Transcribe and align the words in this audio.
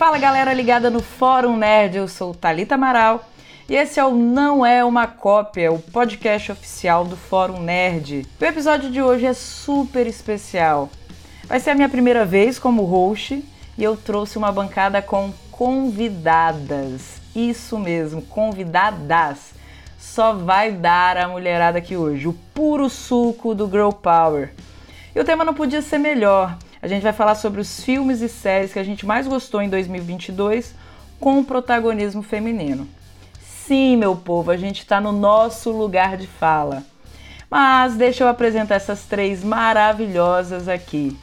Fala 0.00 0.16
galera 0.16 0.54
ligada 0.54 0.88
no 0.88 1.02
Fórum 1.02 1.58
Nerd, 1.58 1.98
eu 1.98 2.08
sou 2.08 2.34
Talita 2.34 2.74
Amaral 2.74 3.22
e 3.68 3.76
esse 3.76 4.00
é 4.00 4.04
o 4.06 4.14
Não 4.14 4.64
É 4.64 4.82
Uma 4.82 5.06
Cópia, 5.06 5.70
o 5.70 5.78
podcast 5.78 6.52
oficial 6.52 7.04
do 7.04 7.18
Fórum 7.18 7.60
Nerd. 7.60 8.26
O 8.40 8.44
episódio 8.46 8.90
de 8.90 9.02
hoje 9.02 9.26
é 9.26 9.34
super 9.34 10.06
especial. 10.06 10.88
Vai 11.44 11.60
ser 11.60 11.72
a 11.72 11.74
minha 11.74 11.88
primeira 11.90 12.24
vez 12.24 12.58
como 12.58 12.84
host 12.84 13.44
e 13.76 13.84
eu 13.84 13.94
trouxe 13.94 14.38
uma 14.38 14.50
bancada 14.50 15.02
com 15.02 15.34
convidadas. 15.50 17.20
Isso 17.36 17.78
mesmo, 17.78 18.22
convidadas. 18.22 19.52
Só 19.98 20.32
vai 20.32 20.72
dar 20.72 21.18
a 21.18 21.28
mulherada 21.28 21.76
aqui 21.76 21.94
hoje, 21.94 22.26
o 22.26 22.32
puro 22.54 22.88
suco 22.88 23.54
do 23.54 23.68
Girl 23.68 23.90
Power. 23.90 24.54
E 25.14 25.20
o 25.20 25.24
tema 25.26 25.44
não 25.44 25.52
podia 25.52 25.82
ser 25.82 25.98
melhor. 25.98 26.56
A 26.82 26.88
gente 26.88 27.02
vai 27.02 27.12
falar 27.12 27.34
sobre 27.34 27.60
os 27.60 27.82
filmes 27.84 28.22
e 28.22 28.28
séries 28.28 28.72
que 28.72 28.78
a 28.78 28.84
gente 28.84 29.04
mais 29.04 29.26
gostou 29.26 29.60
em 29.60 29.68
2022 29.68 30.74
com 31.18 31.44
protagonismo 31.44 32.22
feminino. 32.22 32.88
Sim, 33.42 33.96
meu 33.96 34.16
povo, 34.16 34.50
a 34.50 34.56
gente 34.56 34.78
está 34.80 35.00
no 35.00 35.12
nosso 35.12 35.70
lugar 35.70 36.16
de 36.16 36.26
fala. 36.26 36.82
Mas 37.50 37.94
deixa 37.96 38.24
eu 38.24 38.28
apresentar 38.28 38.76
essas 38.76 39.04
três 39.04 39.44
maravilhosas 39.44 40.68
aqui. 40.68 41.18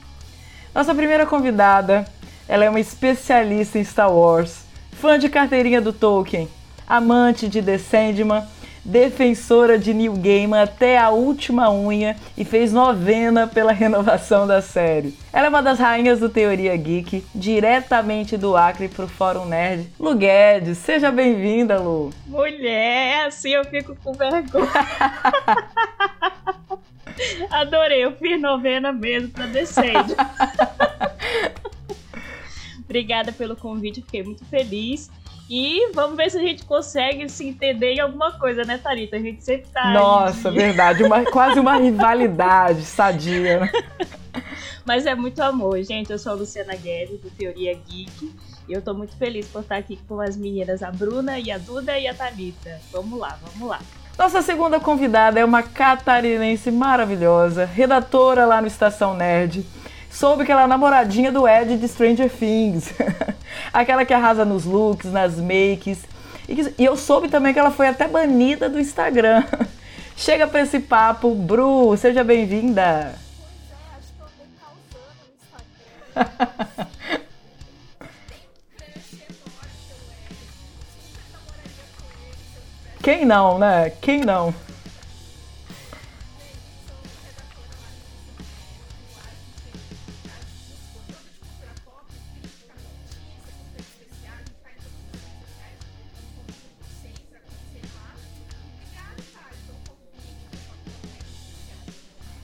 Nossa 0.76 0.94
primeira 0.94 1.26
convidada, 1.26 2.05
ela 2.48 2.64
é 2.64 2.70
uma 2.70 2.80
especialista 2.80 3.80
em 3.80 3.84
Star 3.84 4.12
Wars, 4.14 4.59
fã 4.92 5.17
de 5.17 5.28
carteirinha 5.28 5.81
do 5.81 5.92
Tolkien, 5.92 6.48
amante 6.88 7.48
de 7.48 7.62
The 7.64 7.80
Sandman 7.80 8.44
defensora 8.88 9.77
de 9.77 9.94
Neil 9.94 10.14
Gaiman 10.14 10.62
até 10.62 10.98
a 10.98 11.09
última 11.09 11.70
unha 11.70 12.16
e 12.38 12.45
fez 12.45 12.72
novena 12.72 13.45
pela 13.45 13.73
renovação 13.73 14.48
da 14.48 14.62
série. 14.62 15.14
Ela 15.34 15.48
é 15.48 15.50
uma 15.50 15.62
das 15.62 15.78
rainhas 15.78 16.22
do 16.22 16.30
Teoria 16.30 16.76
Geek, 16.78 17.26
diretamente 17.36 18.38
do 18.38 18.56
Acre 18.56 18.88
pro 18.88 19.08
Fórum 19.08 19.45
Nerd. 19.45 19.89
Lu 20.00 20.16
Guedes, 20.16 20.78
seja 20.78 21.11
bem-vinda, 21.11 21.78
Lu. 21.78 22.11
Mulher, 22.26 23.28
assim 23.28 23.50
eu 23.50 23.66
fico 23.66 23.94
com 24.02 24.14
vergonha. 24.14 24.72
Adorei, 27.52 28.06
eu 28.06 28.16
fiz 28.16 28.39
novena 28.39 28.94
mesmo 28.94 29.30
pra 29.30 29.48
descer. 29.48 29.95
Obrigada 32.86 33.33
pelo 33.33 33.58
convite, 33.58 34.02
fiquei 34.02 34.23
muito 34.23 34.45
feliz. 34.45 35.11
E 35.50 35.92
vamos 35.94 36.17
ver 36.17 36.30
se 36.30 36.38
a 36.38 36.42
gente 36.42 36.66
consegue 36.66 37.30
se 37.30 37.48
entender 37.48 37.94
em 37.94 38.00
alguma 38.00 38.34
coisa, 38.34 38.64
né, 38.64 38.78
Tarita? 38.78 39.16
A 39.16 39.20
gente 39.20 39.44
sempre 39.44 39.67
tá. 39.73 39.92
Nossa, 39.92 40.52
verdade. 40.52 41.04
Uma, 41.04 41.23
quase 41.23 41.59
uma 41.59 41.78
rivalidade 41.78 42.84
sadia. 42.84 43.72
Mas 44.86 45.06
é 45.06 45.16
muito 45.16 45.42
amor, 45.42 45.81
gente. 45.84 46.12
Eu 46.12 46.20
sou 46.20 46.34
a 46.34 46.36
Luciana 46.36 46.76
Guedes, 46.76 47.20
do 47.22 47.30
Teoria 47.30 47.73
Geek. 47.73 48.34
E 48.67 48.73
eu 48.73 48.81
tô 48.81 48.94
muito 48.94 49.16
feliz 49.16 49.48
por 49.48 49.62
estar 49.62 49.78
aqui 49.78 49.98
com 50.08 50.20
as 50.20 50.36
meninas, 50.36 50.84
a 50.84 50.92
Bruna 50.92 51.39
e 51.39 51.50
a 51.50 51.58
Duda 51.58 51.98
e 51.98 52.08
a 52.08 52.14
Thalita. 52.14 52.82
Vamos 52.92 53.17
lá, 53.17 53.38
vamos 53.42 53.70
lá. 53.70 53.80
Nossa 54.17 54.42
segunda 54.42 54.80
convidada 54.80 55.39
é 55.39 55.45
uma 55.45 55.64
catarinense 55.64 56.72
maravilhosa, 56.72 57.66
redatora 57.66 58.45
lá 58.45 58.59
no 58.59 58.67
Estação 58.67 59.14
Nerd 59.14 59.66
soube 60.18 60.44
que 60.46 60.52
ela 60.52 60.64
é 60.64 60.68
namoradinha 60.68 61.32
do 61.32 61.48
Ed 61.48 61.78
de 61.78 61.88
Stranger 61.88 62.28
Things. 62.30 62.92
Aquela 63.72 64.04
que 64.04 64.14
arrasa 64.14 64.44
nos 64.44 64.66
looks, 64.66 65.12
nas 65.12 65.36
makes. 65.36 66.00
E, 66.50 66.73
eu 66.80 66.98
soube 66.98 67.30
também 67.30 67.54
que 67.54 67.60
ela 67.60 67.70
foi 67.70 67.88
até 67.88 68.08
banida 68.08 68.68
do 68.68 68.80
Instagram. 68.80 69.44
Chega 70.18 70.48
pra 70.48 70.62
esse 70.62 70.80
papo, 70.80 71.36
Bru, 71.36 71.95
seja 71.95 72.23
bem-vinda. 72.23 73.14
Quem 83.04 83.23
não, 83.23 83.60
né? 83.60 83.92
Quem 84.02 84.22
não? 84.22 84.52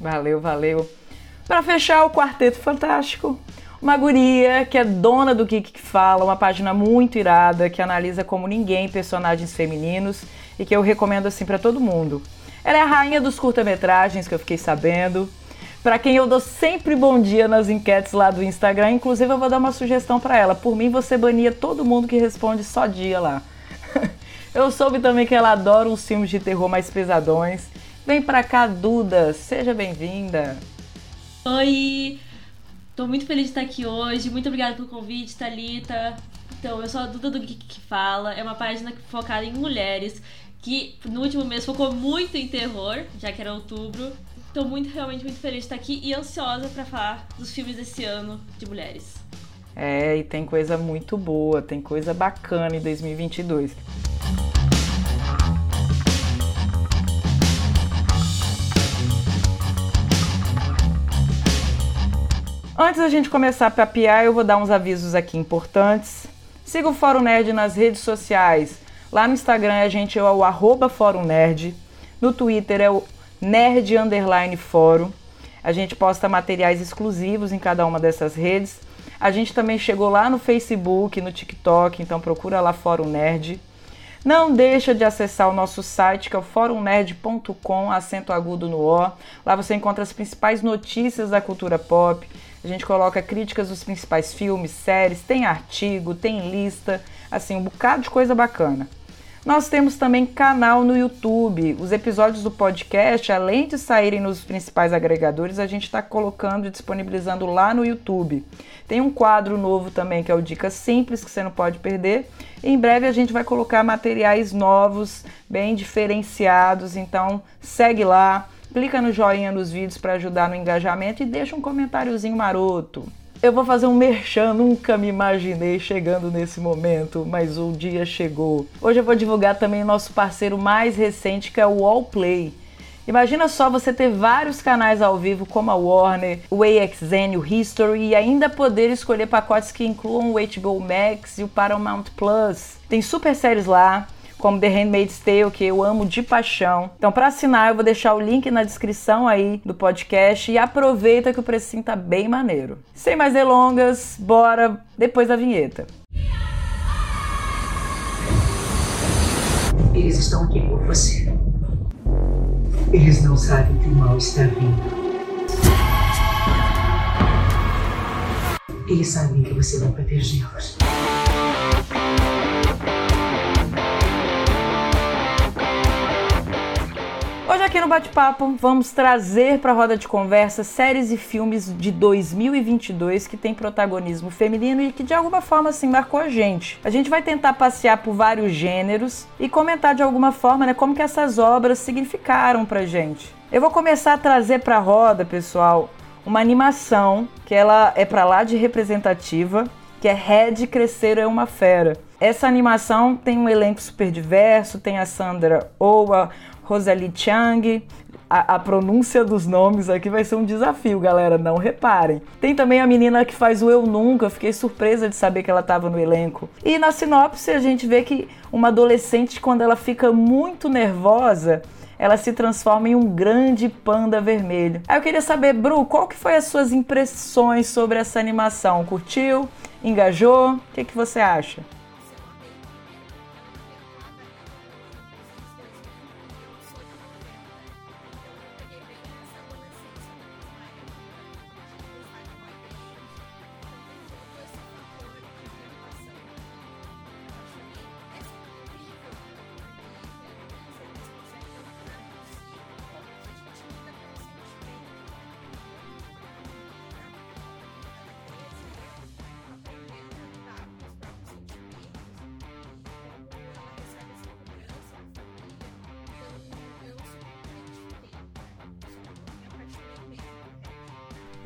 Valeu, 0.03 0.41
valeu. 0.41 0.89
Para 1.47 1.63
fechar 1.63 2.03
o 2.03 2.09
Quarteto 2.09 2.57
Fantástico, 2.57 3.39
uma 3.81 3.95
guria 3.95 4.65
que 4.65 4.77
é 4.77 4.83
dona 4.83 5.33
do 5.33 5.45
Geek 5.45 5.71
que 5.71 5.79
Fala, 5.79 6.25
uma 6.25 6.35
página 6.35 6.73
muito 6.73 7.17
irada 7.17 7.69
que 7.69 7.81
analisa 7.81 8.21
como 8.21 8.45
ninguém 8.45 8.89
personagens 8.89 9.55
femininos 9.55 10.23
e 10.59 10.65
que 10.65 10.75
eu 10.75 10.81
recomendo 10.81 11.27
assim 11.27 11.45
para 11.45 11.57
todo 11.57 11.79
mundo. 11.79 12.21
Ela 12.65 12.79
é 12.79 12.81
a 12.81 12.85
rainha 12.85 13.21
dos 13.21 13.39
curta-metragens 13.39 14.27
que 14.27 14.35
eu 14.35 14.39
fiquei 14.39 14.57
sabendo. 14.57 15.29
Para 15.81 15.97
quem 15.97 16.17
eu 16.17 16.27
dou 16.27 16.41
sempre 16.41 16.97
bom 16.97 17.21
dia 17.21 17.47
nas 17.47 17.69
enquetes 17.69 18.11
lá 18.11 18.29
do 18.29 18.43
Instagram, 18.43 18.91
inclusive 18.91 19.31
eu 19.31 19.37
vou 19.37 19.49
dar 19.49 19.57
uma 19.57 19.71
sugestão 19.71 20.19
para 20.19 20.37
ela. 20.37 20.53
Por 20.53 20.75
mim 20.75 20.89
você 20.89 21.17
bania 21.17 21.53
todo 21.53 21.85
mundo 21.85 22.09
que 22.09 22.17
responde 22.17 22.61
só 22.65 22.87
dia 22.87 23.21
lá. 23.21 23.41
eu 24.53 24.69
soube 24.69 24.99
também 24.99 25.25
que 25.25 25.33
ela 25.33 25.53
adora 25.53 25.87
os 25.87 26.05
filmes 26.05 26.29
de 26.29 26.41
terror 26.41 26.67
mais 26.67 26.89
pesadões 26.89 27.71
Vem 28.05 28.21
pra 28.21 28.43
cá, 28.43 28.67
Duda, 28.67 29.31
seja 29.31 29.73
bem-vinda. 29.73 30.57
Oi, 31.45 32.19
tô 32.97 33.07
muito 33.07 33.25
feliz 33.25 33.45
de 33.45 33.49
estar 33.51 33.61
aqui 33.61 33.85
hoje. 33.85 34.29
Muito 34.29 34.47
obrigada 34.47 34.75
pelo 34.75 34.89
convite, 34.89 35.37
Thalita. 35.37 36.17
Então, 36.59 36.81
eu 36.81 36.89
sou 36.89 36.99
a 36.99 37.05
Duda 37.05 37.31
do 37.31 37.39
Geek 37.39 37.65
que 37.65 37.79
Fala. 37.79 38.33
É 38.33 38.43
uma 38.43 38.55
página 38.55 38.91
focada 39.07 39.45
em 39.45 39.53
mulheres 39.53 40.21
que 40.61 40.95
no 41.05 41.21
último 41.21 41.45
mês 41.45 41.63
focou 41.63 41.93
muito 41.93 42.35
em 42.35 42.45
terror, 42.49 43.03
já 43.21 43.31
que 43.31 43.39
era 43.39 43.53
outubro. 43.53 44.11
Tô 44.53 44.65
muito, 44.65 44.93
realmente 44.93 45.23
muito 45.23 45.39
feliz 45.39 45.59
de 45.59 45.65
estar 45.65 45.75
aqui 45.75 46.01
e 46.03 46.13
ansiosa 46.13 46.67
para 46.67 46.83
falar 46.83 47.25
dos 47.39 47.53
filmes 47.53 47.77
desse 47.77 48.03
ano 48.03 48.39
de 48.59 48.65
mulheres. 48.65 49.15
É, 49.73 50.17
e 50.17 50.25
tem 50.25 50.45
coisa 50.45 50.77
muito 50.77 51.17
boa, 51.17 51.61
tem 51.61 51.81
coisa 51.81 52.13
bacana 52.13 52.75
em 52.75 52.81
2022. 52.81 53.73
Antes 62.75 62.99
da 62.99 63.07
gente 63.07 63.29
começar 63.29 63.67
a 63.67 63.71
papiar, 63.71 64.25
eu 64.25 64.33
vou 64.33 64.43
dar 64.43 64.57
uns 64.57 64.71
avisos 64.71 65.13
aqui 65.13 65.37
importantes. 65.37 66.25
Siga 66.65 66.89
o 66.89 66.93
Fórum 66.93 67.21
Nerd 67.21 67.53
nas 67.53 67.75
redes 67.75 68.01
sociais. 68.01 68.79
Lá 69.11 69.27
no 69.27 69.35
Instagram 69.35 69.75
a 69.75 69.87
gente 69.87 70.17
é 70.17 70.23
o 70.23 70.43
arroba 70.43 70.89
Fórum 70.89 71.23
Nerd. 71.23 71.75
No 72.19 72.33
Twitter 72.33 72.81
é 72.81 72.89
o 72.89 73.03
Nerd 73.39 73.95
Underline 73.95 74.57
Fórum. 74.57 75.11
A 75.63 75.71
gente 75.71 75.95
posta 75.95 76.27
materiais 76.27 76.81
exclusivos 76.81 77.51
em 77.51 77.59
cada 77.59 77.85
uma 77.85 77.99
dessas 77.99 78.33
redes. 78.33 78.79
A 79.19 79.29
gente 79.29 79.53
também 79.53 79.77
chegou 79.77 80.09
lá 80.09 80.27
no 80.27 80.39
Facebook, 80.39 81.21
no 81.21 81.31
TikTok, 81.31 82.01
então 82.01 82.19
procura 82.19 82.59
lá 82.59 82.73
Fórum 82.73 83.05
Nerd. 83.05 83.61
Não 84.25 84.53
deixa 84.53 84.95
de 84.95 85.03
acessar 85.03 85.49
o 85.49 85.53
nosso 85.53 85.83
site, 85.83 86.29
que 86.29 86.35
é 86.35 86.39
o 86.39 86.41
forumnerd.com, 86.41 87.91
acento 87.91 88.31
agudo 88.31 88.69
no 88.69 88.77
O. 88.77 89.11
Lá 89.45 89.55
você 89.55 89.75
encontra 89.75 90.01
as 90.01 90.13
principais 90.13 90.61
notícias 90.61 91.29
da 91.29 91.41
cultura 91.41 91.77
pop, 91.77 92.25
a 92.63 92.67
gente 92.67 92.85
coloca 92.85 93.21
críticas 93.21 93.69
dos 93.69 93.83
principais 93.83 94.33
filmes, 94.33 94.71
séries, 94.71 95.21
tem 95.21 95.45
artigo, 95.45 96.15
tem 96.15 96.49
lista, 96.49 97.01
assim, 97.29 97.55
um 97.55 97.63
bocado 97.63 98.03
de 98.03 98.09
coisa 98.09 98.33
bacana. 98.33 98.87
Nós 99.45 99.67
temos 99.67 99.97
também 99.97 100.25
canal 100.25 100.85
no 100.85 100.95
YouTube. 100.95 101.75
Os 101.77 101.91
episódios 101.91 102.43
do 102.43 102.51
podcast, 102.51 103.29
além 103.29 103.67
de 103.67 103.77
saírem 103.77 104.21
nos 104.21 104.39
principais 104.39 104.93
agregadores, 104.93 105.59
a 105.59 105.67
gente 105.67 105.83
está 105.83 106.01
colocando 106.01 106.65
e 106.65 106.71
disponibilizando 106.71 107.45
lá 107.45 107.73
no 107.73 107.85
YouTube. 107.85 108.45
Tem 108.87 109.01
um 109.01 109.11
quadro 109.11 109.57
novo 109.57 109.91
também 109.91 110.23
que 110.23 110.31
é 110.31 110.35
o 110.35 110.41
Dicas 110.41 110.71
Simples, 110.73 111.25
que 111.25 111.29
você 111.29 111.43
não 111.43 111.51
pode 111.51 111.79
perder. 111.79 112.29
Em 112.63 112.79
breve 112.79 113.05
a 113.05 113.11
gente 113.11 113.33
vai 113.33 113.43
colocar 113.43 113.83
materiais 113.83 114.53
novos, 114.53 115.25
bem 115.49 115.75
diferenciados. 115.75 116.95
Então 116.95 117.43
segue 117.59 118.05
lá, 118.05 118.47
clica 118.73 118.99
no 118.99 119.13
joinha 119.13 119.51
nos 119.51 119.71
vídeos 119.71 119.99
para 119.99 120.13
ajudar 120.13 120.49
no 120.49 120.55
engajamento 120.55 121.21
e 121.21 121.27
deixa 121.27 121.55
um 121.55 121.61
comentáriozinho 121.61 122.35
maroto. 122.35 123.05
Eu 123.41 123.51
vou 123.51 123.63
fazer 123.63 123.85
um 123.85 123.93
merchan, 123.93 124.53
nunca 124.53 124.97
me 124.97 125.07
imaginei 125.07 125.77
chegando 125.79 126.31
nesse 126.31 126.59
momento, 126.59 127.25
mas 127.25 127.57
o 127.57 127.71
dia 127.71 128.05
chegou. 128.05 128.65
Hoje 128.81 128.99
eu 128.99 129.03
vou 129.03 129.15
divulgar 129.15 129.59
também 129.59 129.83
o 129.83 129.85
nosso 129.85 130.13
parceiro 130.13 130.57
mais 130.57 130.95
recente, 130.95 131.51
que 131.51 131.61
é 131.61 131.67
o 131.67 131.81
Wallplay. 131.81 132.53
Imagina 133.05 133.49
só 133.49 133.69
você 133.69 133.91
ter 133.91 134.09
vários 134.09 134.61
canais 134.61 135.01
ao 135.01 135.17
vivo 135.17 135.45
como 135.45 135.69
a 135.69 135.75
Warner, 135.75 136.39
o 136.49 136.63
AXN, 136.63 137.37
o 137.37 137.45
History 137.45 138.07
e 138.07 138.15
ainda 138.15 138.47
poder 138.47 138.89
escolher 138.89 139.27
pacotes 139.27 139.73
que 139.73 139.85
incluam 139.85 140.31
o 140.31 140.35
HBO 140.35 140.79
Max 140.79 141.37
e 141.37 141.43
o 141.43 141.49
Paramount 141.49 142.05
Plus. 142.15 142.77
Tem 142.87 143.01
super 143.01 143.35
séries 143.35 143.65
lá, 143.65 144.07
como 144.43 144.59
The 144.59 144.67
Handmaid's 144.67 145.19
Tale, 145.19 145.49
que 145.49 145.63
eu 145.63 145.81
amo 145.81 146.05
de 146.05 146.21
paixão. 146.21 146.91
Então, 146.97 147.13
para 147.13 147.27
assinar, 147.27 147.69
eu 147.69 147.75
vou 147.75 147.83
deixar 147.83 148.13
o 148.13 148.19
link 148.19 148.51
na 148.51 148.61
descrição 148.61 149.25
aí 149.25 149.61
do 149.63 149.73
podcast 149.73 150.51
e 150.51 150.57
aproveita 150.57 151.31
que 151.31 151.39
o 151.39 151.43
precinho 151.43 151.81
tá 151.81 151.95
bem 151.95 152.27
maneiro. 152.27 152.77
Sem 152.93 153.15
mais 153.15 153.31
delongas, 153.31 154.17
bora 154.19 154.81
depois 154.97 155.29
da 155.29 155.37
vinheta. 155.37 155.87
Eles 159.93 160.19
estão 160.19 160.43
aqui 160.43 160.59
por 160.59 160.83
você. 160.87 161.33
Eles 162.91 163.23
não 163.23 163.37
sabem 163.37 163.77
que 163.77 163.87
o 163.87 163.95
mal 163.95 164.17
está 164.17 164.43
vindo. 164.43 165.03
Eles 168.89 169.07
sabem 169.07 169.41
que 169.41 169.53
você 169.53 169.79
vai 169.79 169.93
protegê-los. 169.93 170.77
Hoje 177.45 177.61
aqui 177.61 177.81
no 177.81 177.89
Bate-Papo 177.89 178.55
vamos 178.57 178.91
trazer 178.91 179.59
para 179.59 179.73
a 179.73 179.75
roda 179.75 179.97
de 179.97 180.07
conversa 180.07 180.63
séries 180.63 181.11
e 181.11 181.17
filmes 181.17 181.75
de 181.77 181.91
2022 181.91 183.27
que 183.27 183.35
tem 183.35 183.53
protagonismo 183.53 184.31
feminino 184.31 184.81
e 184.81 184.93
que 184.93 185.03
de 185.03 185.13
alguma 185.13 185.41
forma 185.41 185.69
assim 185.69 185.89
marcou 185.89 186.21
a 186.21 186.29
gente. 186.29 186.79
A 186.85 186.89
gente 186.89 187.09
vai 187.09 187.21
tentar 187.21 187.51
passear 187.53 187.97
por 187.97 188.13
vários 188.13 188.53
gêneros 188.53 189.27
e 189.37 189.49
comentar 189.49 189.93
de 189.93 190.01
alguma 190.01 190.31
forma 190.31 190.65
né, 190.65 190.73
como 190.73 190.95
que 190.95 191.01
essas 191.01 191.37
obras 191.37 191.79
significaram 191.79 192.63
pra 192.63 192.85
gente. 192.85 193.35
Eu 193.51 193.59
vou 193.59 193.69
começar 193.69 194.13
a 194.13 194.17
trazer 194.17 194.59
para 194.59 194.77
a 194.77 194.79
roda, 194.79 195.25
pessoal, 195.25 195.89
uma 196.25 196.39
animação 196.39 197.27
que 197.45 197.53
ela 197.53 197.91
é 197.97 198.05
para 198.05 198.23
lá 198.23 198.45
de 198.45 198.55
representativa, 198.55 199.65
que 199.99 200.07
é 200.07 200.13
Red 200.13 200.67
Crescer 200.67 201.17
é 201.17 201.27
uma 201.27 201.45
Fera. 201.45 201.97
Essa 202.21 202.47
animação 202.47 203.17
tem 203.17 203.37
um 203.37 203.49
elenco 203.49 203.81
super 203.81 204.09
diverso, 204.09 204.79
tem 204.79 204.97
a 204.97 205.05
Sandra 205.05 205.69
Oa, 205.77 206.29
Rosalie 206.73 207.11
Chang, 207.13 207.83
a, 208.27 208.55
a, 208.55 208.59
pronúncia 208.59 209.23
dos 209.23 209.45
nomes 209.45 209.91
aqui 209.91 210.09
vai 210.09 210.23
ser 210.23 210.33
um 210.33 210.43
desafio, 210.43 210.99
galera, 210.99 211.37
não 211.37 211.55
reparem. 211.55 212.19
Tem 212.41 212.55
também 212.55 212.81
a 212.81 212.87
menina 212.87 213.23
que 213.23 213.35
faz 213.35 213.61
o 213.61 213.69
Eu 213.69 213.83
Nunca, 213.83 214.27
fiquei 214.27 214.51
surpresa 214.51 215.07
de 215.07 215.15
saber 215.15 215.43
que 215.43 215.51
ela 215.51 215.59
estava 215.59 215.87
no 215.87 215.99
elenco. 215.99 216.49
E 216.65 216.79
na 216.79 216.91
sinopse 216.91 217.51
a 217.51 217.59
gente 217.59 217.85
vê 217.85 218.01
que 218.01 218.27
uma 218.51 218.69
adolescente, 218.69 219.39
quando 219.39 219.61
ela 219.61 219.75
fica 219.75 220.11
muito 220.11 220.67
nervosa, 220.67 221.61
ela 221.99 222.17
se 222.17 222.33
transforma 222.33 222.89
em 222.89 222.95
um 222.95 223.05
grande 223.05 223.69
panda 223.69 224.19
vermelho. 224.19 224.81
Aí 224.87 224.97
eu 224.97 225.01
queria 225.03 225.21
saber, 225.21 225.53
Bru, 225.53 225.85
qual 225.85 226.07
que 226.07 226.15
foi 226.15 226.35
as 226.35 226.45
suas 226.45 226.71
impressões 226.71 227.67
sobre 227.67 227.99
essa 227.99 228.19
animação? 228.19 228.83
Curtiu? 228.83 229.47
Engajou? 229.83 230.53
O 230.53 230.61
que, 230.73 230.83
que 230.83 230.95
você 230.95 231.19
acha? 231.19 231.61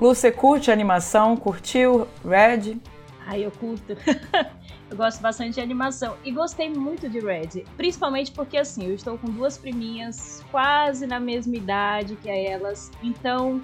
Você 0.08 0.32
curte 0.32 0.72
animação? 0.72 1.36
Curtiu 1.36 2.08
Red? 2.24 2.78
Ai, 3.26 3.46
eu 3.46 3.52
curto. 3.52 3.92
eu 4.90 4.96
gosto 4.96 5.20
bastante 5.20 5.56
de 5.56 5.60
animação. 5.60 6.16
E 6.24 6.32
gostei 6.32 6.70
muito 6.70 7.10
de 7.10 7.20
Red. 7.20 7.66
Principalmente 7.76 8.32
porque, 8.32 8.56
assim, 8.56 8.86
eu 8.86 8.96
estou 8.96 9.18
com 9.18 9.30
duas 9.30 9.58
priminhas 9.58 10.46
quase 10.50 11.06
na 11.06 11.20
mesma 11.20 11.58
idade 11.58 12.16
que 12.16 12.30
elas. 12.30 12.90
Então, 13.04 13.62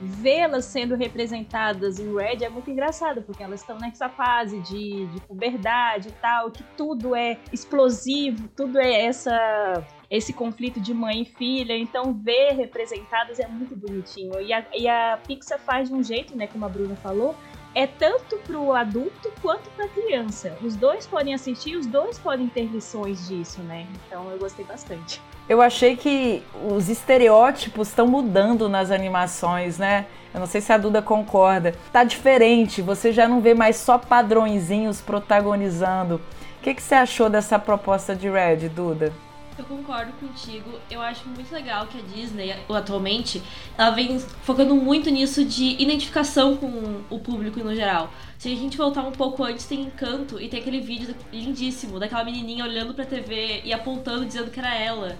vê-las 0.00 0.64
sendo 0.64 0.94
representadas 0.94 1.98
em 1.98 2.14
Red 2.14 2.44
é 2.44 2.48
muito 2.48 2.70
engraçado, 2.70 3.22
porque 3.22 3.42
elas 3.42 3.60
estão 3.60 3.78
nessa 3.78 4.08
fase 4.08 4.60
de, 4.60 5.06
de 5.06 5.20
puberdade 5.22 6.08
e 6.08 6.12
tal, 6.12 6.50
que 6.50 6.62
tudo 6.76 7.14
é 7.14 7.38
explosivo, 7.52 8.48
tudo 8.48 8.78
é 8.78 9.04
essa 9.04 9.84
esse 10.10 10.32
conflito 10.32 10.80
de 10.80 10.92
mãe 10.92 11.22
e 11.22 11.24
filha, 11.24 11.76
então 11.76 12.12
ver 12.12 12.54
representadas 12.54 13.38
é 13.38 13.46
muito 13.46 13.76
bonitinho. 13.76 14.40
E 14.40 14.52
a, 14.52 14.66
e 14.76 14.88
a 14.88 15.16
Pixar 15.24 15.60
faz 15.60 15.88
de 15.88 15.94
um 15.94 16.02
jeito, 16.02 16.36
né, 16.36 16.48
como 16.48 16.64
a 16.64 16.68
Bruna 16.68 16.96
falou, 16.96 17.36
é 17.74 17.86
tanto 17.86 18.36
pro 18.38 18.72
adulto 18.72 19.32
quanto 19.40 19.70
pra 19.70 19.88
criança. 19.88 20.56
Os 20.62 20.76
dois 20.76 21.06
podem 21.06 21.34
assistir, 21.34 21.76
os 21.76 21.86
dois 21.86 22.18
podem 22.18 22.48
ter 22.48 22.64
lições 22.64 23.28
disso, 23.28 23.62
né? 23.62 23.86
Então 24.06 24.30
eu 24.30 24.38
gostei 24.38 24.64
bastante. 24.64 25.20
Eu 25.48 25.60
achei 25.60 25.96
que 25.96 26.42
os 26.70 26.88
estereótipos 26.88 27.88
estão 27.88 28.06
mudando 28.06 28.68
nas 28.68 28.90
animações, 28.90 29.78
né? 29.78 30.06
Eu 30.32 30.40
não 30.40 30.46
sei 30.46 30.60
se 30.60 30.72
a 30.72 30.78
Duda 30.78 31.02
concorda. 31.02 31.74
Tá 31.92 32.04
diferente, 32.04 32.80
você 32.80 33.12
já 33.12 33.26
não 33.26 33.40
vê 33.40 33.52
mais 33.52 33.76
só 33.76 33.98
padrõezinhos 33.98 35.00
protagonizando. 35.00 36.16
O 36.58 36.62
que, 36.62 36.74
que 36.74 36.82
você 36.82 36.94
achou 36.94 37.28
dessa 37.28 37.58
proposta 37.58 38.14
de 38.14 38.28
Red, 38.28 38.68
Duda? 38.68 39.12
Eu 39.60 39.64
concordo 39.66 40.10
contigo. 40.14 40.80
Eu 40.90 41.02
acho 41.02 41.28
muito 41.28 41.52
legal 41.52 41.86
que 41.86 41.98
a 41.98 42.00
Disney, 42.00 42.54
atualmente, 42.66 43.42
ela 43.76 43.90
vem 43.90 44.18
focando 44.18 44.74
muito 44.74 45.10
nisso 45.10 45.44
de 45.44 45.76
identificação 45.78 46.56
com 46.56 47.02
o 47.10 47.18
público 47.18 47.60
no 47.60 47.74
geral. 47.74 48.10
Se 48.38 48.50
a 48.50 48.56
gente 48.56 48.78
voltar 48.78 49.02
um 49.02 49.12
pouco 49.12 49.44
antes, 49.44 49.66
tem 49.66 49.82
Encanto 49.82 50.40
e 50.40 50.48
tem 50.48 50.60
aquele 50.60 50.80
vídeo 50.80 51.14
lindíssimo 51.30 52.00
daquela 52.00 52.24
menininha 52.24 52.64
olhando 52.64 52.94
pra 52.94 53.04
TV 53.04 53.60
e 53.62 53.70
apontando, 53.70 54.24
dizendo 54.24 54.50
que 54.50 54.58
era 54.58 54.74
ela. 54.74 55.18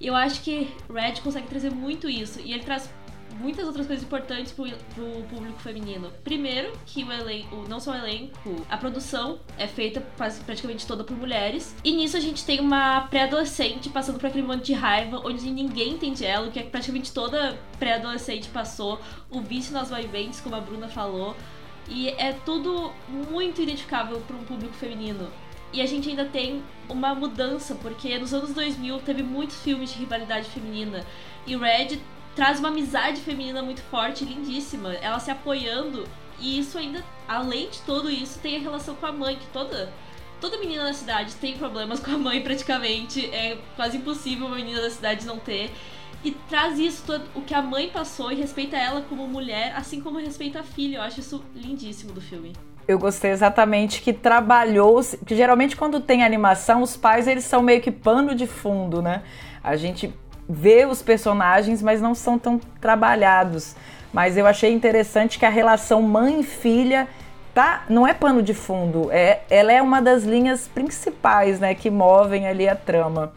E 0.00 0.06
eu 0.06 0.16
acho 0.16 0.40
que 0.40 0.74
Red 0.90 1.20
consegue 1.22 1.46
trazer 1.46 1.70
muito 1.70 2.08
isso. 2.08 2.40
E 2.40 2.54
ele 2.54 2.62
traz 2.62 2.88
muitas 3.32 3.66
outras 3.66 3.86
coisas 3.86 4.04
importantes 4.04 4.52
pro, 4.52 4.68
pro 4.94 5.04
público 5.30 5.58
feminino. 5.60 6.10
Primeiro, 6.22 6.72
que 6.86 7.04
o 7.04 7.12
elenco, 7.12 7.64
não 7.68 7.80
só 7.80 7.92
o 7.92 7.94
elenco, 7.94 8.64
a 8.68 8.76
produção 8.76 9.38
é 9.58 9.66
feita 9.66 10.00
praticamente 10.46 10.86
toda 10.86 11.04
por 11.04 11.16
mulheres. 11.16 11.74
E 11.84 11.92
nisso 11.92 12.16
a 12.16 12.20
gente 12.20 12.44
tem 12.44 12.60
uma 12.60 13.02
pré-adolescente 13.02 13.88
passando 13.88 14.18
por 14.18 14.26
aquele 14.26 14.46
monte 14.46 14.66
de 14.66 14.72
raiva, 14.72 15.20
onde 15.24 15.50
ninguém 15.50 15.94
entende 15.94 16.24
ela, 16.24 16.50
que 16.50 16.58
é 16.58 16.62
praticamente 16.62 17.12
toda 17.12 17.58
pré-adolescente 17.78 18.48
passou. 18.48 19.00
O 19.30 19.40
vício 19.40 19.72
nas 19.72 19.90
vaiventes, 19.90 20.40
como 20.40 20.56
a 20.56 20.60
Bruna 20.60 20.88
falou. 20.88 21.36
E 21.88 22.08
é 22.10 22.32
tudo 22.32 22.92
muito 23.08 23.60
identificável 23.60 24.20
para 24.20 24.36
um 24.36 24.44
público 24.44 24.74
feminino. 24.74 25.28
E 25.72 25.80
a 25.80 25.86
gente 25.86 26.08
ainda 26.08 26.26
tem 26.26 26.62
uma 26.88 27.14
mudança, 27.14 27.74
porque 27.76 28.18
nos 28.18 28.34
anos 28.34 28.52
2000 28.52 29.00
teve 29.00 29.22
muitos 29.22 29.56
filmes 29.62 29.90
de 29.90 29.98
rivalidade 29.98 30.48
feminina. 30.50 31.04
E 31.46 31.56
Red 31.56 31.98
traz 32.34 32.58
uma 32.58 32.68
amizade 32.68 33.20
feminina 33.20 33.62
muito 33.62 33.82
forte, 33.82 34.24
lindíssima. 34.24 34.94
Ela 34.94 35.18
se 35.18 35.30
apoiando. 35.30 36.04
E 36.38 36.58
isso 36.58 36.78
ainda, 36.78 37.04
além 37.28 37.68
de 37.70 37.80
tudo 37.82 38.10
isso, 38.10 38.38
tem 38.40 38.56
a 38.56 38.60
relação 38.60 38.94
com 38.94 39.06
a 39.06 39.12
mãe, 39.12 39.36
que 39.36 39.46
toda. 39.46 39.92
Toda 40.40 40.58
menina 40.58 40.84
da 40.84 40.92
cidade 40.92 41.34
tem 41.36 41.56
problemas 41.56 42.00
com 42.00 42.10
a 42.10 42.18
mãe, 42.18 42.40
praticamente. 42.42 43.26
É 43.26 43.58
quase 43.76 43.98
impossível 43.98 44.46
uma 44.46 44.56
menina 44.56 44.80
da 44.80 44.90
cidade 44.90 45.24
não 45.24 45.38
ter. 45.38 45.70
E 46.24 46.30
traz 46.30 46.78
isso, 46.78 47.02
todo, 47.04 47.24
o 47.34 47.42
que 47.42 47.54
a 47.54 47.62
mãe 47.62 47.88
passou, 47.90 48.30
e 48.30 48.36
respeita 48.36 48.76
ela 48.76 49.02
como 49.02 49.26
mulher, 49.26 49.74
assim 49.76 50.00
como 50.00 50.18
respeita 50.18 50.60
a 50.60 50.62
filha. 50.62 50.98
Eu 50.98 51.02
acho 51.02 51.20
isso 51.20 51.44
lindíssimo 51.54 52.12
do 52.12 52.20
filme. 52.20 52.52
Eu 52.86 52.98
gostei 52.98 53.30
exatamente 53.30 54.02
que 54.02 54.12
trabalhou, 54.12 55.00
que 55.24 55.36
geralmente 55.36 55.76
quando 55.76 56.00
tem 56.00 56.24
animação, 56.24 56.82
os 56.82 56.96
pais 56.96 57.28
eles 57.28 57.44
são 57.44 57.62
meio 57.62 57.80
que 57.80 57.92
pano 57.92 58.34
de 58.34 58.46
fundo, 58.46 59.00
né? 59.00 59.22
A 59.62 59.76
gente 59.76 60.12
vê 60.52 60.84
os 60.84 61.00
personagens, 61.00 61.82
mas 61.82 62.00
não 62.00 62.14
são 62.14 62.38
tão 62.38 62.60
trabalhados. 62.80 63.74
Mas 64.12 64.36
eu 64.36 64.46
achei 64.46 64.70
interessante 64.72 65.38
que 65.38 65.46
a 65.46 65.48
relação 65.48 66.02
mãe-filha 66.02 67.08
tá, 67.54 67.84
não 67.88 68.06
é 68.06 68.12
pano 68.12 68.42
de 68.42 68.54
fundo, 68.54 69.10
é, 69.10 69.40
ela 69.50 69.72
é 69.72 69.82
uma 69.82 70.00
das 70.00 70.24
linhas 70.24 70.68
principais, 70.68 71.60
né, 71.60 71.74
que 71.74 71.90
movem 71.90 72.46
ali 72.46 72.68
a 72.68 72.74
trama. 72.74 73.32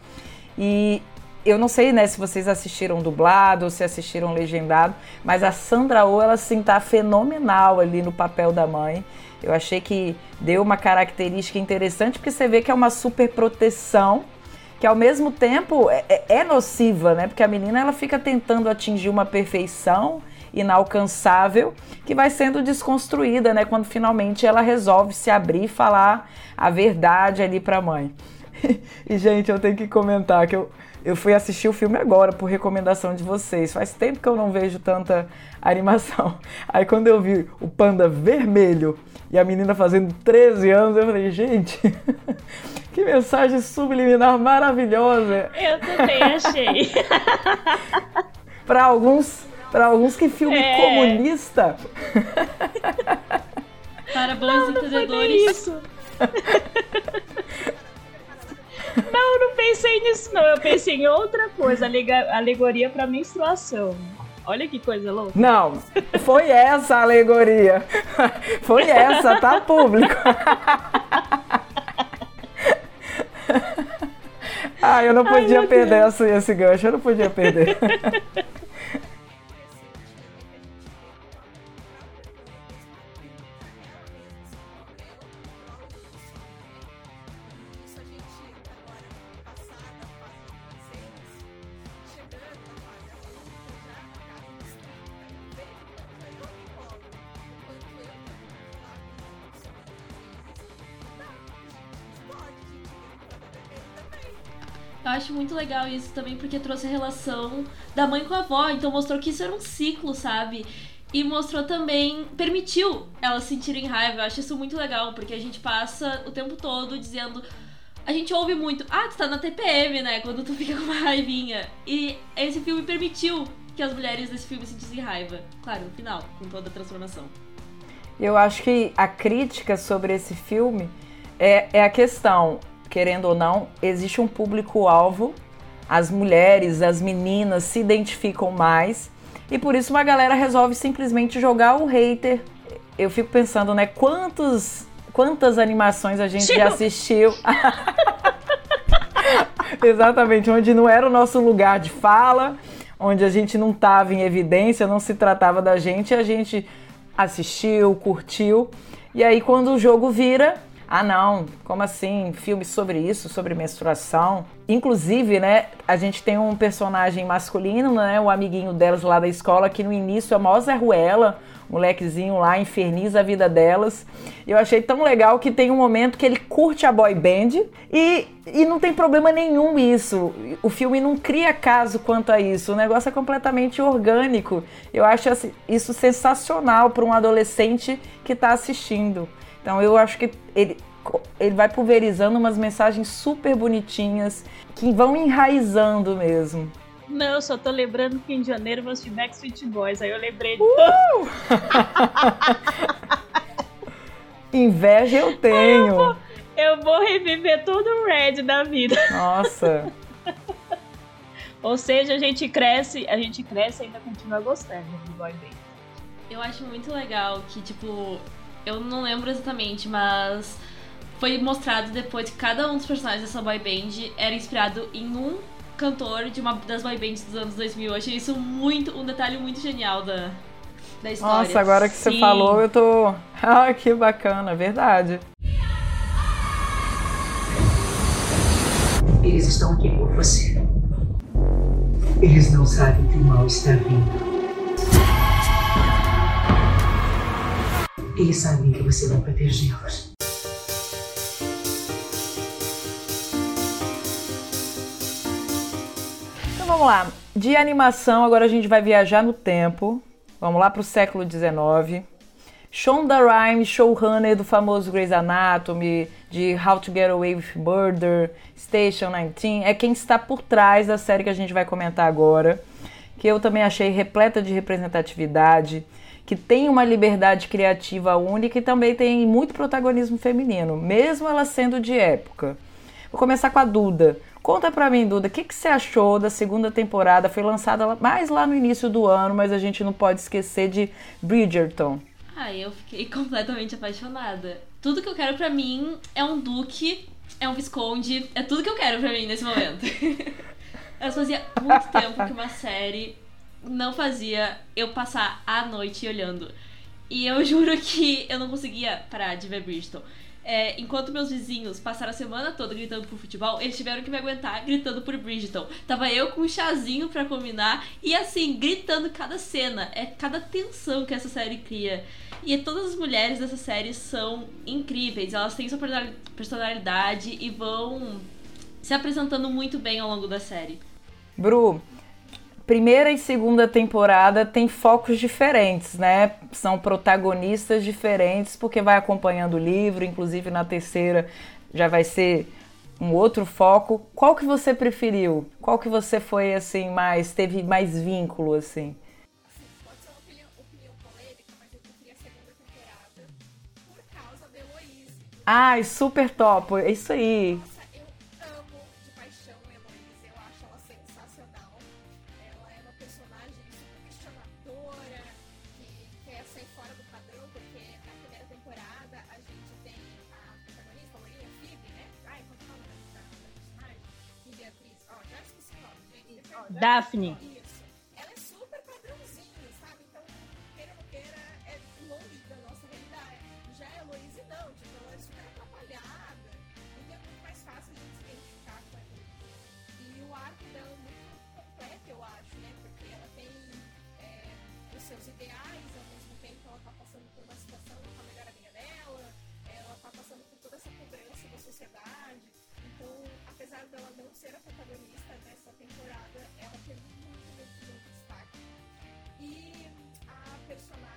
E 0.58 1.02
eu 1.44 1.58
não 1.58 1.68
sei, 1.68 1.92
né, 1.92 2.06
se 2.06 2.18
vocês 2.18 2.48
assistiram 2.48 3.00
dublado 3.00 3.64
ou 3.64 3.70
se 3.70 3.84
assistiram 3.84 4.32
legendado, 4.32 4.94
mas 5.24 5.42
a 5.42 5.52
Sandra 5.52 6.04
Oh, 6.04 6.20
ela 6.20 6.36
sim 6.36 6.62
tá 6.62 6.80
fenomenal 6.80 7.80
ali 7.80 8.02
no 8.02 8.12
papel 8.12 8.52
da 8.52 8.66
mãe. 8.66 9.04
Eu 9.42 9.52
achei 9.52 9.80
que 9.80 10.16
deu 10.40 10.62
uma 10.62 10.76
característica 10.76 11.58
interessante 11.58 12.18
porque 12.18 12.30
você 12.30 12.48
vê 12.48 12.62
que 12.62 12.70
é 12.70 12.74
uma 12.74 12.90
super 12.90 13.28
proteção 13.30 14.24
que 14.78 14.86
ao 14.86 14.94
mesmo 14.94 15.30
tempo 15.30 15.90
é, 15.90 16.04
é, 16.08 16.24
é, 16.28 16.44
nociva, 16.44 17.14
né? 17.14 17.26
Porque 17.26 17.42
a 17.42 17.48
menina 17.48 17.80
ela 17.80 17.92
fica 17.92 18.18
tentando 18.18 18.68
atingir 18.68 19.08
uma 19.08 19.24
perfeição 19.24 20.22
inalcançável 20.52 21.74
que 22.04 22.14
vai 22.14 22.30
sendo 22.30 22.62
desconstruída, 22.62 23.52
né? 23.52 23.64
Quando 23.64 23.84
finalmente 23.84 24.46
ela 24.46 24.60
resolve 24.60 25.12
se 25.12 25.30
abrir 25.30 25.64
e 25.64 25.68
falar 25.68 26.30
a 26.56 26.70
verdade 26.70 27.42
ali 27.42 27.60
para 27.60 27.78
a 27.78 27.82
mãe. 27.82 28.14
e 29.08 29.18
gente, 29.18 29.50
eu 29.50 29.58
tenho 29.58 29.76
que 29.76 29.86
comentar 29.86 30.46
que 30.46 30.56
eu 30.56 30.70
eu 31.06 31.16
fui 31.16 31.32
assistir 31.32 31.68
o 31.68 31.72
filme 31.72 31.96
agora 31.96 32.32
por 32.32 32.46
recomendação 32.46 33.14
de 33.14 33.22
vocês. 33.22 33.72
Faz 33.72 33.92
tempo 33.92 34.18
que 34.18 34.28
eu 34.28 34.36
não 34.36 34.50
vejo 34.50 34.78
tanta 34.78 35.26
animação. 35.62 36.38
Aí 36.68 36.84
quando 36.84 37.06
eu 37.06 37.20
vi 37.20 37.48
o 37.60 37.68
panda 37.68 38.08
vermelho 38.08 38.98
e 39.30 39.38
a 39.38 39.44
menina 39.44 39.74
fazendo 39.74 40.12
13 40.24 40.70
anos, 40.70 40.96
eu 40.96 41.06
falei, 41.06 41.30
gente, 41.30 41.80
Que 42.96 43.04
mensagem 43.04 43.60
subliminar 43.60 44.38
maravilhosa. 44.38 45.50
Eu 45.54 45.78
também 45.80 46.22
achei. 46.22 46.90
para 48.66 48.84
alguns, 48.84 49.44
para 49.70 49.84
alguns 49.84 50.16
que 50.16 50.30
filme 50.30 50.56
é. 50.56 50.76
comunista. 50.80 51.76
Para 54.14 54.34
bons 54.34 54.72
não, 54.72 55.24
isso. 55.24 55.78
Não, 59.12 59.38
não 59.40 59.54
pensei 59.54 60.00
nisso 60.00 60.32
não. 60.32 60.42
Eu 60.42 60.60
pensei 60.60 60.94
em 60.94 61.06
outra 61.06 61.48
coisa, 61.56 61.86
alegoria 62.32 62.88
para 62.90 63.06
menstruação. 63.06 63.96
Olha 64.46 64.68
que 64.68 64.78
coisa 64.78 65.10
louca. 65.10 65.32
Não, 65.34 65.82
foi 66.20 66.48
essa 66.48 66.96
a 66.96 67.02
alegoria. 67.02 67.84
Foi 68.62 68.88
essa, 68.88 69.40
tá 69.40 69.60
público. 69.60 70.14
Ah, 74.80 75.02
eu 75.02 75.12
não 75.12 75.24
podia 75.24 75.60
Ai, 75.60 75.66
perder 75.66 76.06
esse, 76.06 76.24
esse 76.24 76.54
gancho, 76.54 76.86
eu 76.86 76.92
não 76.92 77.00
podia 77.00 77.28
perder. 77.28 77.76
Acho 105.16 105.32
muito 105.32 105.54
legal 105.54 105.88
isso 105.88 106.12
também 106.12 106.36
porque 106.36 106.58
trouxe 106.58 106.86
a 106.86 106.90
relação 106.90 107.64
da 107.94 108.06
mãe 108.06 108.24
com 108.24 108.34
a 108.34 108.38
avó, 108.38 108.68
então 108.70 108.90
mostrou 108.90 109.18
que 109.18 109.30
isso 109.30 109.42
era 109.42 109.54
um 109.54 109.60
ciclo, 109.60 110.14
sabe? 110.14 110.64
E 111.12 111.24
mostrou 111.24 111.64
também, 111.64 112.24
permitiu 112.36 113.06
elas 113.22 113.44
sentirem 113.44 113.86
raiva. 113.86 114.18
Eu 114.18 114.24
acho 114.24 114.40
isso 114.40 114.56
muito 114.56 114.76
legal, 114.76 115.12
porque 115.14 115.32
a 115.32 115.38
gente 115.38 115.60
passa 115.60 116.22
o 116.26 116.30
tempo 116.30 116.56
todo 116.56 116.98
dizendo. 116.98 117.42
A 118.04 118.12
gente 118.12 118.32
ouve 118.34 118.54
muito, 118.54 118.84
ah, 118.90 119.08
tu 119.08 119.16
tá 119.16 119.26
na 119.26 119.38
TPM, 119.38 120.02
né? 120.02 120.20
Quando 120.20 120.44
tu 120.44 120.52
fica 120.52 120.74
com 120.76 120.82
uma 120.82 120.94
raivinha. 120.94 121.68
E 121.86 122.18
esse 122.36 122.60
filme 122.60 122.82
permitiu 122.82 123.44
que 123.74 123.82
as 123.82 123.92
mulheres 123.92 124.30
desse 124.30 124.46
filme 124.46 124.66
sentissem 124.66 125.00
raiva. 125.00 125.40
Claro, 125.62 125.84
no 125.84 125.90
final, 125.90 126.22
com 126.38 126.46
toda 126.46 126.68
a 126.68 126.72
transformação. 126.72 127.24
Eu 128.18 128.36
acho 128.36 128.62
que 128.62 128.92
a 128.96 129.06
crítica 129.06 129.76
sobre 129.76 130.14
esse 130.14 130.34
filme 130.34 130.88
é, 131.38 131.68
é 131.72 131.84
a 131.84 131.90
questão 131.90 132.60
querendo 132.88 133.26
ou 133.26 133.34
não, 133.34 133.68
existe 133.82 134.20
um 134.20 134.28
público-alvo. 134.28 135.34
As 135.88 136.10
mulheres, 136.10 136.82
as 136.82 137.00
meninas 137.00 137.64
se 137.64 137.78
identificam 137.78 138.50
mais. 138.50 139.10
E 139.50 139.58
por 139.58 139.74
isso 139.74 139.92
uma 139.92 140.02
galera 140.02 140.34
resolve 140.34 140.74
simplesmente 140.74 141.40
jogar 141.40 141.80
o 141.80 141.86
hater. 141.86 142.40
Eu 142.98 143.10
fico 143.10 143.28
pensando, 143.30 143.74
né? 143.74 143.86
Quantos, 143.86 144.86
quantas 145.12 145.58
animações 145.58 146.18
a 146.18 146.26
gente 146.26 146.46
já 146.46 146.68
assistiu. 146.68 147.32
Exatamente, 149.82 150.50
onde 150.50 150.72
não 150.74 150.88
era 150.88 151.06
o 151.06 151.10
nosso 151.10 151.38
lugar 151.40 151.78
de 151.78 151.90
fala, 151.90 152.56
onde 152.98 153.24
a 153.24 153.28
gente 153.28 153.58
não 153.58 153.70
estava 153.70 154.14
em 154.14 154.22
evidência, 154.22 154.86
não 154.86 154.98
se 154.98 155.14
tratava 155.14 155.60
da 155.60 155.76
gente, 155.76 156.14
a 156.14 156.22
gente 156.22 156.66
assistiu, 157.16 157.94
curtiu. 157.94 158.70
E 159.14 159.22
aí, 159.24 159.40
quando 159.40 159.72
o 159.72 159.78
jogo 159.78 160.10
vira, 160.10 160.56
ah, 160.88 161.02
não, 161.02 161.46
como 161.64 161.82
assim? 161.82 162.32
Filme 162.32 162.64
sobre 162.64 162.98
isso, 162.98 163.28
sobre 163.28 163.54
menstruação. 163.54 164.44
Inclusive, 164.68 165.40
né, 165.40 165.66
a 165.86 165.96
gente 165.96 166.22
tem 166.22 166.38
um 166.38 166.54
personagem 166.54 167.24
masculino, 167.24 167.94
né, 167.94 168.20
o 168.20 168.30
amiguinho 168.30 168.72
delas 168.72 169.02
lá 169.02 169.18
da 169.18 169.26
escola, 169.26 169.68
que 169.68 169.82
no 169.82 169.92
início 169.92 170.34
é 170.34 170.38
mó 170.38 170.58
Zé 170.60 170.74
Ruela, 170.74 171.38
molequezinho 171.68 172.38
lá, 172.38 172.56
inferniza 172.58 173.18
a 173.18 173.22
vida 173.22 173.48
delas. 173.48 174.06
Eu 174.46 174.56
achei 174.56 174.80
tão 174.80 175.02
legal 175.02 175.40
que 175.40 175.50
tem 175.50 175.72
um 175.72 175.76
momento 175.76 176.16
que 176.16 176.24
ele 176.24 176.36
curte 176.36 176.86
a 176.86 176.92
boy 176.92 177.14
band 177.14 177.64
e, 177.92 178.28
e 178.46 178.64
não 178.64 178.78
tem 178.78 178.92
problema 178.92 179.32
nenhum 179.32 179.76
isso. 179.76 180.32
O 180.62 180.70
filme 180.70 181.00
não 181.00 181.16
cria 181.16 181.52
caso 181.52 181.98
quanto 181.98 182.30
a 182.30 182.40
isso. 182.40 182.72
O 182.72 182.76
negócio 182.76 183.08
é 183.08 183.12
completamente 183.12 183.82
orgânico. 183.82 184.62
Eu 184.94 185.04
acho 185.04 185.28
isso 185.68 185.92
sensacional 185.92 186.90
para 186.90 187.04
um 187.04 187.12
adolescente 187.12 188.00
que 188.24 188.34
está 188.34 188.52
assistindo. 188.52 189.28
Então 189.66 189.82
eu 189.82 189.96
acho 189.96 190.16
que 190.16 190.30
ele, 190.54 190.76
ele 191.40 191.56
vai 191.56 191.68
pulverizando 191.68 192.38
umas 192.38 192.56
mensagens 192.56 193.08
super 193.08 193.56
bonitinhas 193.56 194.44
que 194.76 194.92
vão 194.92 195.16
enraizando 195.16 196.14
mesmo. 196.14 196.70
Não, 197.08 197.34
eu 197.34 197.42
só 197.42 197.58
tô 197.58 197.72
lembrando 197.72 198.20
que 198.20 198.32
em 198.32 198.44
janeiro 198.44 198.84
vou 198.84 198.92
assistir 198.92 199.10
Backstreet 199.10 199.64
Boys, 199.64 200.00
aí 200.00 200.10
eu 200.10 200.18
lembrei 200.18 200.56
de. 200.56 200.62
Uh! 200.62 201.28
Inveja 204.54 205.16
eu 205.16 205.36
tenho. 205.36 205.88
Eu 205.88 205.96
vou, 205.96 206.16
eu 206.56 206.82
vou 206.82 207.00
reviver 207.00 207.64
todo 207.64 207.88
o 207.88 208.06
Red 208.06 208.42
da 208.42 208.62
vida. 208.62 208.94
Nossa. 209.10 209.92
Ou 211.60 211.76
seja, 211.76 212.14
a 212.14 212.18
gente 212.18 212.48
cresce, 212.48 213.04
a 213.08 213.16
gente 213.16 213.42
cresce 213.42 213.82
e 213.82 213.86
ainda 213.86 213.98
continua 213.98 214.38
gostando 214.38 214.86
de 215.06 215.10
boy 215.14 215.32
band. 215.32 215.56
Eu 216.30 216.40
acho 216.40 216.62
muito 216.62 216.92
legal 216.92 217.42
que, 217.48 217.60
tipo, 217.62 218.20
eu 218.66 218.80
não 218.80 219.02
lembro 219.02 219.30
exatamente, 219.30 219.88
mas 219.88 220.58
foi 221.20 221.38
mostrado 221.38 221.92
depois 221.92 222.28
que 222.28 222.36
cada 222.36 222.70
um 222.70 222.76
dos 222.76 222.84
personagens 222.84 223.22
dessa 223.22 223.40
boy 223.40 223.58
band 223.60 224.10
era 224.18 224.34
inspirado 224.34 224.88
em 224.92 225.06
um 225.16 225.38
cantor 225.76 226.30
de 226.30 226.40
uma 226.40 226.54
das 226.66 226.82
boy 226.82 226.98
bands 226.98 227.22
dos 227.22 227.36
anos 227.36 227.54
2000. 227.54 227.90
Eu 227.90 227.96
achei 227.96 228.16
isso 228.16 228.34
muito, 228.34 228.90
um 228.98 229.04
detalhe 229.06 229.38
muito 229.38 229.60
genial 229.60 230.02
da, 230.02 230.30
da 231.00 231.12
história. 231.12 231.46
Nossa, 231.46 231.60
agora 231.60 231.88
que 231.88 231.94
Sim. 231.94 232.10
você 232.10 232.18
falou, 232.18 232.60
eu 232.60 232.68
tô. 232.68 233.14
Ah, 233.40 233.72
que 233.72 233.92
bacana, 233.94 234.54
verdade. 234.54 235.20
Eles 239.22 239.46
estão 239.46 239.74
aqui 239.74 239.90
por 239.90 240.10
você. 240.14 240.60
Eles 242.22 242.50
não 242.50 242.64
sabem 242.64 243.06
que 243.08 243.14
o 243.18 243.24
mal 243.24 243.46
está 243.46 243.72
vindo. 243.72 244.35
Eles 248.16 248.38
sabem 248.38 248.72
que 248.72 248.82
você 248.82 249.08
vai 249.08 249.20
protegê-los. 249.20 250.12
Então 256.54 256.66
vamos 256.66 256.86
lá. 256.86 257.12
De 257.34 257.54
animação, 257.54 258.24
agora 258.24 258.46
a 258.46 258.48
gente 258.48 258.66
vai 258.66 258.80
viajar 258.80 259.22
no 259.22 259.34
tempo. 259.34 260.02
Vamos 260.40 260.58
lá 260.58 260.70
para 260.70 260.80
o 260.80 260.84
século 260.84 261.30
XIX. 261.30 262.04
Shonda 262.70 263.18
Rhimes, 263.18 263.68
showrunner 263.68 264.34
do 264.34 264.44
famoso 264.44 264.90
Grey's 264.90 265.12
Anatomy, 265.12 266.08
de 266.30 266.56
How 266.56 266.80
to 266.80 266.92
Get 266.92 267.10
Away 267.10 267.34
with 267.34 267.54
Murder, 267.54 268.30
Station 268.56 269.10
19, 269.10 269.64
é 269.64 269.74
quem 269.74 269.92
está 269.92 270.18
por 270.18 270.40
trás 270.40 270.86
da 270.86 270.96
série 270.96 271.22
que 271.22 271.30
a 271.30 271.34
gente 271.34 271.52
vai 271.52 271.64
comentar 271.64 272.06
agora, 272.06 272.62
que 273.18 273.28
eu 273.28 273.38
também 273.40 273.62
achei 273.62 273.90
repleta 273.90 274.42
de 274.42 274.52
representatividade 274.52 275.84
que 276.26 276.34
tem 276.34 276.68
uma 276.68 276.84
liberdade 276.84 277.46
criativa 277.46 278.16
única 278.16 278.58
e 278.58 278.62
também 278.62 278.96
tem 278.96 279.24
muito 279.24 279.54
protagonismo 279.54 280.18
feminino, 280.18 280.76
mesmo 280.76 281.28
ela 281.28 281.44
sendo 281.44 281.78
de 281.78 281.96
época. 281.96 282.58
Vou 283.12 283.18
começar 283.18 283.48
com 283.50 283.60
a 283.60 283.64
Duda. 283.64 284.18
Conta 284.42 284.70
pra 284.72 284.90
mim, 284.90 285.06
Duda, 285.06 285.28
o 285.28 285.30
que, 285.30 285.44
que 285.44 285.54
você 285.54 285.68
achou 285.68 286.18
da 286.18 286.28
segunda 286.28 286.70
temporada? 286.70 287.28
Foi 287.28 287.44
lançada 287.44 287.96
mais 288.00 288.28
lá 288.28 288.44
no 288.44 288.54
início 288.54 288.90
do 288.90 289.06
ano, 289.06 289.34
mas 289.34 289.52
a 289.52 289.58
gente 289.58 289.84
não 289.84 289.92
pode 289.92 290.20
esquecer 290.20 290.68
de 290.68 290.90
Bridgerton. 291.22 292.00
Ah, 292.36 292.52
eu 292.52 292.72
fiquei 292.72 293.06
completamente 293.10 293.76
apaixonada. 293.76 294.60
Tudo 294.82 295.00
que 295.00 295.08
eu 295.08 295.14
quero 295.14 295.36
para 295.36 295.48
mim 295.48 295.96
é 296.14 296.24
um 296.24 296.40
duque, 296.40 297.08
é 297.40 297.48
um 297.48 297.54
visconde, 297.54 298.28
é 298.34 298.42
tudo 298.42 298.64
que 298.64 298.68
eu 298.68 298.76
quero 298.76 299.00
para 299.00 299.12
mim 299.12 299.26
nesse 299.26 299.44
momento. 299.44 299.86
eu 301.00 301.12
fazia 301.12 301.42
muito 301.62 301.88
tempo 301.88 302.26
que 302.26 302.32
uma 302.32 302.48
série 302.48 303.16
não 303.68 303.92
fazia 303.92 304.58
eu 304.74 304.88
passar 304.88 305.42
a 305.46 305.66
noite 305.66 306.06
olhando. 306.06 306.50
E 307.08 307.26
eu 307.26 307.42
juro 307.44 307.76
que 307.78 308.26
eu 308.28 308.38
não 308.38 308.48
conseguia 308.48 309.04
parar 309.10 309.34
de 309.34 309.48
ver 309.48 309.62
Bristol. 309.62 310.02
É, 310.48 310.80
enquanto 310.80 311.10
meus 311.10 311.28
vizinhos 311.28 311.80
passaram 311.80 312.10
a 312.10 312.14
semana 312.14 312.52
toda 312.52 312.72
gritando 312.72 313.08
por 313.08 313.18
futebol, 313.18 313.60
eles 313.60 313.76
tiveram 313.76 314.04
que 314.04 314.10
me 314.10 314.16
aguentar 314.16 314.64
gritando 314.64 315.02
por 315.02 315.16
Bridgeton. 315.16 315.66
Tava 315.88 316.08
eu 316.08 316.28
com 316.30 316.42
um 316.42 316.48
chazinho 316.48 317.08
para 317.08 317.24
combinar 317.24 317.84
e 318.00 318.14
assim, 318.14 318.56
gritando 318.56 319.10
cada 319.10 319.38
cena. 319.38 319.90
É 319.92 320.06
cada 320.06 320.38
tensão 320.38 321.04
que 321.04 321.12
essa 321.12 321.28
série 321.28 321.58
cria. 321.58 322.04
E 322.44 322.56
todas 322.58 322.92
as 322.92 322.94
mulheres 322.94 323.40
dessa 323.40 323.56
série 323.56 323.92
são 323.92 324.48
incríveis. 324.64 325.34
Elas 325.34 325.56
têm 325.56 325.68
sua 325.68 325.80
personalidade 326.36 327.36
e 327.40 327.50
vão 327.50 328.20
se 328.80 328.94
apresentando 328.94 329.50
muito 329.50 329.80
bem 329.80 329.98
ao 329.98 330.08
longo 330.08 330.28
da 330.28 330.38
série. 330.38 330.78
Bru, 331.36 331.82
primeira 332.66 333.10
e 333.12 333.18
segunda 333.18 333.68
temporada 333.68 334.44
tem 334.44 334.66
focos 334.68 335.18
diferentes, 335.18 335.94
né? 335.94 336.32
São 336.52 336.78
protagonistas 336.78 337.84
diferentes, 337.84 338.56
porque 338.56 338.82
vai 338.82 338.96
acompanhando 338.96 339.54
o 339.54 339.58
livro, 339.58 340.04
inclusive 340.04 340.50
na 340.50 340.64
terceira 340.64 341.28
já 341.72 341.88
vai 341.88 342.02
ser 342.02 342.46
um 343.00 343.12
outro 343.12 343.46
foco. 343.46 344.06
Qual 344.14 344.34
que 344.34 344.44
você 344.44 344.74
preferiu? 344.74 345.46
Qual 345.60 345.78
que 345.78 345.88
você 345.88 346.18
foi 346.18 346.54
assim 346.54 346.90
mais 346.90 347.32
teve 347.32 347.62
mais 347.62 348.00
vínculo 348.00 348.54
assim? 348.54 348.96
Ai, 355.46 355.84
super 355.84 356.28
top. 356.28 356.74
É 356.74 356.90
isso 356.90 357.12
aí. 357.12 357.60
Daphne. 376.70 377.36
Ela 378.16 378.32
é 378.32 378.36
super 378.36 378.80
padrãozinho, 378.82 379.68
sabe? 379.80 380.02
Então, 380.10 380.22
queira 380.74 380.92
ou 380.98 381.04
queira, 381.10 381.38
é 381.66 381.78
longe 382.08 382.38
da 382.48 382.56
nossa 382.56 382.86
realidade. 382.90 383.38
Já 383.78 383.86
a 383.86 384.04
não, 384.04 384.72
tipo, 384.74 384.94
ela 385.04 385.14
é 385.14 385.18
super 385.18 385.44
atrapalhada. 385.46 386.50
Então 386.98 387.14
é 387.14 387.18
muito 387.18 387.42
mais 387.42 387.58
fácil 387.62 387.92
a 387.92 387.98
gente 388.02 388.18
identificar 388.24 388.82
com 388.90 388.98
ela. 388.98 389.14
E 390.00 390.22
o 390.22 390.34
arco 390.34 390.64
dela 390.72 390.90
é 390.90 391.00
muito 391.06 391.26
completo, 391.54 392.06
eu 392.08 392.24
acho, 392.24 392.56
né? 392.58 392.72
Porque 392.82 393.06
ela 393.12 393.28
tem 393.36 393.50
é, 394.18 394.50
os 394.96 395.02
seus 395.02 395.26
ideais, 395.28 395.86
ao 395.94 396.06
mesmo 396.10 396.34
tempo 396.42 396.60
ela 396.66 396.80
tá 396.82 396.92
passando 396.98 397.26
por 397.34 397.44
uma 397.44 397.54
situação 397.54 397.98
a 398.18 398.22
melhor 398.26 398.48
amiga 398.48 398.70
dela, 398.72 399.24
ela 399.70 399.94
tá 400.02 400.10
passando 400.10 400.42
por 400.50 400.58
toda 400.58 400.76
essa 400.76 400.90
cobrança 400.90 401.46
da 401.46 401.58
sociedade. 401.58 402.42
Então, 402.82 403.12
apesar 403.46 403.86
dela 403.86 404.10
não 404.16 404.34
ser 404.34 404.56
a 404.56 404.60
protagonista 404.60 405.05
E 409.46 409.88
a 410.26 410.58
personagem 410.66 411.15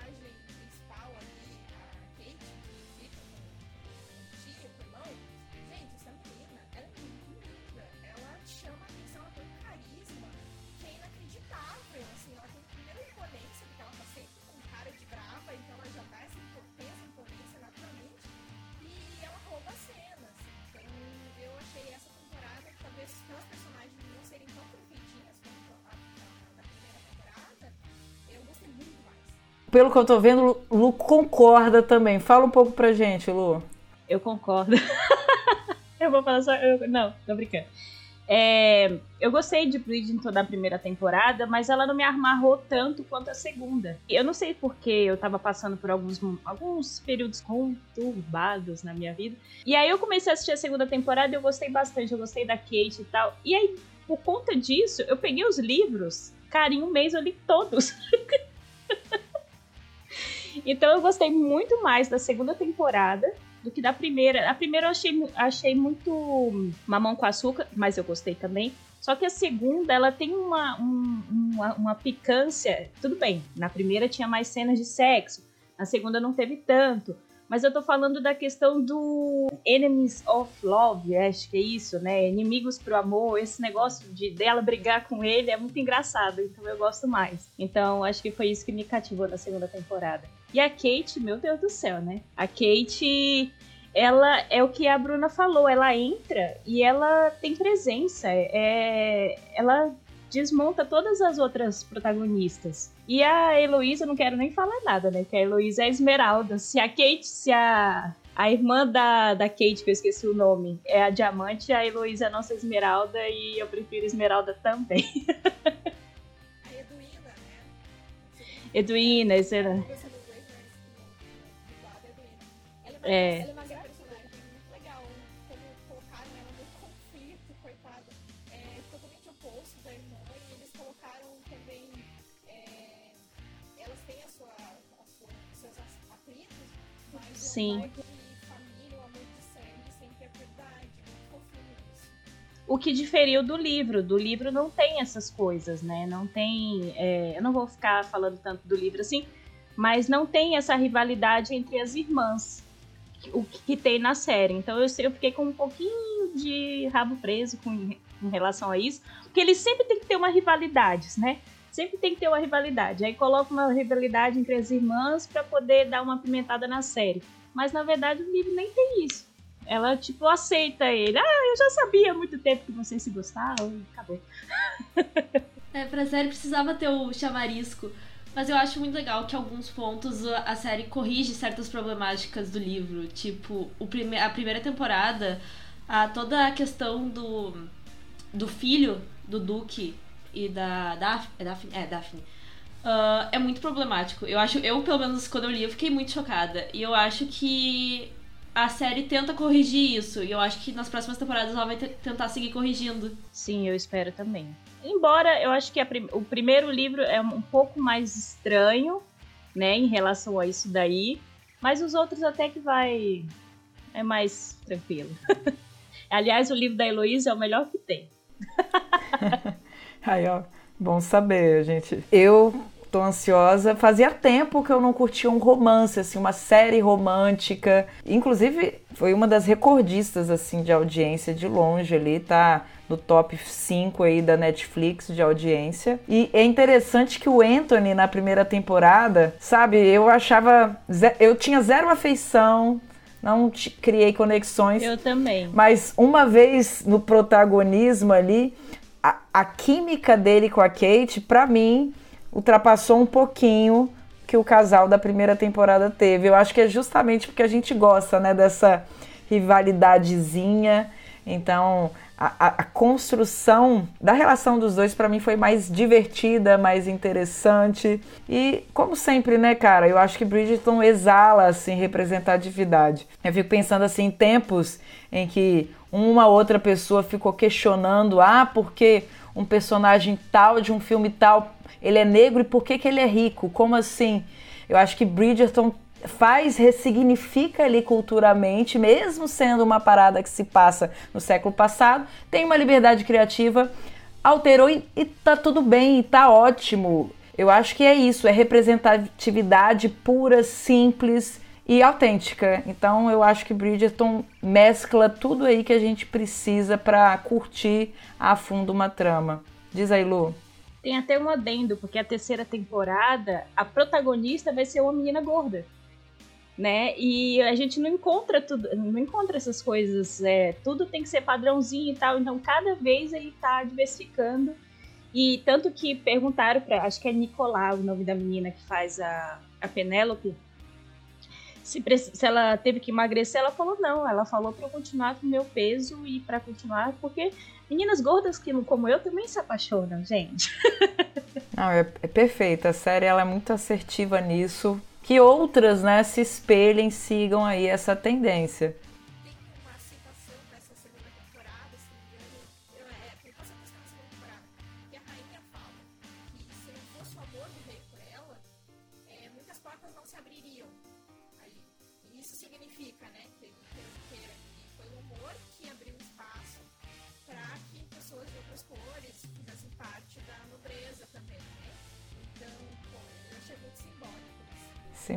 Pelo 29.72 29.92
que 29.92 29.98
eu 29.98 30.06
tô 30.06 30.20
vendo, 30.20 30.42
Lu, 30.44 30.62
Lu 30.72 30.94
concorda 30.94 31.82
também. 31.84 32.20
Fala 32.20 32.46
um 32.46 32.50
pouco 32.50 32.72
pra 32.72 32.92
gente, 32.94 33.30
Lu. 33.30 33.62
Eu 34.08 34.20
concordo. 34.20 34.76
eu 36.00 36.10
vou 36.12 36.24
falar 36.24 36.42
só. 36.42 36.56
eu- 36.56 36.88
não, 36.90 37.14
tô 37.26 37.36
brincando. 37.36 37.66
É, 38.32 39.00
eu 39.20 39.32
gostei 39.32 39.66
de 39.68 39.80
Bridgerton 39.80 40.32
da 40.32 40.44
primeira 40.44 40.78
temporada, 40.78 41.48
mas 41.48 41.68
ela 41.68 41.88
não 41.88 41.96
me 41.96 42.04
amarrou 42.04 42.58
tanto 42.58 43.04
quanto 43.04 43.32
a 43.32 43.34
segunda. 43.34 43.98
Eu 44.08 44.24
não 44.24 44.36
sei 44.36 44.54
porque 44.54 44.92
eu 44.92 45.18
tava 45.18 45.40
passando 45.40 45.76
por 45.76 45.90
alguns, 45.90 46.22
alguns 46.46 47.00
períodos 47.00 47.42
conturbados 47.42 48.84
na 48.84 48.94
minha 48.94 49.16
vida. 49.16 49.36
E 49.66 49.76
aí 49.76 49.90
eu 49.90 49.98
comecei 49.98 50.32
a 50.32 50.34
assistir 50.36 50.52
a 50.52 50.58
segunda 50.58 50.86
temporada 50.86 51.34
e 51.34 51.38
eu 51.38 51.42
gostei 51.42 51.72
bastante. 51.72 52.12
Eu 52.12 52.20
gostei 52.20 52.46
da 52.46 52.56
Kate 52.56 53.02
e 53.02 53.06
tal. 53.06 53.36
E 53.44 53.56
aí, 53.56 53.76
por 54.06 54.18
conta 54.20 54.56
disso, 54.56 55.02
eu 55.08 55.18
peguei 55.18 55.44
os 55.44 55.58
livros. 55.58 56.32
Cara, 56.52 56.72
em 56.72 56.84
um 56.84 56.92
mês 56.92 57.16
eu 57.16 57.22
li 57.22 57.36
todos. 57.48 57.94
então 60.72 60.92
eu 60.92 61.02
gostei 61.02 61.30
muito 61.32 61.82
mais 61.82 62.08
da 62.08 62.20
segunda 62.20 62.54
temporada 62.54 63.32
do 63.64 63.72
que 63.72 63.82
da 63.82 63.92
primeira. 63.94 64.50
A 64.50 64.54
primeira 64.54 64.88
eu 64.88 64.92
achei, 64.92 65.24
achei 65.36 65.76
muito 65.76 66.72
mamão 66.88 67.16
com 67.16 67.26
açúcar, 67.26 67.68
mas 67.76 67.98
eu 67.98 68.04
gostei 68.04 68.36
também. 68.36 68.74
Só 69.02 69.16
que 69.16 69.26
a 69.26 69.30
segunda, 69.30 69.94
ela 69.94 70.12
tem 70.12 70.34
uma, 70.34 70.80
um- 70.80 71.22
uma, 71.30 71.74
uma 71.76 71.96
picância. 71.96 72.90
Tudo 73.02 73.16
bem, 73.16 73.42
na 73.56 73.70
primeira 73.70 74.10
tinha 74.10 74.28
mais 74.28 74.48
cenas 74.48 74.78
de 74.78 74.86
sexo, 74.86 75.44
na 75.78 75.86
segunda 75.86 76.20
não 76.20 76.34
teve 76.34 76.58
tanto. 76.58 77.16
Mas 77.48 77.64
eu 77.64 77.74
tô 77.74 77.82
falando 77.82 78.22
da 78.22 78.36
questão 78.36 78.80
do 78.80 79.48
Enemies 79.66 80.24
of 80.28 80.52
Love, 80.64 81.18
acho 81.18 81.50
que 81.50 81.58
é 81.58 81.62
isso, 81.62 81.98
né? 82.00 82.30
Inimigos 82.30 82.78
pro 82.78 82.96
amor, 82.96 83.40
esse 83.40 83.60
negócio 83.60 84.08
de 84.14 84.30
dela 84.30 84.62
brigar 84.62 85.08
com 85.08 85.24
ele 85.24 85.50
é 85.50 85.58
muito 85.58 85.80
engraçado, 85.80 86.42
então 86.42 86.68
eu 86.68 86.78
gosto 86.78 87.08
mais. 87.08 87.50
Então 87.58 88.04
acho 88.04 88.22
que 88.22 88.30
foi 88.30 88.52
isso 88.52 88.64
que 88.64 88.72
me 88.72 88.84
cativou 88.84 89.28
na 89.28 89.38
segunda 89.38 89.68
temporada. 89.68 90.24
E 90.54 90.60
a 90.60 90.70
Kate, 90.70 91.20
meu 91.20 91.38
Deus 91.38 91.60
do 91.60 91.70
céu, 91.70 92.02
né? 92.02 92.22
A 92.36 92.48
Kate, 92.48 93.54
ela 93.94 94.46
é 94.50 94.64
o 94.64 94.70
que 94.70 94.88
a 94.88 94.98
Bruna 94.98 95.30
falou, 95.30 95.70
ela 95.70 95.96
entra 95.96 96.58
e 96.66 96.82
ela 96.82 97.30
tem 97.42 97.56
presença, 97.56 98.28
é, 98.30 99.38
ela 99.56 99.94
desmonta 100.32 100.86
todas 100.86 101.22
as 101.22 101.38
outras 101.38 101.84
protagonistas. 101.84 102.92
E 103.08 103.24
a 103.24 103.60
Heloísa, 103.60 104.06
não 104.06 104.16
quero 104.16 104.38
nem 104.38 104.52
falar 104.52 104.80
nada, 104.84 105.10
né? 105.10 105.26
Que 105.28 105.36
a 105.36 105.42
Heloísa 105.42 105.84
é 105.84 105.86
a 105.86 105.90
Esmeralda. 105.90 106.60
Se 106.60 106.80
a 106.80 106.88
Kate, 106.88 107.26
se 107.26 107.52
a, 107.52 108.16
a 108.36 108.52
irmã 108.52 108.88
da, 108.88 109.34
da 109.34 109.50
Kate, 109.50 109.84
que 109.84 109.90
eu 109.90 109.94
esqueci 109.94 110.28
o 110.28 110.34
nome, 110.34 110.80
é 110.86 111.04
a 111.04 111.10
Diamante, 111.10 111.74
a 111.74 111.86
Heloísa 111.86 112.26
é 112.26 112.28
a 112.28 112.32
nossa 112.32 112.54
Esmeralda 112.54 113.20
e 113.28 113.60
eu 113.60 113.68
prefiro 113.68 114.06
Esmeralda 114.06 114.56
também. 114.62 115.04
A 116.66 116.80
Eduína, 116.80 117.20
né? 117.26 118.74
Edwina, 118.74 119.36
esse 119.36 120.09
é, 123.04 123.12
É. 123.12 123.40
ela 123.42 123.50
é 123.50 123.54
uma 123.54 123.64
personagem 123.64 124.30
muito 124.52 124.72
legal. 124.72 125.04
Como 125.48 125.62
colocaram 125.88 126.32
ela 126.40 126.52
no 126.60 126.66
conflito, 126.88 127.54
coitada. 127.62 128.12
É 128.52 128.82
totalmente 128.92 129.30
oposto 129.30 129.78
da 129.84 129.92
irmã. 129.94 130.18
E 130.50 130.54
eles 130.54 130.72
colocaram 130.78 131.28
também. 131.50 131.84
é, 132.48 133.12
elas 133.78 134.00
têm 134.08 134.22
a 134.24 134.28
sua, 134.28 134.48
a 134.48 135.04
sua, 135.18 135.28
seus 135.54 135.78
atritos, 136.12 136.68
mas 137.14 137.38
Sim. 137.38 137.78
o 137.78 138.04
família, 138.48 138.98
o 138.98 139.02
amor 139.02 139.12
de 139.14 139.44
sangue 139.44 139.92
sempre 140.00 140.26
é 140.26 140.30
verdade. 140.38 140.90
Muito 141.32 141.58
isso. 141.94 142.12
o 142.68 142.78
que 142.78 142.92
diferiu 142.94 143.44
do 143.44 143.56
livro. 143.58 144.04
Do 144.04 144.18
livro 144.18 144.52
não 144.52 144.70
tem 144.70 145.00
essas 145.02 145.30
coisas, 145.30 145.82
né? 145.82 146.06
Não 146.08 146.28
tem. 146.28 146.94
é, 146.96 147.38
eu 147.38 147.42
não 147.42 147.52
vou 147.54 147.68
ficar 147.68 148.04
falando 148.06 148.38
tanto 148.38 148.68
do 148.68 148.76
livro 148.76 149.02
assim, 149.02 149.26
mas 149.76 150.08
não 150.10 150.26
tem 150.26 150.58
essa 150.58 150.76
rivalidade 150.76 151.54
entre 151.56 151.80
as 151.80 151.96
irmãs. 151.96 152.64
O 153.34 153.44
que 153.44 153.76
tem 153.76 154.00
na 154.00 154.16
série. 154.16 154.54
Então 154.54 154.78
eu, 154.78 154.88
eu 155.00 155.12
fiquei 155.12 155.32
com 155.32 155.44
um 155.44 155.54
pouquinho 155.54 156.32
de 156.36 156.88
rabo 156.88 157.16
preso 157.18 157.58
com, 157.58 157.72
em 157.72 158.30
relação 158.30 158.72
a 158.72 158.78
isso. 158.78 159.02
Porque 159.24 159.40
eles 159.40 159.58
sempre 159.58 159.86
tem 159.86 160.00
que 160.00 160.06
ter 160.06 160.16
uma 160.16 160.30
rivalidade, 160.30 161.08
né? 161.18 161.40
Sempre 161.72 161.98
tem 161.98 162.14
que 162.14 162.20
ter 162.20 162.28
uma 162.28 162.40
rivalidade. 162.40 163.06
Aí 163.06 163.14
coloca 163.14 163.54
uma 163.54 163.72
rivalidade 163.72 164.40
entre 164.40 164.56
as 164.56 164.72
irmãs 164.72 165.28
para 165.28 165.44
poder 165.44 165.86
dar 165.86 166.02
uma 166.02 166.18
pimentada 166.18 166.68
na 166.68 166.82
série. 166.82 167.22
Mas 167.54 167.72
na 167.72 167.84
verdade 167.84 168.24
o 168.24 168.32
livro 168.32 168.54
nem 168.56 168.72
tem 168.72 169.06
isso. 169.06 169.28
Ela, 169.66 169.96
tipo, 169.96 170.28
aceita 170.28 170.86
ele. 170.86 171.18
Ah, 171.18 171.48
eu 171.52 171.58
já 171.58 171.70
sabia 171.70 172.12
há 172.12 172.14
muito 172.16 172.40
tempo 172.40 172.66
que 172.66 172.72
vocês 172.72 173.04
se 173.04 173.12
gostavam 173.12 173.82
acabou. 173.94 174.20
É, 175.72 175.86
pra 175.86 176.06
série 176.06 176.30
precisava 176.30 176.74
ter 176.74 176.90
o 176.90 177.14
chamarisco. 177.14 177.92
Mas 178.40 178.48
eu 178.48 178.56
acho 178.56 178.80
muito 178.80 178.94
legal 178.96 179.28
que 179.28 179.36
alguns 179.36 179.68
pontos 179.70 180.26
a 180.26 180.56
série 180.56 180.84
corrige 180.84 181.34
certas 181.34 181.68
problemáticas 181.68 182.50
do 182.50 182.58
livro. 182.58 183.06
Tipo, 183.08 183.70
o 183.78 183.86
prime 183.86 184.18
a 184.18 184.30
primeira 184.30 184.62
temporada, 184.62 185.42
a, 185.86 186.08
toda 186.08 186.48
a 186.48 186.52
questão 186.52 187.10
do, 187.10 187.68
do 188.34 188.48
filho 188.48 189.02
do 189.28 189.42
Duque 189.42 189.94
e 190.34 190.48
da 190.48 190.96
Daphne. 190.96 191.30
É 191.38 191.44
Daphne? 191.44 191.72
É, 191.74 191.86
Daphne. 191.86 192.24
Ah, 192.82 193.28
é 193.34 193.38
muito 193.38 193.60
problemático. 193.60 194.26
Eu 194.26 194.40
acho, 194.40 194.60
eu, 194.60 194.82
pelo 194.84 195.00
menos, 195.00 195.28
quando 195.28 195.44
eu 195.44 195.52
li, 195.52 195.64
eu 195.64 195.70
fiquei 195.70 195.90
muito 195.90 196.12
chocada. 196.12 196.66
E 196.74 196.82
eu 196.82 196.96
acho 196.96 197.26
que 197.26 198.10
a 198.56 198.70
série 198.70 199.04
tenta 199.04 199.34
corrigir 199.34 199.98
isso. 199.98 200.24
E 200.24 200.32
eu 200.32 200.40
acho 200.40 200.60
que 200.62 200.72
nas 200.72 200.88
próximas 200.88 201.18
temporadas 201.18 201.54
ela 201.54 201.66
vai 201.66 201.76
te- 201.76 201.90
tentar 201.90 202.30
seguir 202.30 202.54
corrigindo. 202.54 203.18
Sim, 203.34 203.68
eu 203.68 203.76
espero 203.76 204.14
também. 204.14 204.56
Embora 204.84 205.42
eu 205.42 205.52
acho 205.52 205.72
que 205.72 205.84
prim- 205.86 206.10
o 206.12 206.22
primeiro 206.22 206.72
livro 206.72 207.02
é 207.02 207.20
um 207.22 207.42
pouco 207.42 207.80
mais 207.80 208.16
estranho, 208.16 209.02
né, 209.56 209.76
em 209.78 209.88
relação 209.88 210.40
a 210.40 210.46
isso 210.48 210.70
daí. 210.70 211.20
Mas 211.62 211.82
os 211.82 211.94
outros 211.94 212.24
até 212.24 212.48
que 212.50 212.60
vai. 212.60 213.26
É 213.94 214.04
mais 214.04 214.58
tranquilo. 214.66 215.10
Aliás, 216.10 216.50
o 216.52 216.56
livro 216.56 216.78
da 216.78 216.88
Heloísa 216.88 217.32
é 217.32 217.34
o 217.34 217.38
melhor 217.38 217.68
que 217.70 217.78
tem. 217.78 218.08
Aí, 220.02 220.26
ó, 220.28 220.44
bom 220.80 221.02
saber, 221.02 221.64
gente. 221.64 222.04
Eu 222.12 222.54
tô 222.92 223.02
ansiosa. 223.02 223.76
Fazia 223.76 224.12
tempo 224.12 224.64
que 224.64 224.72
eu 224.72 224.82
não 224.82 224.92
curtia 224.94 225.30
um 225.30 225.38
romance, 225.38 226.00
assim, 226.00 226.18
uma 226.18 226.34
série 226.34 226.80
romântica. 226.80 227.88
Inclusive, 228.06 228.76
foi 228.94 229.14
uma 229.14 229.28
das 229.28 229.46
recordistas, 229.46 230.30
assim, 230.30 230.64
de 230.64 230.72
audiência 230.72 231.34
de 231.34 231.48
longe 231.48 231.96
ali, 231.96 232.20
tá? 232.20 232.66
No 232.88 232.98
top 232.98 233.38
5 233.38 234.02
aí 234.04 234.22
da 234.22 234.36
Netflix 234.36 235.08
de 235.08 235.22
audiência. 235.22 236.00
E 236.08 236.30
é 236.34 236.44
interessante 236.44 237.20
que 237.20 237.30
o 237.30 237.42
Anthony, 237.42 237.94
na 237.94 238.08
primeira 238.08 238.44
temporada, 238.44 239.36
sabe, 239.40 239.78
eu 239.78 240.10
achava. 240.10 240.76
Eu 241.20 241.36
tinha 241.36 241.62
zero 241.62 241.88
afeição, 241.88 242.82
não 243.22 243.52
criei 243.80 244.12
conexões. 244.12 244.82
Eu 244.82 244.98
também. 244.98 245.50
Mas 245.54 245.94
uma 245.96 246.26
vez 246.26 246.84
no 246.84 247.00
protagonismo 247.00 248.12
ali, 248.12 248.56
a, 249.04 249.18
a 249.32 249.46
química 249.46 250.18
dele 250.18 250.50
com 250.50 250.62
a 250.62 250.70
Kate, 250.70 251.22
para 251.22 251.46
mim, 251.46 251.94
ultrapassou 252.32 253.02
um 253.02 253.06
pouquinho 253.06 253.90
que 254.26 254.38
o 254.38 254.44
casal 254.44 254.88
da 254.88 254.98
primeira 254.98 255.36
temporada 255.36 255.90
teve. 255.90 256.28
Eu 256.30 256.36
acho 256.36 256.54
que 256.54 256.62
é 256.62 256.68
justamente 256.68 257.28
porque 257.28 257.42
a 257.42 257.48
gente 257.48 257.74
gosta, 257.74 258.20
né, 258.20 258.34
dessa 258.34 258.84
rivalidadezinha. 259.30 260.92
Então, 261.26 261.92
a, 262.18 262.34
a, 262.38 262.48
a 262.48 262.64
construção 262.64 263.88
da 264.00 264.12
relação 264.12 264.60
dos 264.60 264.76
dois 264.76 264.94
para 264.94 265.08
mim 265.08 265.20
foi 265.20 265.36
mais 265.36 265.72
divertida, 265.72 266.58
mais 266.58 266.88
interessante. 266.88 268.02
E, 268.28 268.66
como 268.74 268.96
sempre, 268.96 269.38
né, 269.38 269.56
cara, 269.56 269.88
eu 269.88 269.98
acho 269.98 270.18
que 270.18 270.26
Bridgerton 270.26 270.84
exala, 270.84 271.46
assim, 271.46 271.76
representatividade. 271.76 273.08
Eu 273.24 273.34
fico 273.34 273.50
pensando, 273.50 273.84
assim, 273.84 274.06
em 274.06 274.12
tempos 274.12 274.80
em 275.12 275.28
que 275.28 275.72
uma 275.92 276.28
outra 276.28 276.60
pessoa 276.60 277.02
ficou 277.02 277.34
questionando, 277.34 278.20
ah, 278.22 278.48
porque 278.54 279.06
um 279.36 279.46
personagem 279.46 280.20
tal 280.32 280.60
de 280.60 280.72
um 280.72 280.80
filme 280.80 281.10
tal, 281.10 281.56
ele 281.82 281.98
é 281.98 282.06
negro 282.06 282.42
e 282.42 282.46
por 282.46 282.64
que, 282.64 282.78
que 282.78 282.88
ele 282.88 283.00
é 283.00 283.06
rico? 283.06 283.50
Como 283.50 283.76
assim? 283.76 284.24
Eu 284.68 284.78
acho 284.78 284.96
que 284.96 285.06
Bridgerton 285.06 285.74
faz, 286.06 286.58
ressignifica 286.58 287.64
ali 287.64 287.82
culturalmente, 287.82 288.80
mesmo 288.80 289.28
sendo 289.28 289.64
uma 289.64 289.80
parada 289.80 290.24
que 290.24 290.30
se 290.30 290.44
passa 290.44 290.92
no 291.14 291.20
século 291.20 291.54
passado, 291.54 292.08
tem 292.32 292.46
uma 292.46 292.56
liberdade 292.56 293.04
criativa, 293.04 293.72
alterou 294.24 294.70
e, 294.70 294.86
e 294.96 295.06
tá 295.06 295.36
tudo 295.36 295.62
bem, 295.62 296.00
e 296.00 296.04
tá 296.04 296.30
ótimo. 296.30 297.12
Eu 297.38 297.50
acho 297.50 297.76
que 297.76 297.84
é 297.84 297.94
isso, 297.94 298.28
é 298.28 298.32
representatividade 298.32 299.90
pura, 299.90 300.44
simples 300.44 301.40
e 301.68 301.82
autêntica. 301.82 302.64
Então 302.66 303.10
eu 303.10 303.24
acho 303.24 303.46
que 303.46 303.54
Bridgerton 303.54 304.26
mescla 304.42 305.08
tudo 305.08 305.46
aí 305.46 305.64
que 305.64 305.72
a 305.72 305.80
gente 305.80 306.06
precisa 306.06 306.78
para 306.78 307.18
curtir 307.18 307.94
a 308.20 308.36
fundo 308.36 308.72
uma 308.72 308.90
trama. 308.90 309.42
Diz 309.72 309.92
aí, 309.92 310.04
Lu. 310.04 310.34
Tem 310.82 310.98
até 310.98 311.20
um 311.20 311.30
adendo, 311.30 311.76
porque 311.78 312.00
a 312.00 312.04
terceira 312.04 312.46
temporada, 312.46 313.46
a 313.56 313.66
protagonista 313.66 314.54
vai 314.54 314.66
ser 314.66 314.82
uma 314.82 314.94
menina 314.94 315.22
gorda 315.22 315.66
né? 316.60 316.94
E 316.98 317.42
a 317.42 317.56
gente 317.56 317.80
não 317.80 317.90
encontra 317.90 318.42
tudo, 318.42 318.68
não 318.76 319.00
encontra 319.00 319.38
essas 319.38 319.62
coisas, 319.62 320.22
é, 320.22 320.52
tudo 320.62 320.86
tem 320.86 321.02
que 321.02 321.08
ser 321.08 321.22
padrãozinho 321.22 321.94
e 321.94 321.96
tal, 321.96 322.20
então 322.20 322.38
cada 322.38 322.76
vez 322.76 323.14
ele 323.14 323.34
tá 323.40 323.64
diversificando. 323.64 324.54
E 325.14 325.42
tanto 325.46 325.72
que 325.72 325.96
perguntaram 325.96 326.60
para, 326.60 326.84
acho 326.84 327.00
que 327.00 327.08
é 327.08 327.14
Nicolau, 327.14 327.78
o 327.78 327.84
nome 327.84 328.04
da 328.04 328.14
menina 328.14 328.52
que 328.52 328.62
faz 328.64 329.00
a, 329.00 329.40
a 329.62 329.68
Penélope, 329.70 330.36
se, 331.70 331.84
se 332.14 332.26
ela 332.26 332.58
teve 332.58 332.80
que 332.80 332.92
emagrecer, 332.92 333.40
ela 333.40 333.52
falou 333.52 333.78
não, 333.80 334.08
ela 334.08 334.26
falou 334.26 334.52
para 334.52 334.66
eu 334.66 334.70
continuar 334.70 335.16
com 335.16 335.28
o 335.28 335.30
meu 335.30 335.46
peso 335.46 336.06
e 336.06 336.20
para 336.20 336.40
continuar, 336.40 336.94
porque 337.00 337.32
meninas 337.70 338.02
gordas 338.02 338.40
que 338.40 338.52
como 338.64 338.88
eu 338.88 339.00
também 339.00 339.28
se 339.28 339.40
apaixonam, 339.40 340.04
gente. 340.04 340.50
Não, 341.56 341.70
é, 341.70 341.82
é 342.02 342.08
perfeita, 342.08 342.70
a 342.70 342.74
série 342.74 343.06
ela 343.06 343.22
é 343.22 343.26
muito 343.26 343.52
assertiva 343.54 344.20
nisso 344.20 344.82
que 345.04 345.20
outras 345.20 345.84
né, 345.84 346.04
se 346.04 346.22
espelhem, 346.22 346.90
sigam 346.90 347.46
aí 347.46 347.66
essa 347.66 347.96
tendência. 347.96 348.76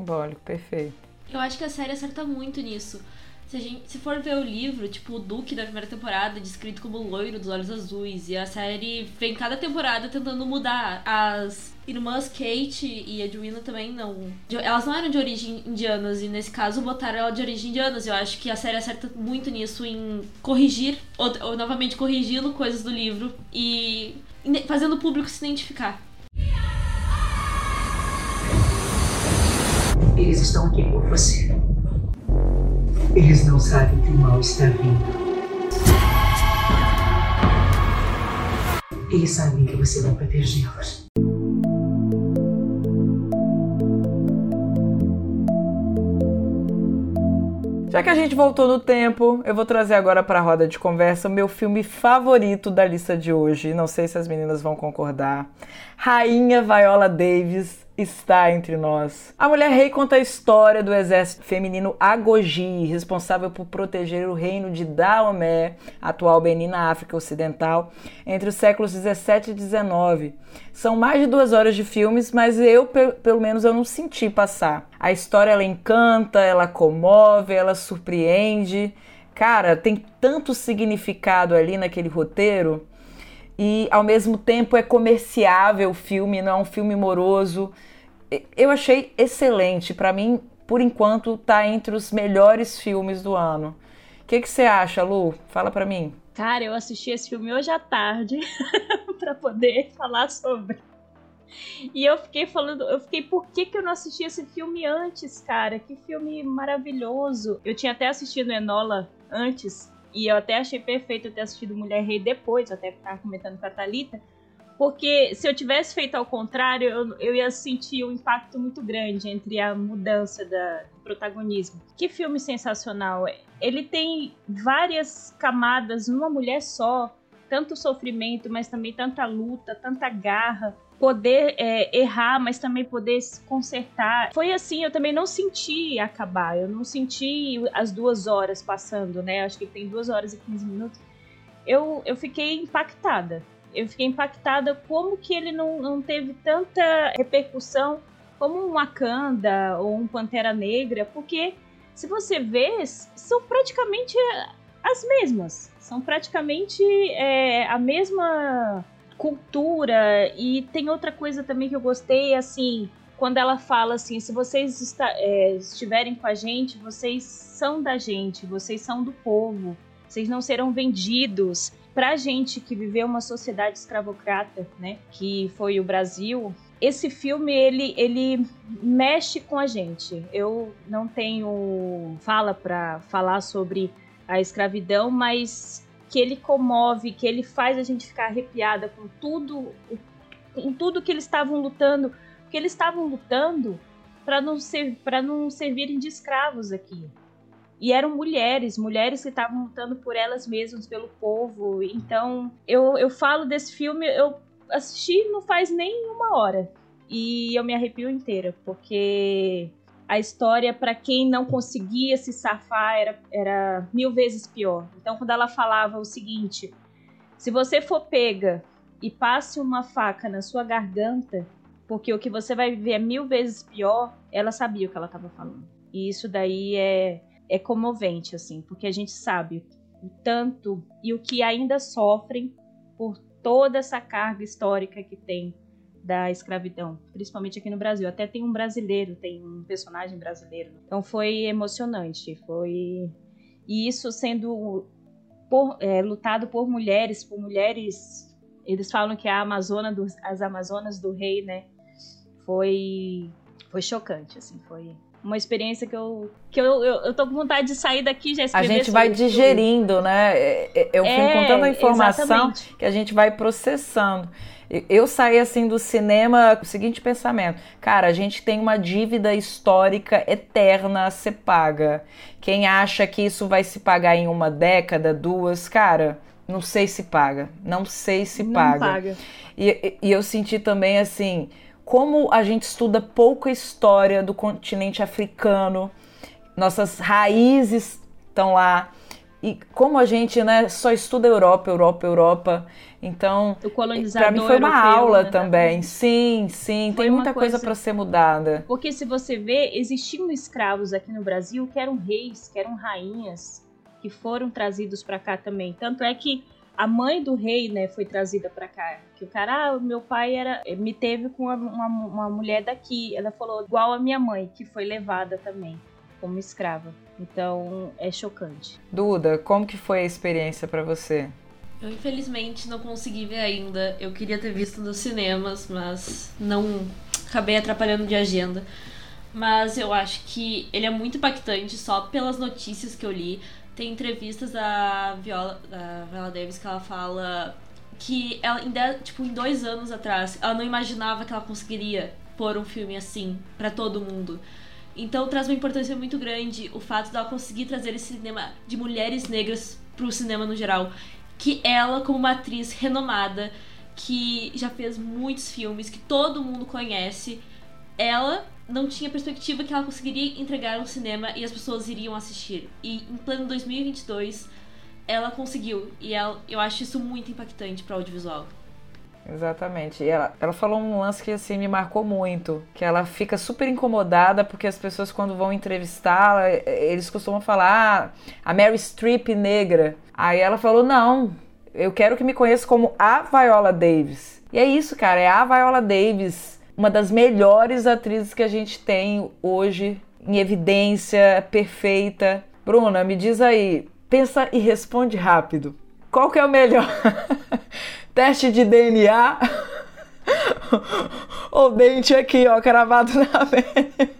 Simbólico, 0.03 0.41
perfeito. 0.41 0.95
Eu 1.33 1.39
acho 1.39 1.57
que 1.57 1.65
a 1.65 1.71
série 1.71 1.93
acerta 1.93 2.25
muito 2.25 2.61
nisso. 2.61 3.01
Se, 3.47 3.61
gente, 3.61 3.83
se 3.87 3.99
for 3.99 4.21
ver 4.21 4.37
o 4.37 4.43
livro, 4.43 4.89
tipo, 4.89 5.15
o 5.15 5.19
Duque 5.19 5.55
da 5.55 5.65
primeira 5.65 5.87
temporada, 5.87 6.41
descrito 6.41 6.81
como 6.81 6.99
loiro 6.99 7.39
dos 7.39 7.49
olhos 7.49 7.71
azuis, 7.71 8.29
e 8.29 8.37
a 8.37 8.47
série 8.47 9.05
vem 9.21 9.35
cada 9.35 9.57
temporada 9.57 10.09
tentando 10.09 10.45
mudar. 10.45 11.03
As 11.05 11.73
irmãs 11.87 12.29
Kate 12.29 12.87
e 12.87 13.21
Edwina 13.23 13.61
também 13.61 13.93
não. 13.93 14.33
Elas 14.51 14.87
não 14.87 14.95
eram 14.95 15.11
de 15.11 15.19
origem 15.19 15.63
indianas, 15.67 16.23
e 16.23 16.29
nesse 16.29 16.51
caso 16.51 16.81
botaram 16.81 17.19
ela 17.19 17.31
de 17.31 17.43
origem 17.43 17.71
indianas. 17.71 18.07
Eu 18.07 18.15
acho 18.15 18.39
que 18.39 18.51
a 18.51 18.57
série 18.57 18.79
acerta 18.79 19.11
muito 19.15 19.51
nisso, 19.51 19.85
em 19.85 20.23
corrigir, 20.41 20.99
ou, 21.17 21.33
ou 21.43 21.57
novamente 21.57 21.95
corrigindo 21.95 22.53
coisas 22.55 22.83
do 22.83 22.91
livro 22.91 23.33
e 23.53 24.17
fazendo 24.67 24.97
o 24.97 24.99
público 24.99 25.29
se 25.29 25.45
identificar. 25.45 26.01
Eles 30.23 30.41
estão 30.41 30.67
aqui 30.67 30.85
por 30.89 31.03
você. 31.09 31.53
Eles 33.13 33.45
não 33.45 33.59
sabem 33.59 34.01
que 34.03 34.09
o 34.09 34.19
mal 34.19 34.39
está 34.39 34.67
vindo. 34.67 35.05
Eles 39.11 39.31
sabem 39.33 39.67
que 39.67 39.75
você 39.75 40.01
vai 40.03 40.15
protegê-los. 40.15 41.09
Já 47.91 48.01
que 48.01 48.09
a 48.09 48.15
gente 48.15 48.37
voltou 48.37 48.69
no 48.69 48.79
tempo, 48.79 49.43
eu 49.45 49.55
vou 49.57 49.67
trazer 49.67 49.95
agora 49.95 50.23
para 50.23 50.39
a 50.39 50.43
roda 50.43 50.69
de 50.69 50.79
conversa 50.79 51.27
o 51.27 51.33
meu 51.33 51.49
filme 51.49 51.83
favorito 51.83 52.71
da 52.71 52.85
lista 52.85 53.17
de 53.17 53.33
hoje. 53.33 53.75
Não 53.75 53.89
sei 53.89 54.07
se 54.07 54.17
as 54.17 54.29
meninas 54.29 54.63
vão 54.63 54.77
concordar. 54.77 55.51
Rainha 55.97 56.63
Viola 56.63 57.09
Davis 57.09 57.83
está 57.97 58.51
entre 58.51 58.77
nós. 58.77 59.35
A 59.39 59.49
Mulher 59.49 59.71
Rei 59.71 59.91
conta 59.91 60.17
a 60.17 60.19
história 60.19 60.83
do 60.83 60.95
exército 60.95 61.45
feminino 61.45 61.95
Agogi, 62.01 62.87
responsável 62.87 63.51
por 63.51 63.67
proteger 63.67 64.29
o 64.29 64.35
reino 64.35 64.71
de 64.71 64.85
Daomé, 64.85 65.77
atual 66.01 66.41
Benin 66.41 66.69
na 66.69 66.91
África 66.91 67.17
Ocidental, 67.17 67.93
entre 68.27 68.49
os 68.49 68.55
séculos 68.55 68.93
17 68.93 69.51
e 69.51 69.55
19. 69.55 70.35
São 70.73 70.97
mais 70.97 71.21
de 71.21 71.27
duas 71.27 71.53
horas 71.53 71.75
de 71.75 71.85
filmes, 71.85 72.33
mas 72.33 72.59
eu, 72.59 72.87
pelo 72.87 73.41
menos, 73.41 73.65
eu 73.65 73.75
não 73.75 73.85
senti 73.85 74.31
passar. 74.31 74.89
A 74.99 75.13
história, 75.13 75.51
ela 75.51 75.65
encanta, 75.65 76.41
ela 76.41 76.67
comove, 76.67 77.53
ela 77.53 77.75
surpreende. 77.75 78.95
Cara, 79.35 79.77
tem 79.77 80.05
tanto 80.21 80.55
significado 80.55 81.55
ali 81.55 81.77
naquele 81.77 82.09
roteiro 82.09 82.87
e 83.59 83.89
ao 83.91 84.03
mesmo 84.03 84.39
tempo 84.39 84.77
é 84.77 84.83
comerciável 84.83 85.91
o 85.91 85.95
filme, 85.95 86.43
não 86.43 86.59
é 86.59 86.61
um 86.61 86.65
filme 86.65 86.97
moroso. 86.97 87.73
Eu 88.57 88.71
achei 88.71 89.13
excelente. 89.17 89.93
Para 89.93 90.13
mim, 90.13 90.41
por 90.67 90.81
enquanto, 90.81 91.37
tá 91.37 91.67
entre 91.67 91.95
os 91.95 92.11
melhores 92.13 92.81
filmes 92.81 93.23
do 93.23 93.37
ano. 93.37 93.77
O 94.23 94.25
que, 94.27 94.47
você 94.47 94.63
acha, 94.63 95.03
Lu? 95.03 95.35
Fala 95.49 95.71
para 95.71 95.85
mim. 95.85 96.15
Cara, 96.33 96.65
eu 96.65 96.73
assisti 96.73 97.11
esse 97.11 97.29
filme 97.29 97.53
hoje 97.53 97.71
à 97.71 97.79
tarde 97.79 98.41
para 99.21 99.35
poder 99.35 99.91
falar 99.95 100.31
sobre. 100.31 100.79
E 101.95 102.07
eu 102.07 102.17
fiquei 102.17 102.47
falando, 102.47 102.85
eu 102.85 102.99
fiquei, 103.01 103.21
por 103.23 103.47
que, 103.49 103.67
que 103.67 103.77
eu 103.77 103.83
não 103.83 103.93
assisti 103.93 104.25
esse 104.25 104.47
filme 104.47 104.87
antes, 104.87 105.41
cara? 105.41 105.79
Que 105.79 105.95
filme 105.95 106.43
maravilhoso. 106.43 107.61
Eu 107.63 107.75
tinha 107.75 107.93
até 107.93 108.09
assistido 108.09 108.51
Enola 108.51 109.11
antes, 109.31 109.92
e 110.15 110.31
eu 110.31 110.37
até 110.37 110.59
achei 110.59 110.79
perfeito 110.79 111.31
ter 111.31 111.43
assistido 111.43 111.77
Mulher 111.77 112.03
Rei 112.03 112.19
depois, 112.19 112.71
eu 112.71 112.77
até 112.77 112.91
estava 112.91 113.19
comentando 113.19 113.59
com 113.59 113.67
a 113.67 113.71
Thalita, 113.71 114.21
porque 114.79 115.35
se 115.35 115.49
eu 115.49 115.55
tivesse 115.55 115.95
feito 115.95 116.15
ao 116.15 116.27
contrário, 116.27 116.89
eu, 116.89 117.19
eu 117.19 117.35
ia 117.35 117.51
sentir 117.51 118.05
um 118.05 118.13
impacto 118.13 118.59
muito 118.59 118.83
grande 118.83 119.29
entre 119.29 119.61
a 119.61 119.75
mudança 119.75 120.45
da, 120.45 120.83
do 120.93 121.01
protagonismo. 121.05 121.81
Que 121.97 122.09
filme 122.09 122.41
sensacional! 122.41 123.27
Ele 123.61 123.85
tem 123.85 124.35
várias 124.49 125.35
camadas 125.39 126.09
numa 126.09 126.29
mulher 126.29 126.61
só, 126.61 127.15
tanto 127.53 127.77
sofrimento, 127.77 128.49
mas 128.51 128.67
também 128.67 128.95
tanta 128.95 129.27
luta, 129.27 129.75
tanta 129.75 130.09
garra 130.09 130.75
poder 130.99 131.55
é, 131.59 131.95
errar, 131.95 132.41
mas 132.41 132.59
também 132.59 132.83
poder 132.83 133.21
se 133.21 133.43
consertar. 133.43 134.33
Foi 134.33 134.55
assim, 134.55 134.83
eu 134.83 134.91
também 134.91 135.13
não 135.13 135.27
senti 135.27 135.99
acabar, 135.99 136.57
eu 136.57 136.67
não 136.67 136.83
senti 136.83 137.63
as 137.75 137.93
duas 137.93 138.27
horas 138.27 138.63
passando, 138.63 139.23
né? 139.23 139.45
Acho 139.45 139.59
que 139.59 139.67
tem 139.67 139.87
duas 139.87 140.09
horas 140.09 140.33
e 140.33 140.39
15 140.39 140.65
minutos. 140.65 140.99
Eu, 141.67 142.01
eu 142.07 142.17
fiquei 142.17 142.55
impactada. 142.55 143.43
eu 143.75 143.87
fiquei 143.87 144.07
impactada 144.07 144.75
como 144.89 145.19
que 145.19 145.35
ele 145.35 145.53
não, 145.53 145.79
não 145.79 146.01
teve 146.01 146.33
tanta 146.43 147.13
repercussão 147.19 148.01
como 148.39 148.67
um 148.67 148.73
Wakanda 148.73 149.77
ou 149.79 149.95
um 149.95 150.07
Pantera 150.07 150.55
Negra, 150.55 151.05
porque 151.05 151.53
se 151.95 152.07
você 152.07 152.41
vê, 152.41 152.87
são 152.87 153.43
praticamente 153.43 154.17
as 154.83 155.07
mesmas. 155.07 155.71
São 155.79 156.01
praticamente 156.01 156.83
é, 157.13 157.67
a 157.67 157.79
mesma 157.79 158.85
cultura. 159.17 160.33
E 160.37 160.63
tem 160.73 160.89
outra 160.89 161.13
coisa 161.13 161.43
também 161.43 161.69
que 161.69 161.77
eu 161.77 161.81
gostei, 161.81 162.35
assim, 162.35 162.91
quando 163.17 163.39
ela 163.39 163.57
fala 163.57 163.95
assim: 163.95 164.19
se 164.19 164.33
vocês 164.33 164.81
está, 164.81 165.09
é, 165.17 165.55
estiverem 165.55 166.15
com 166.15 166.27
a 166.27 166.35
gente, 166.35 166.77
vocês 166.79 167.23
são 167.23 167.81
da 167.81 167.97
gente, 167.97 168.45
vocês 168.47 168.81
são 168.81 169.05
do 169.05 169.13
povo, 169.13 169.77
vocês 170.09 170.29
não 170.29 170.41
serão 170.41 170.73
vendidos. 170.73 171.73
Pra 171.95 172.17
gente 172.17 172.59
que 172.59 172.75
viveu 172.75 173.07
uma 173.07 173.21
sociedade 173.21 173.77
escravocrata, 173.77 174.67
né, 174.79 174.97
que 175.11 175.53
foi 175.59 175.79
o 175.79 175.85
Brasil, 175.85 176.55
esse 176.81 177.11
filme 177.11 177.53
ele, 177.53 177.95
ele 177.99 178.47
mexe 178.83 179.41
com 179.41 179.59
a 179.59 179.67
gente. 179.67 180.25
Eu 180.33 180.75
não 180.89 181.07
tenho 181.07 182.17
fala 182.21 182.55
para 182.55 183.01
falar 183.03 183.43
sobre 183.43 183.93
a 184.27 184.41
escravidão, 184.41 185.11
mas 185.11 185.87
que 186.09 186.19
ele 186.21 186.37
comove, 186.37 187.13
que 187.13 187.27
ele 187.27 187.43
faz 187.43 187.79
a 187.79 187.83
gente 187.83 188.07
ficar 188.07 188.27
arrepiada 188.27 188.89
com 188.89 189.09
tudo, 189.21 189.73
com 190.55 190.73
tudo 190.73 191.01
que 191.01 191.11
eles 191.11 191.25
estavam 191.25 191.61
lutando, 191.61 192.13
porque 192.43 192.57
eles 192.57 192.73
estavam 192.73 193.07
lutando 193.07 193.81
para 194.25 194.41
não 194.41 194.59
ser 194.59 194.97
para 195.03 195.23
não 195.23 195.49
servirem 195.51 195.99
de 195.99 196.09
escravos 196.09 196.71
aqui. 196.71 197.11
E 197.81 197.93
eram 197.93 198.15
mulheres, 198.15 198.79
mulheres 198.79 199.23
que 199.23 199.29
estavam 199.29 199.65
lutando 199.65 199.97
por 199.97 200.15
elas 200.15 200.47
mesmas, 200.47 200.87
pelo 200.87 201.09
povo. 201.21 201.83
Então, 201.83 202.53
eu, 202.69 202.97
eu 202.97 203.11
falo 203.11 203.45
desse 203.45 203.75
filme, 203.75 204.07
eu 204.07 204.37
assisti 204.71 205.25
não 205.31 205.43
faz 205.43 205.69
nem 205.69 206.07
uma 206.07 206.37
hora. 206.37 206.71
E 207.09 207.59
eu 207.59 207.65
me 207.65 207.75
arrepio 207.75 208.09
inteira, 208.09 208.55
porque 208.65 209.69
a 210.13 210.19
história, 210.19 210.75
para 210.75 210.95
quem 210.95 211.27
não 211.27 211.47
conseguia 211.47 212.19
se 212.19 212.35
safar, 212.35 212.99
era, 212.99 213.19
era 213.33 213.89
mil 213.95 214.13
vezes 214.13 214.47
pior. 214.47 214.87
Então, 215.01 215.17
quando 215.17 215.31
ela 215.31 215.49
falava 215.49 215.99
o 215.99 216.05
seguinte: 216.05 216.71
se 217.39 217.51
você 217.51 217.81
for 217.81 218.03
pega 218.03 218.63
e 219.03 219.11
passe 219.11 219.59
uma 219.59 219.83
faca 219.83 220.29
na 220.29 220.43
sua 220.43 220.65
garganta, 220.65 221.47
porque 221.89 222.13
o 222.13 222.19
que 222.19 222.29
você 222.29 222.55
vai 222.55 222.73
viver 222.73 222.93
é 222.93 222.99
mil 222.99 223.27
vezes 223.27 223.63
pior, 223.63 224.15
ela 224.31 224.53
sabia 224.53 224.87
o 224.87 224.91
que 224.91 224.97
ela 224.99 225.07
estava 225.07 225.31
falando. 225.31 225.67
E 225.91 226.11
isso 226.11 226.29
daí 226.29 226.77
é, 226.77 227.23
é 227.49 227.59
comovente, 227.59 228.37
assim, 228.37 228.61
porque 228.61 228.87
a 228.87 228.93
gente 228.93 229.13
sabe 229.13 229.65
o 230.03 230.11
tanto 230.23 230.85
e 231.03 231.15
o 231.15 231.19
que 231.19 231.43
ainda 231.43 231.79
sofrem 231.79 232.55
por 232.99 233.17
toda 233.43 233.79
essa 233.79 233.99
carga 233.99 234.45
histórica 234.45 235.03
que 235.03 235.17
tem 235.17 235.55
da 236.03 236.31
escravidão, 236.31 236.99
principalmente 237.13 237.59
aqui 237.59 237.71
no 237.71 237.77
Brasil. 237.77 238.09
Até 238.09 238.27
tem 238.27 238.43
um 238.43 238.53
brasileiro, 238.53 239.15
tem 239.17 239.45
um 239.45 239.63
personagem 239.63 240.19
brasileiro. 240.19 240.73
Então 240.87 241.03
foi 241.03 241.45
emocionante, 241.45 242.35
foi 242.47 243.11
e 243.67 243.87
isso 243.87 244.11
sendo 244.11 244.87
por, 245.49 245.77
é, 245.81 246.03
lutado 246.03 246.49
por 246.49 246.69
mulheres, 246.69 247.23
por 247.23 247.39
mulheres. 247.39 248.35
Eles 248.67 248.91
falam 248.91 249.17
que 249.17 249.29
a 249.29 249.41
Amazona 249.41 249.93
do, 249.93 250.07
as 250.23 250.43
Amazonas 250.43 251.01
do 251.01 251.13
Rei, 251.13 251.43
né? 251.45 251.67
Foi 252.45 253.31
foi 253.71 253.81
chocante, 253.81 254.37
assim, 254.39 254.59
foi 254.69 254.95
uma 255.23 255.37
experiência 255.37 255.87
que 255.87 255.97
eu 255.97 256.31
que 256.51 256.61
eu, 256.61 256.65
eu, 256.85 256.95
eu 257.05 257.15
tô 257.15 257.27
com 257.27 257.35
vontade 257.35 257.69
de 257.69 257.75
sair 257.75 258.03
daqui 258.03 258.35
já 258.35 258.45
escrever 258.45 258.67
A 258.67 258.77
gente 258.77 258.91
vai 258.91 259.09
digerindo, 259.09 259.95
tudo. 259.95 260.05
né? 260.05 260.37
É, 260.37 260.71
é, 260.75 260.89
é 260.93 261.01
o 261.01 261.05
filme 261.05 261.21
é, 261.21 261.33
com 261.33 261.47
tanta 261.47 261.69
informação 261.69 262.25
exatamente. 262.25 262.77
que 262.77 262.85
a 262.85 262.91
gente 262.91 263.15
vai 263.15 263.31
processando. 263.31 264.29
Eu 264.89 265.07
saí 265.07 265.39
assim 265.39 265.69
do 265.69 265.79
cinema 265.79 266.57
com 266.57 266.63
o 266.63 266.67
seguinte 266.67 267.01
pensamento: 267.01 267.61
cara, 267.81 268.07
a 268.07 268.13
gente 268.13 268.43
tem 268.43 268.59
uma 268.59 268.77
dívida 268.79 269.35
histórica 269.35 270.25
eterna 270.27 271.05
a 271.05 271.11
ser 271.11 271.33
paga. 271.33 272.05
Quem 272.41 272.67
acha 272.67 273.07
que 273.07 273.23
isso 273.23 273.47
vai 273.47 273.63
se 273.65 273.81
pagar 273.81 274.17
em 274.17 274.27
uma 274.27 274.51
década, 274.51 275.13
duas, 275.13 275.69
cara, 275.69 276.19
não 276.49 276.61
sei 276.61 276.89
se 276.89 277.05
paga. 277.05 277.51
Não 277.65 277.85
sei 277.85 278.25
se 278.25 278.43
não 278.43 278.53
paga. 278.53 278.79
paga. 278.81 279.17
E, 279.57 279.99
e 280.03 280.11
eu 280.11 280.23
senti 280.23 280.59
também 280.59 280.99
assim 280.99 281.49
como 281.85 282.33
a 282.33 282.43
gente 282.43 282.63
estuda 282.63 283.01
pouco 283.01 283.49
a 283.49 283.53
história 283.53 284.23
do 284.23 284.33
continente 284.33 285.03
africano, 285.03 285.91
nossas 286.57 286.99
raízes 286.99 288.01
estão 288.29 288.55
lá. 288.55 288.93
E 289.43 289.59
como 289.73 289.99
a 289.99 290.07
gente 290.07 290.43
né, 290.45 290.69
só 290.69 290.93
estuda 290.93 291.27
Europa, 291.27 291.69
Europa, 291.69 292.07
Europa, 292.07 292.67
então 293.03 293.57
para 294.13 294.31
mim 294.31 294.39
foi 294.39 294.57
uma 294.57 294.69
europeu, 294.69 294.99
aula 295.01 295.23
né, 295.25 295.31
também. 295.31 295.83
Sim, 295.83 296.47
sim, 296.49 296.93
foi 296.95 297.07
tem 297.07 297.11
muita 297.11 297.35
coisa, 297.35 297.51
coisa 297.51 297.59
para 297.59 297.75
ser 297.75 297.93
mudada. 297.93 298.65
Porque 298.69 298.93
se 298.93 299.05
você 299.05 299.37
vê, 299.37 299.73
existiam 299.75 300.31
escravos 300.31 300.93
aqui 300.93 301.11
no 301.11 301.23
Brasil 301.23 301.69
que 301.73 301.79
eram 301.79 301.97
reis, 301.97 302.49
que 302.53 302.59
eram 302.59 302.77
rainhas, 302.77 303.67
que 304.01 304.09
foram 304.09 304.49
trazidos 304.49 305.03
para 305.03 305.19
cá 305.19 305.37
também. 305.37 305.77
Tanto 305.79 306.05
é 306.05 306.15
que 306.15 306.45
a 306.77 306.87
mãe 306.87 307.23
do 307.23 307.35
rei, 307.35 307.69
né, 307.69 307.89
foi 307.89 308.05
trazida 308.05 308.49
para 308.49 308.69
cá. 308.69 309.01
Que 309.17 309.25
o 309.25 309.29
cara, 309.29 309.73
ah, 309.73 309.79
meu 309.79 310.01
pai 310.01 310.35
era, 310.35 310.63
me 310.77 310.93
teve 310.93 311.29
com 311.29 311.45
uma, 311.45 311.55
uma, 311.55 311.87
uma 311.87 312.31
mulher 312.31 312.63
daqui. 312.63 313.17
Ela 313.17 313.31
falou 313.31 313.65
igual 313.65 313.93
a 313.93 313.99
minha 313.99 314.19
mãe, 314.19 314.51
que 314.55 314.65
foi 314.65 314.85
levada 314.85 315.39
também 315.39 315.79
como 316.23 316.39
escrava. 316.39 316.95
Então 317.19 317.93
é 317.99 318.11
chocante. 318.11 318.81
Duda, 318.91 319.37
como 319.37 319.67
que 319.67 319.77
foi 319.77 320.01
a 320.01 320.05
experiência 320.05 320.67
para 320.69 320.83
você? 320.83 321.29
Eu 321.83 321.91
infelizmente 321.91 322.69
não 322.69 322.79
consegui 322.79 323.27
ver 323.27 323.41
ainda. 323.41 323.97
Eu 323.99 324.13
queria 324.13 324.39
ter 324.39 324.53
visto 324.53 324.81
nos 324.81 324.99
cinemas, 324.99 325.67
mas 325.69 326.33
não 326.39 326.87
acabei 327.29 327.57
atrapalhando 327.57 328.07
de 328.07 328.15
agenda. 328.15 328.65
Mas 329.35 329.77
eu 329.77 329.93
acho 329.93 330.23
que 330.27 330.69
ele 330.73 330.87
é 330.87 330.91
muito 330.91 331.17
impactante 331.17 331.77
só 331.77 332.03
pelas 332.03 332.39
notícias 332.39 332.95
que 332.95 333.05
eu 333.05 333.11
li. 333.11 333.41
Tem 333.75 333.93
entrevistas 333.93 334.53
da 334.53 335.15
Viola, 335.23 335.61
da 335.69 336.05
Viola 336.11 336.31
Davis 336.31 336.59
que 336.59 336.67
ela 336.67 336.81
fala 336.81 337.57
que 337.99 338.41
ela, 338.43 338.61
em, 338.63 338.73
tipo, 339.03 339.23
em 339.23 339.29
dois 339.29 339.65
anos 339.65 339.93
atrás, 339.93 340.39
ela 340.43 340.55
não 340.55 340.65
imaginava 340.65 341.25
que 341.25 341.33
ela 341.33 341.43
conseguiria 341.43 342.13
pôr 342.37 342.57
um 342.57 342.65
filme 342.65 342.97
assim 342.97 343.39
para 343.57 343.71
todo 343.71 344.01
mundo. 344.01 344.41
Então 344.97 345.29
traz 345.29 345.49
uma 345.49 345.55
importância 345.55 345.97
muito 345.97 346.19
grande 346.19 346.71
o 346.75 346.81
fato 346.81 347.11
dela 347.11 347.29
conseguir 347.29 347.67
trazer 347.67 347.95
esse 347.95 348.15
cinema 348.15 348.53
de 348.67 348.77
mulheres 348.77 349.29
negras 349.29 349.81
pro 349.97 350.11
cinema 350.13 350.45
no 350.45 350.57
geral. 350.57 350.93
Que 351.39 351.61
ela, 351.65 352.03
como 352.03 352.19
uma 352.19 352.33
atriz 352.33 352.73
renomada, 352.73 353.53
que 353.97 354.53
já 354.55 354.69
fez 354.69 354.99
muitos 354.99 355.51
filmes, 355.51 355.89
que 355.89 355.99
todo 355.99 356.43
mundo 356.43 356.67
conhece, 356.67 357.41
ela 357.97 358.47
não 358.69 358.89
tinha 358.89 359.11
perspectiva 359.11 359.65
que 359.65 359.73
ela 359.73 359.85
conseguiria 359.85 360.41
entregar 360.41 360.79
um 360.81 360.87
cinema 360.87 361.31
e 361.37 361.45
as 361.45 361.51
pessoas 361.51 361.89
iriam 361.89 362.15
assistir. 362.15 362.71
E 362.83 362.97
em 363.11 363.17
pleno 363.17 363.47
2022, 363.47 364.49
ela 365.07 365.31
conseguiu. 365.31 365.93
E 366.01 366.15
ela, 366.15 366.41
eu 366.49 366.61
acho 366.61 366.83
isso 366.83 366.99
muito 366.99 367.31
impactante 367.31 367.83
para 367.83 367.95
o 367.95 367.99
audiovisual. 367.99 368.47
Exatamente. 369.31 370.03
E 370.03 370.09
ela, 370.09 370.35
ela 370.41 370.53
falou 370.53 370.79
um 370.81 370.99
lance 370.99 371.23
que 371.23 371.31
assim 371.31 371.57
me 371.57 371.69
marcou 371.69 372.03
muito, 372.03 372.63
que 372.75 372.85
ela 372.85 373.05
fica 373.05 373.39
super 373.39 373.69
incomodada 373.69 374.45
porque 374.45 374.67
as 374.67 374.77
pessoas 374.77 375.13
quando 375.13 375.37
vão 375.37 375.53
entrevistá-la, 375.53 376.51
eles 376.51 377.09
costumam 377.09 377.41
falar 377.41 378.13
ah, 378.15 378.31
a 378.45 378.53
Mary 378.53 378.79
Streep 378.79 379.29
negra. 379.29 379.97
Aí 380.13 380.41
ela 380.41 380.59
falou: 380.59 380.83
"Não, 380.83 381.33
eu 381.73 381.93
quero 381.93 382.17
que 382.17 382.25
me 382.25 382.35
conheça 382.35 382.67
como 382.67 382.95
a 382.99 383.23
Viola 383.23 383.73
Davis". 383.73 384.43
E 384.53 384.59
é 384.59 384.65
isso, 384.65 384.97
cara, 384.97 385.21
é 385.21 385.29
a 385.29 385.45
Viola 385.45 385.81
Davis, 385.81 386.61
uma 386.77 386.91
das 386.91 387.11
melhores 387.11 387.87
atrizes 387.87 388.35
que 388.35 388.43
a 388.43 388.49
gente 388.49 388.79
tem 388.79 389.31
hoje 389.43 390.01
em 390.27 390.39
evidência, 390.39 391.47
perfeita. 391.51 392.45
Bruna, 392.65 393.03
me 393.05 393.17
diz 393.17 393.41
aí, 393.41 393.89
pensa 394.09 394.49
e 394.53 394.59
responde 394.59 395.17
rápido. 395.17 395.75
Qual 396.11 396.31
que 396.31 396.39
é 396.39 396.45
o 396.45 396.49
melhor? 396.49 396.87
teste 398.15 398.53
de 398.53 398.65
DNA 398.65 399.39
ou 401.51 401.71
dente 401.71 402.15
aqui, 402.15 402.47
ó, 402.47 402.61
cravado 402.61 403.13
na 403.15 403.47
pele. 403.47 404.13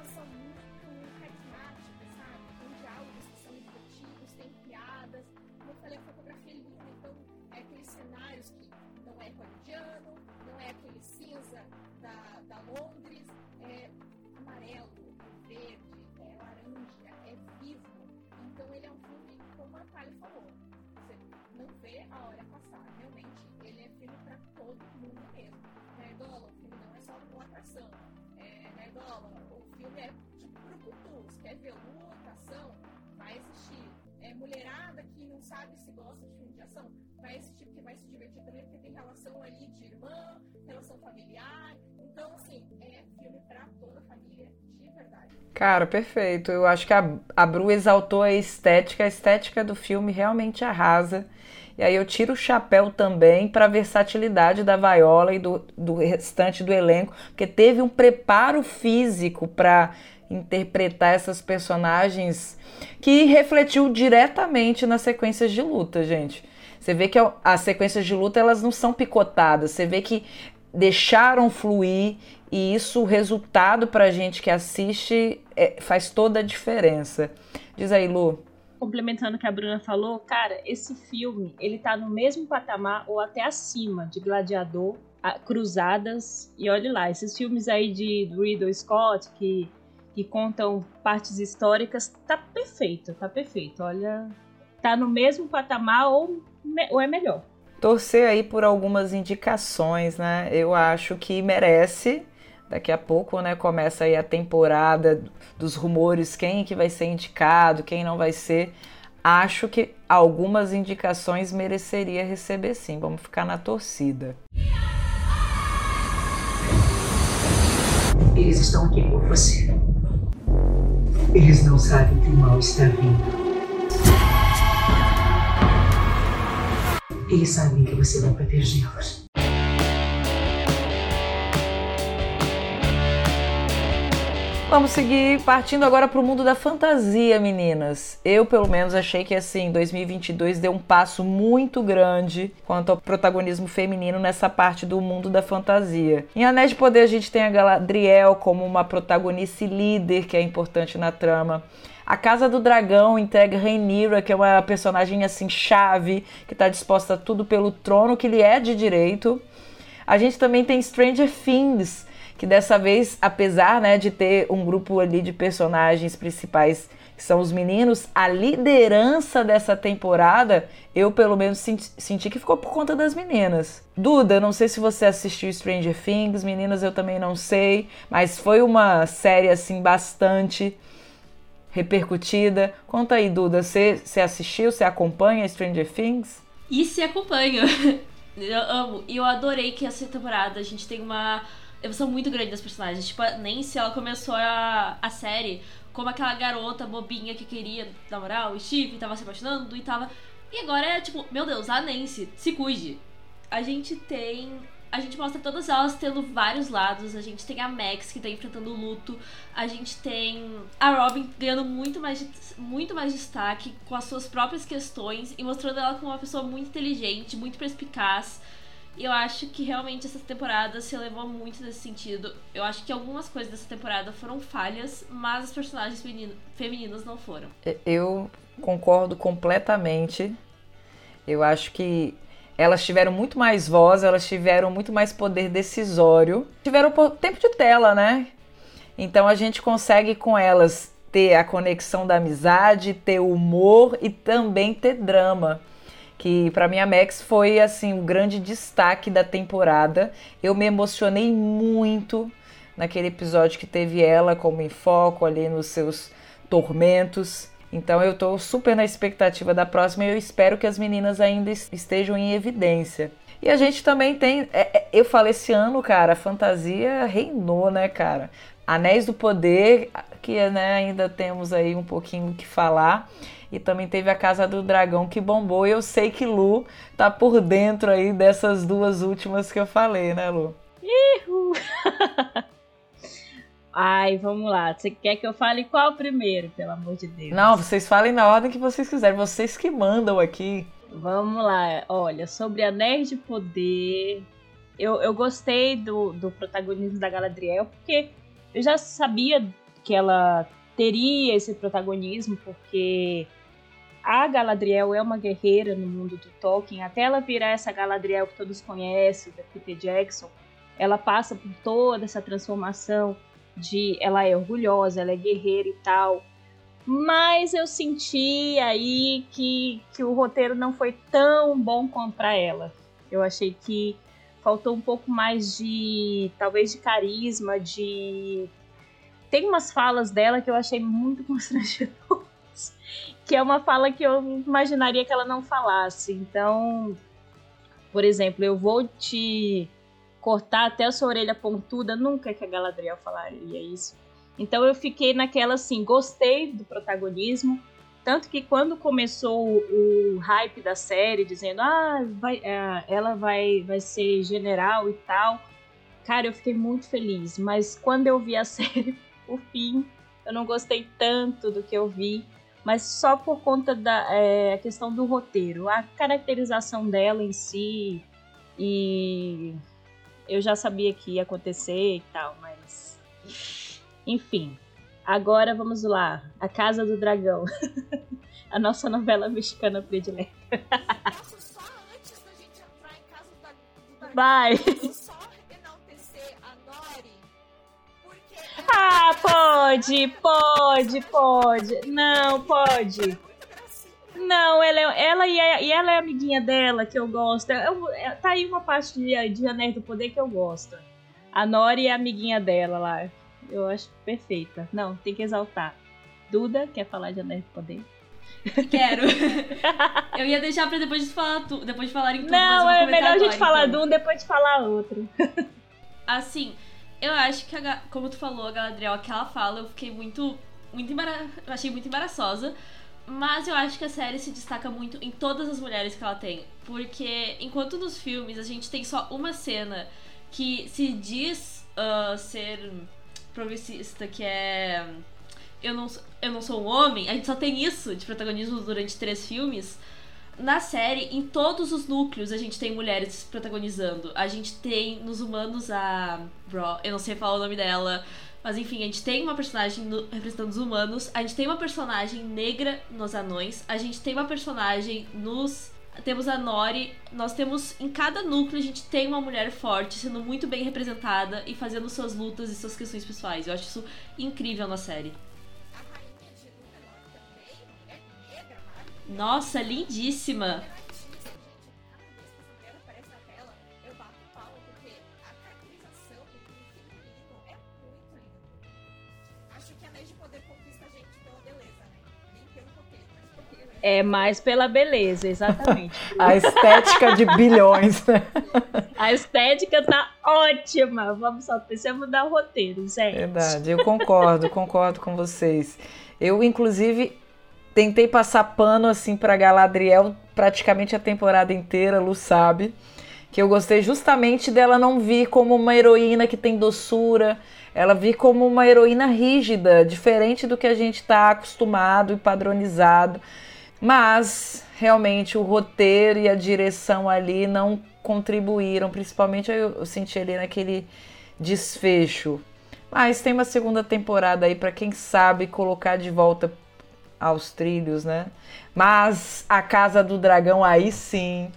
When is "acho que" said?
46.66-46.92, 100.74-101.42, 109.24-109.92, 219.12-219.62, 222.62-222.92, 231.42-232.14, 417.12-417.56, 423.54-423.84, 479.56-479.86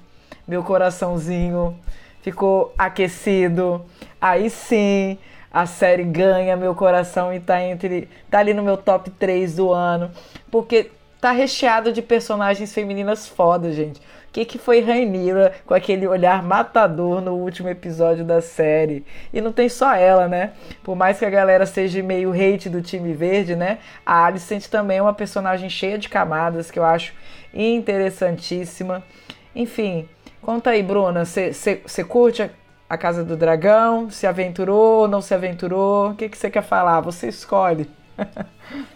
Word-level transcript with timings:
meu 0.47 0.64
coraçãozinho 0.64 1.80
ficou 2.22 2.74
aquecido. 2.78 3.86
Aí 4.20 4.49
sim, 4.49 5.18
a 5.51 5.66
série 5.66 6.03
ganha 6.03 6.57
meu 6.57 6.76
coração 6.76 7.34
e 7.34 7.39
tá 7.39 7.61
entre 7.61 8.09
tá 8.30 8.39
ali 8.39 8.53
no 8.53 8.64
meu 8.64 8.76
top 8.76 9.09
3 9.11 9.55
do 9.55 9.72
ano, 9.72 10.11
porque 10.51 10.91
tá 11.22 11.32
recheado 11.32 11.93
de 11.93 12.01
personagens 12.01 12.74
femininas 12.74 13.28
fodas, 13.28 13.76
gente. 13.76 14.01
Que, 14.34 14.46
que 14.46 14.58
foi 14.58 14.82
Rainira 14.82 15.54
com 15.64 15.76
aquele 15.76 16.08
olhar 16.08 16.42
matador 16.42 17.22
no 17.22 17.36
último 17.36 17.70
episódio 17.70 18.26
da 18.26 18.42
série? 18.42 19.06
E 19.32 19.40
não 19.40 19.54
tem 19.54 19.70
só 19.70 19.94
ela, 19.94 20.28
né? 20.28 20.54
Por 20.82 20.96
mais 20.96 21.20
que 21.20 21.26
a 21.26 21.30
galera 21.30 21.68
seja 21.68 22.02
meio 22.02 22.32
hate 22.32 22.68
do 22.68 22.82
time 22.82 23.14
verde, 23.14 23.56
né? 23.56 23.78
A 24.04 24.26
Alicent 24.26 24.66
também 24.70 24.98
é 24.98 25.02
uma 25.04 25.14
personagem 25.14 25.70
cheia 25.70 26.00
de 26.00 26.10
camadas 26.10 26.72
que 26.72 26.80
eu 26.80 26.84
acho 26.84 27.14
interessantíssima. 27.54 29.04
Enfim, 29.56 30.10
conta 30.42 30.72
aí, 30.72 30.82
Bruna. 30.82 31.26
Você 31.26 32.04
curte 32.04 32.42
a, 32.42 32.50
a 32.90 32.98
Casa 32.98 33.24
do 33.24 33.38
Dragão? 33.38 34.10
Se 34.10 34.26
aventurou 34.26 35.02
ou 35.02 35.08
não 35.08 35.22
se 35.22 35.36
aventurou? 35.36 36.10
O 36.10 36.16
que 36.16 36.28
você 36.28 36.48
que 36.48 36.54
quer 36.54 36.64
falar? 36.64 37.02
Você 37.02 37.28
escolhe. 37.28 37.88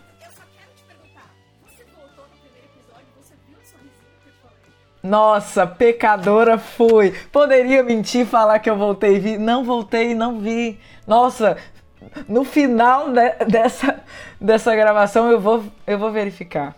Nossa, 5.07 5.65
pecadora 5.65 6.57
fui. 6.57 7.13
Poderia 7.31 7.81
mentir 7.81 8.25
falar 8.25 8.59
que 8.59 8.69
eu 8.69 8.75
voltei 8.75 9.15
e 9.15 9.19
vi. 9.19 9.37
Não 9.37 9.63
voltei, 9.63 10.13
não 10.13 10.39
vi. 10.39 10.77
Nossa, 11.07 11.55
no 12.27 12.43
final 12.43 13.09
de, 13.11 13.45
dessa, 13.45 14.03
dessa 14.39 14.75
gravação 14.75 15.31
eu 15.31 15.39
vou, 15.39 15.63
eu 15.85 15.97
vou 15.97 16.11
verificar. 16.11 16.75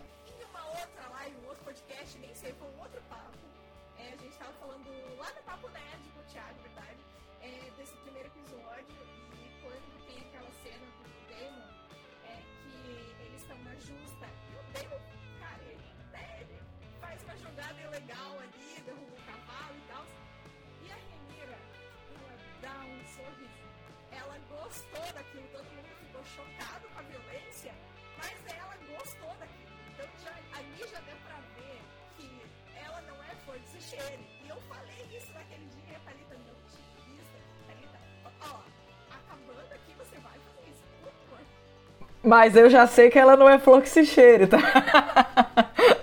Mas 42.24 42.56
eu 42.56 42.70
já 42.70 42.86
sei 42.86 43.10
que 43.10 43.18
ela 43.18 43.38
não 43.38 43.50
é 43.50 43.58
flor 43.58 43.82
que 43.82 43.90
se 43.90 44.06
cheire, 44.06 44.48
tá? 44.48 44.60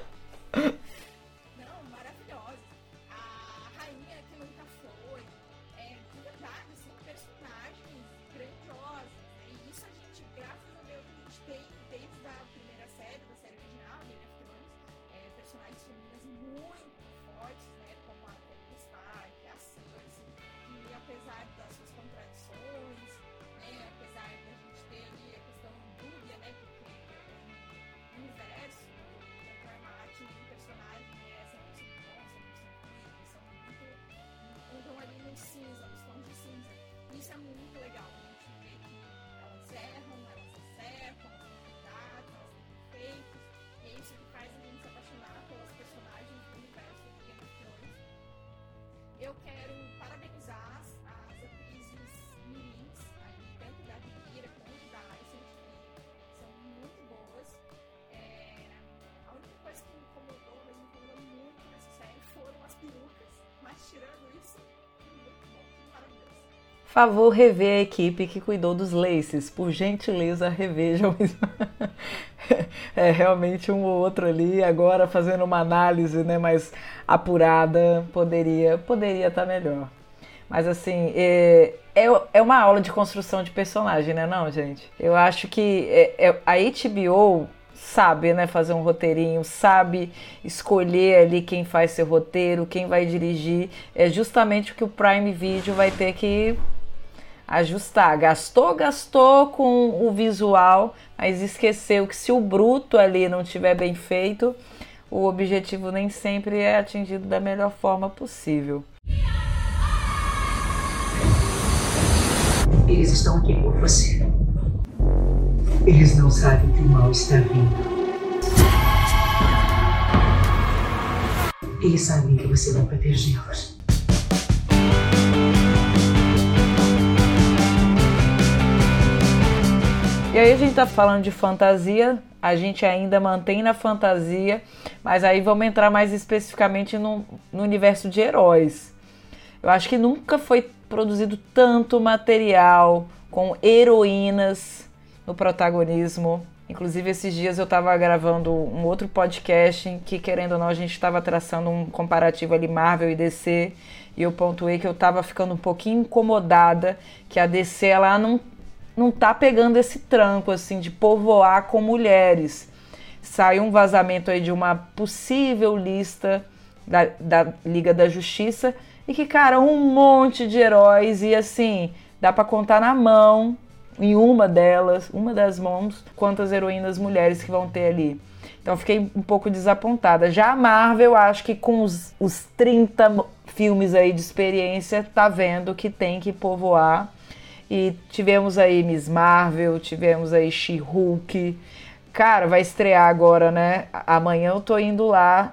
favor, 66.96 67.28
rever 67.28 67.80
a 67.80 67.82
equipe 67.82 68.26
que 68.26 68.40
cuidou 68.40 68.74
dos 68.74 68.90
laces. 68.90 69.50
Por 69.50 69.70
gentileza, 69.70 70.48
revejam 70.48 71.14
é 72.96 73.10
realmente 73.10 73.70
um 73.70 73.82
ou 73.82 74.00
outro 74.00 74.26
ali, 74.26 74.64
agora 74.64 75.06
fazendo 75.06 75.44
uma 75.44 75.58
análise 75.58 76.24
né, 76.24 76.38
mais 76.38 76.72
apurada, 77.06 78.02
poderia 78.14 78.78
poderia 78.78 79.26
estar 79.26 79.42
tá 79.42 79.46
melhor. 79.46 79.90
Mas 80.48 80.66
assim, 80.66 81.12
é, 81.14 81.74
é, 81.94 82.06
é 82.32 82.40
uma 82.40 82.56
aula 82.56 82.80
de 82.80 82.90
construção 82.90 83.42
de 83.42 83.50
personagem, 83.50 84.14
né 84.14 84.26
não, 84.26 84.50
gente? 84.50 84.90
Eu 84.98 85.14
acho 85.14 85.48
que 85.48 85.86
é, 85.90 86.28
é, 86.28 86.40
a 86.46 86.54
HBO 86.56 87.46
sabe, 87.74 88.32
né, 88.32 88.46
fazer 88.46 88.72
um 88.72 88.80
roteirinho, 88.80 89.44
sabe 89.44 90.10
escolher 90.42 91.26
ali 91.26 91.42
quem 91.42 91.62
faz 91.62 91.90
seu 91.90 92.06
roteiro, 92.06 92.64
quem 92.64 92.86
vai 92.86 93.04
dirigir. 93.04 93.68
É 93.94 94.08
justamente 94.08 94.72
o 94.72 94.74
que 94.74 94.82
o 94.82 94.88
Prime 94.88 95.30
Video 95.32 95.74
vai 95.74 95.90
ter 95.90 96.14
que 96.14 96.56
ajustar. 97.46 98.16
Gastou, 98.18 98.74
gastou 98.74 99.48
com 99.48 100.06
o 100.06 100.12
visual, 100.12 100.94
mas 101.16 101.40
esqueceu 101.40 102.06
que 102.06 102.16
se 102.16 102.32
o 102.32 102.40
bruto 102.40 102.98
ali 102.98 103.28
não 103.28 103.44
tiver 103.44 103.74
bem 103.74 103.94
feito, 103.94 104.54
o 105.10 105.24
objetivo 105.24 105.90
nem 105.92 106.08
sempre 106.08 106.58
é 106.58 106.78
atingido 106.78 107.26
da 107.26 107.38
melhor 107.38 107.70
forma 107.70 108.08
possível. 108.08 108.84
Eles 112.88 113.12
estão 113.12 113.38
aqui 113.38 113.54
por 113.54 113.72
você. 113.78 114.26
Eles 115.86 116.16
não 116.16 116.30
sabem 116.30 116.70
que 116.72 116.80
o 116.80 116.88
mal 116.88 117.10
está 117.10 117.36
vindo. 117.36 117.96
Eles 121.80 122.00
sabem 122.00 122.36
que 122.36 122.46
você 122.46 122.72
vai 122.72 122.86
protegê-los. 122.86 123.75
E 130.36 130.38
aí 130.38 130.52
a 130.52 130.56
gente 130.58 130.74
tá 130.74 130.84
falando 130.84 131.22
de 131.22 131.30
fantasia, 131.30 132.22
a 132.42 132.54
gente 132.54 132.84
ainda 132.84 133.18
mantém 133.18 133.62
na 133.62 133.72
fantasia, 133.72 134.62
mas 135.02 135.24
aí 135.24 135.40
vamos 135.40 135.66
entrar 135.66 135.90
mais 135.90 136.12
especificamente 136.12 136.98
no, 136.98 137.24
no 137.50 137.62
universo 137.62 138.06
de 138.10 138.20
heróis. 138.20 138.92
Eu 139.62 139.70
acho 139.70 139.88
que 139.88 139.96
nunca 139.96 140.36
foi 140.36 140.68
produzido 140.90 141.38
tanto 141.54 141.98
material 141.98 143.08
com 143.30 143.56
heroínas 143.62 144.86
no 145.26 145.34
protagonismo 145.34 146.46
Inclusive, 146.68 147.10
esses 147.10 147.32
dias 147.32 147.58
eu 147.58 147.64
estava 147.64 147.96
gravando 147.96 148.52
um 148.52 148.84
outro 148.84 149.06
podcast 149.06 149.88
em 149.88 150.00
que, 150.00 150.18
querendo 150.18 150.52
ou 150.52 150.58
não, 150.58 150.66
a 150.66 150.74
gente 150.74 150.90
estava 150.90 151.22
traçando 151.22 151.70
um 151.70 151.86
comparativo 151.86 152.54
ali 152.54 152.66
Marvel 152.66 153.08
e 153.08 153.14
DC. 153.14 153.72
E 154.16 154.22
eu 154.22 154.32
pontuei 154.32 154.78
que 154.78 154.86
eu 154.86 154.90
estava 154.90 155.22
ficando 155.22 155.54
um 155.54 155.56
pouquinho 155.56 156.00
incomodada 156.00 156.98
que 157.28 157.38
a 157.38 157.46
DC 157.46 157.86
ela 157.86 158.18
não, 158.18 158.40
não 158.96 159.10
tá 159.10 159.34
pegando 159.34 159.76
esse 159.76 159.98
tranco 159.98 160.50
assim 160.50 160.80
de 160.80 160.90
povoar 160.90 161.64
com 161.64 161.80
mulheres. 161.80 162.68
Saiu 163.20 163.64
um 163.64 163.70
vazamento 163.70 164.30
aí 164.30 164.40
de 164.40 164.50
uma 164.50 164.74
possível 164.74 165.76
lista 165.76 166.44
da, 166.86 167.08
da 167.18 167.52
Liga 167.64 167.92
da 167.92 168.08
Justiça 168.08 168.74
e 169.06 169.14
que, 169.14 169.26
cara, 169.26 169.60
um 169.60 169.92
monte 169.92 170.46
de 170.46 170.58
heróis 170.58 171.22
e 171.22 171.34
assim, 171.34 171.92
dá 172.20 172.32
para 172.32 172.44
contar 172.44 172.80
na 172.80 172.94
mão 172.94 173.56
em 173.98 174.14
uma 174.14 174.48
delas, 174.48 175.10
uma 175.12 175.32
das 175.32 175.58
mãos, 175.58 176.04
quantas 176.14 176.52
heroínas 176.52 176.98
mulheres 176.98 177.42
que 177.42 177.50
vão 177.50 177.68
ter 177.68 177.88
ali. 177.88 178.20
Então 178.60 178.76
fiquei 178.76 179.10
um 179.14 179.22
pouco 179.22 179.48
desapontada. 179.48 180.30
Já 180.30 180.52
a 180.52 180.56
Marvel, 180.56 181.14
acho 181.14 181.44
que 181.44 181.54
com 181.54 181.82
os, 181.82 182.12
os 182.18 182.44
30 182.56 183.24
filmes 183.46 183.94
aí 183.94 184.12
de 184.12 184.20
experiência, 184.20 185.06
tá 185.14 185.28
vendo 185.28 185.74
que 185.74 185.88
tem 185.88 186.20
que 186.20 186.32
povoar. 186.32 187.12
E 187.70 187.94
tivemos 188.10 188.58
aí 188.58 188.82
Miss 188.82 189.08
Marvel, 189.08 189.78
tivemos 189.80 190.32
aí 190.32 190.50
She-Hulk. 190.50 191.58
Cara, 192.12 192.46
vai 192.46 192.60
estrear 192.60 193.08
agora, 193.08 193.50
né? 193.50 193.88
Amanhã 193.92 194.50
eu 194.50 194.60
tô 194.60 194.78
indo 194.78 195.06
lá. 195.06 195.52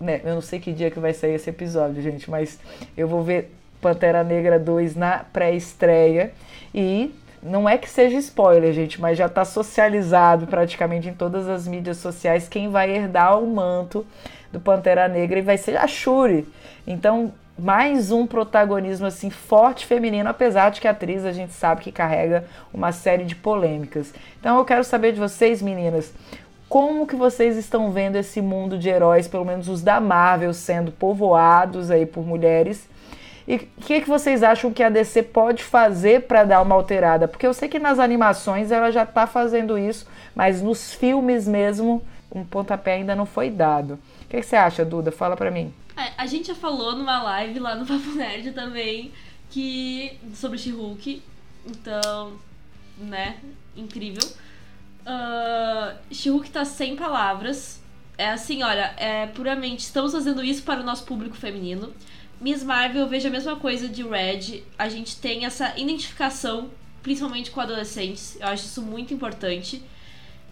Né? 0.00 0.20
Eu 0.24 0.34
não 0.34 0.40
sei 0.40 0.60
que 0.60 0.72
dia 0.72 0.90
que 0.90 1.00
vai 1.00 1.12
sair 1.12 1.34
esse 1.34 1.50
episódio, 1.50 2.00
gente, 2.00 2.30
mas 2.30 2.58
eu 2.96 3.06
vou 3.06 3.22
ver 3.22 3.52
Pantera 3.80 4.24
Negra 4.24 4.58
2 4.58 4.94
na 4.96 5.24
pré-estreia. 5.32 6.32
E 6.74 7.12
não 7.42 7.68
é 7.68 7.76
que 7.76 7.88
seja 7.88 8.16
spoiler, 8.16 8.72
gente, 8.72 9.00
mas 9.00 9.18
já 9.18 9.26
está 9.26 9.44
socializado 9.44 10.46
praticamente 10.46 11.08
em 11.08 11.14
todas 11.14 11.48
as 11.48 11.68
mídias 11.68 11.98
sociais 11.98 12.48
quem 12.48 12.70
vai 12.70 12.90
herdar 12.90 13.38
o 13.38 13.46
manto 13.46 14.06
do 14.52 14.60
Pantera 14.60 15.08
Negra 15.08 15.38
e 15.38 15.42
vai 15.42 15.58
ser 15.58 15.76
a 15.76 15.86
Shuri. 15.86 16.46
Então, 16.86 17.32
mais 17.58 18.12
um 18.12 18.24
protagonismo 18.24 19.06
assim 19.06 19.30
forte 19.30 19.84
feminino, 19.84 20.28
apesar 20.28 20.70
de 20.70 20.80
que 20.80 20.86
a 20.86 20.92
atriz 20.92 21.24
a 21.24 21.32
gente 21.32 21.52
sabe 21.52 21.82
que 21.82 21.90
carrega 21.90 22.44
uma 22.72 22.92
série 22.92 23.24
de 23.24 23.34
polêmicas. 23.34 24.14
Então, 24.38 24.58
eu 24.58 24.64
quero 24.64 24.84
saber 24.84 25.12
de 25.12 25.18
vocês, 25.18 25.60
meninas, 25.60 26.14
como 26.68 27.06
que 27.06 27.16
vocês 27.16 27.56
estão 27.56 27.90
vendo 27.90 28.16
esse 28.16 28.40
mundo 28.40 28.78
de 28.78 28.88
heróis, 28.88 29.26
pelo 29.26 29.44
menos 29.44 29.68
os 29.68 29.82
da 29.82 30.00
Marvel, 30.00 30.54
sendo 30.54 30.92
povoados 30.92 31.90
aí 31.90 32.06
por 32.06 32.24
mulheres? 32.24 32.88
E 33.46 33.56
o 33.56 33.58
que, 33.80 34.02
que 34.02 34.08
vocês 34.08 34.42
acham 34.42 34.70
que 34.70 34.82
a 34.82 34.90
DC 34.90 35.22
pode 35.24 35.64
fazer 35.64 36.22
para 36.28 36.44
dar 36.44 36.60
uma 36.60 36.74
alterada? 36.74 37.26
Porque 37.26 37.46
eu 37.46 37.54
sei 37.54 37.68
que 37.68 37.78
nas 37.78 37.98
animações 37.98 38.70
ela 38.70 38.92
já 38.92 39.02
está 39.02 39.26
fazendo 39.26 39.78
isso, 39.78 40.06
mas 40.34 40.62
nos 40.62 40.92
filmes 40.92 41.48
mesmo 41.48 42.02
um 42.30 42.44
pontapé 42.44 42.92
ainda 42.92 43.16
não 43.16 43.24
foi 43.24 43.50
dado. 43.50 43.94
O 43.94 44.28
que, 44.28 44.36
que 44.36 44.46
você 44.46 44.54
acha, 44.54 44.84
Duda? 44.84 45.10
Fala 45.10 45.34
para 45.34 45.50
mim. 45.50 45.72
A 46.18 46.26
gente 46.26 46.48
já 46.48 46.54
falou 46.56 46.96
numa 46.96 47.22
live 47.22 47.60
lá 47.60 47.76
no 47.76 47.86
Papo 47.86 48.10
Nerd 48.10 48.50
também 48.50 49.12
que 49.50 50.18
sobre 50.34 50.58
She-Hulk. 50.58 51.22
Então, 51.64 52.32
né? 52.98 53.38
Incrível. 53.76 54.28
Uh, 55.06 55.96
She-Hulk 56.12 56.50
tá 56.50 56.64
sem 56.64 56.96
palavras. 56.96 57.80
É 58.18 58.30
assim, 58.30 58.64
olha, 58.64 58.92
é 58.96 59.28
puramente 59.28 59.84
estamos 59.84 60.10
fazendo 60.10 60.42
isso 60.42 60.64
para 60.64 60.80
o 60.80 60.84
nosso 60.84 61.04
público 61.04 61.36
feminino. 61.36 61.94
Miss 62.40 62.64
Marvel, 62.64 63.02
eu 63.02 63.08
vejo 63.08 63.28
a 63.28 63.30
mesma 63.30 63.54
coisa 63.54 63.88
de 63.88 64.02
Red. 64.02 64.64
A 64.76 64.88
gente 64.88 65.16
tem 65.18 65.44
essa 65.44 65.78
identificação, 65.78 66.68
principalmente 67.00 67.52
com 67.52 67.60
adolescentes. 67.60 68.36
Eu 68.40 68.48
acho 68.48 68.64
isso 68.64 68.82
muito 68.82 69.14
importante. 69.14 69.80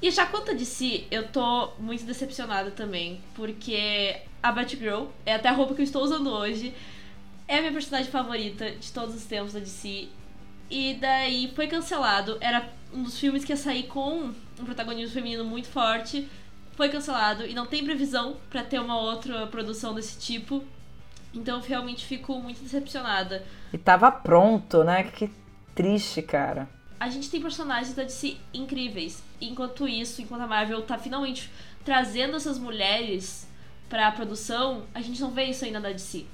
E 0.01 0.11
já 0.11 0.27
quanto 0.27 0.51
a 0.51 0.55
DC, 0.55 1.05
eu 1.11 1.29
tô 1.29 1.71
muito 1.79 2.05
decepcionada 2.05 2.71
também. 2.71 3.21
Porque 3.35 4.21
a 4.43 4.53
Batgirl, 4.53 5.07
é 5.25 5.35
até 5.35 5.49
a 5.49 5.53
roupa 5.53 5.75
que 5.75 5.81
eu 5.81 5.85
estou 5.85 6.03
usando 6.03 6.31
hoje, 6.31 6.75
é 7.49 7.59
a 7.59 7.61
minha 7.61 7.73
personagem 7.73 8.11
favorita 8.11 8.71
de 8.71 8.93
todos 8.93 9.15
os 9.15 9.25
tempos 9.25 9.53
da 9.53 9.61
DC. 9.61 10.09
E 10.71 10.95
daí 10.95 11.53
foi 11.55 11.67
cancelado. 11.67 12.37
Era 12.41 12.69
um 12.93 13.03
dos 13.03 13.19
filmes 13.19 13.45
que 13.45 13.53
ia 13.53 13.57
sair 13.57 13.85
com 13.85 14.33
um 14.61 14.65
protagonismo 14.65 15.15
feminino 15.15 15.45
muito 15.45 15.69
forte. 15.69 16.29
Foi 16.73 16.89
cancelado 16.89 17.47
e 17.47 17.55
não 17.55 17.67
tem 17.67 17.85
previsão 17.85 18.37
para 18.51 18.63
ter 18.63 18.79
uma 18.79 18.99
outra 19.01 19.47
produção 19.47 19.95
desse 19.95 20.19
tipo. 20.19 20.63
Então 21.33 21.61
realmente 21.61 22.05
fico 22.05 22.35
muito 22.41 22.63
decepcionada. 22.63 23.45
E 23.73 23.79
tava 23.79 24.11
pronto, 24.11 24.85
né? 24.85 25.05
Que 25.05 25.31
triste, 25.75 26.21
cara. 26.23 26.69
A 26.99 27.09
gente 27.09 27.31
tem 27.31 27.41
personagens 27.41 27.95
da 27.95 28.05
DC 28.05 28.37
incríveis. 28.55 29.23
Enquanto 29.41 29.87
isso, 29.87 30.23
enquanto 30.23 30.43
a 30.43 30.47
Marvel 30.47 30.83
tá 30.83 30.97
finalmente 30.99 31.51
trazendo 31.85 32.37
essas 32.37 32.59
mulheres 32.59 33.47
pra 33.89 34.11
produção, 34.11 34.85
a 34.95 35.01
gente 35.01 35.21
não 35.21 35.31
vê 35.31 35.45
isso 35.45 35.65
ainda 35.65 35.81
da 35.81 35.93
DC. 35.93 36.27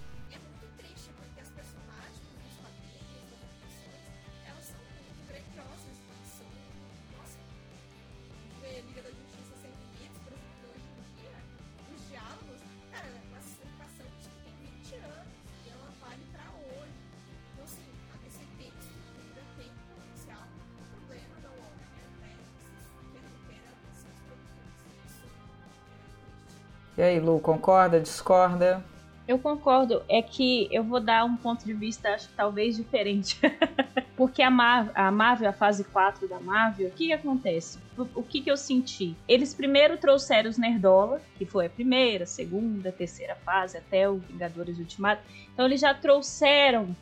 E 27.02 27.04
aí, 27.04 27.18
Lu, 27.18 27.40
concorda? 27.40 27.98
Discorda? 27.98 28.80
Eu 29.26 29.36
concordo, 29.36 30.04
é 30.08 30.22
que 30.22 30.68
eu 30.70 30.84
vou 30.84 31.00
dar 31.00 31.24
um 31.24 31.36
ponto 31.36 31.64
de 31.64 31.72
vista, 31.72 32.10
acho 32.10 32.28
que 32.28 32.34
talvez 32.34 32.76
diferente. 32.76 33.40
Porque 34.16 34.40
a, 34.40 34.48
Mar 34.48 34.92
a 34.94 35.10
Marvel, 35.10 35.50
a 35.50 35.52
fase 35.52 35.82
4 35.82 36.28
da 36.28 36.38
Marvel, 36.38 36.86
o 36.86 36.90
que, 36.92 37.08
que 37.08 37.12
acontece? 37.12 37.80
O, 38.14 38.22
que, 38.22 38.40
que 38.40 38.48
eu 38.48 38.56
senti? 38.56 39.16
Eles 39.26 39.52
primeiro 39.52 39.96
trouxeram 39.96 40.48
os 40.48 40.56
Nerdola, 40.56 41.20
que 41.36 41.44
foi 41.44 41.66
a 41.66 41.70
primeira, 41.70 42.24
segunda, 42.24 42.92
terceira 42.92 43.34
fase, 43.34 43.76
até 43.76 44.08
o 44.08 44.18
Vingadores 44.18 44.78
Ultimato. 44.78 45.22
Então 45.52 45.66
eles 45.66 45.80
já 45.80 45.92
trouxeram 45.92 46.94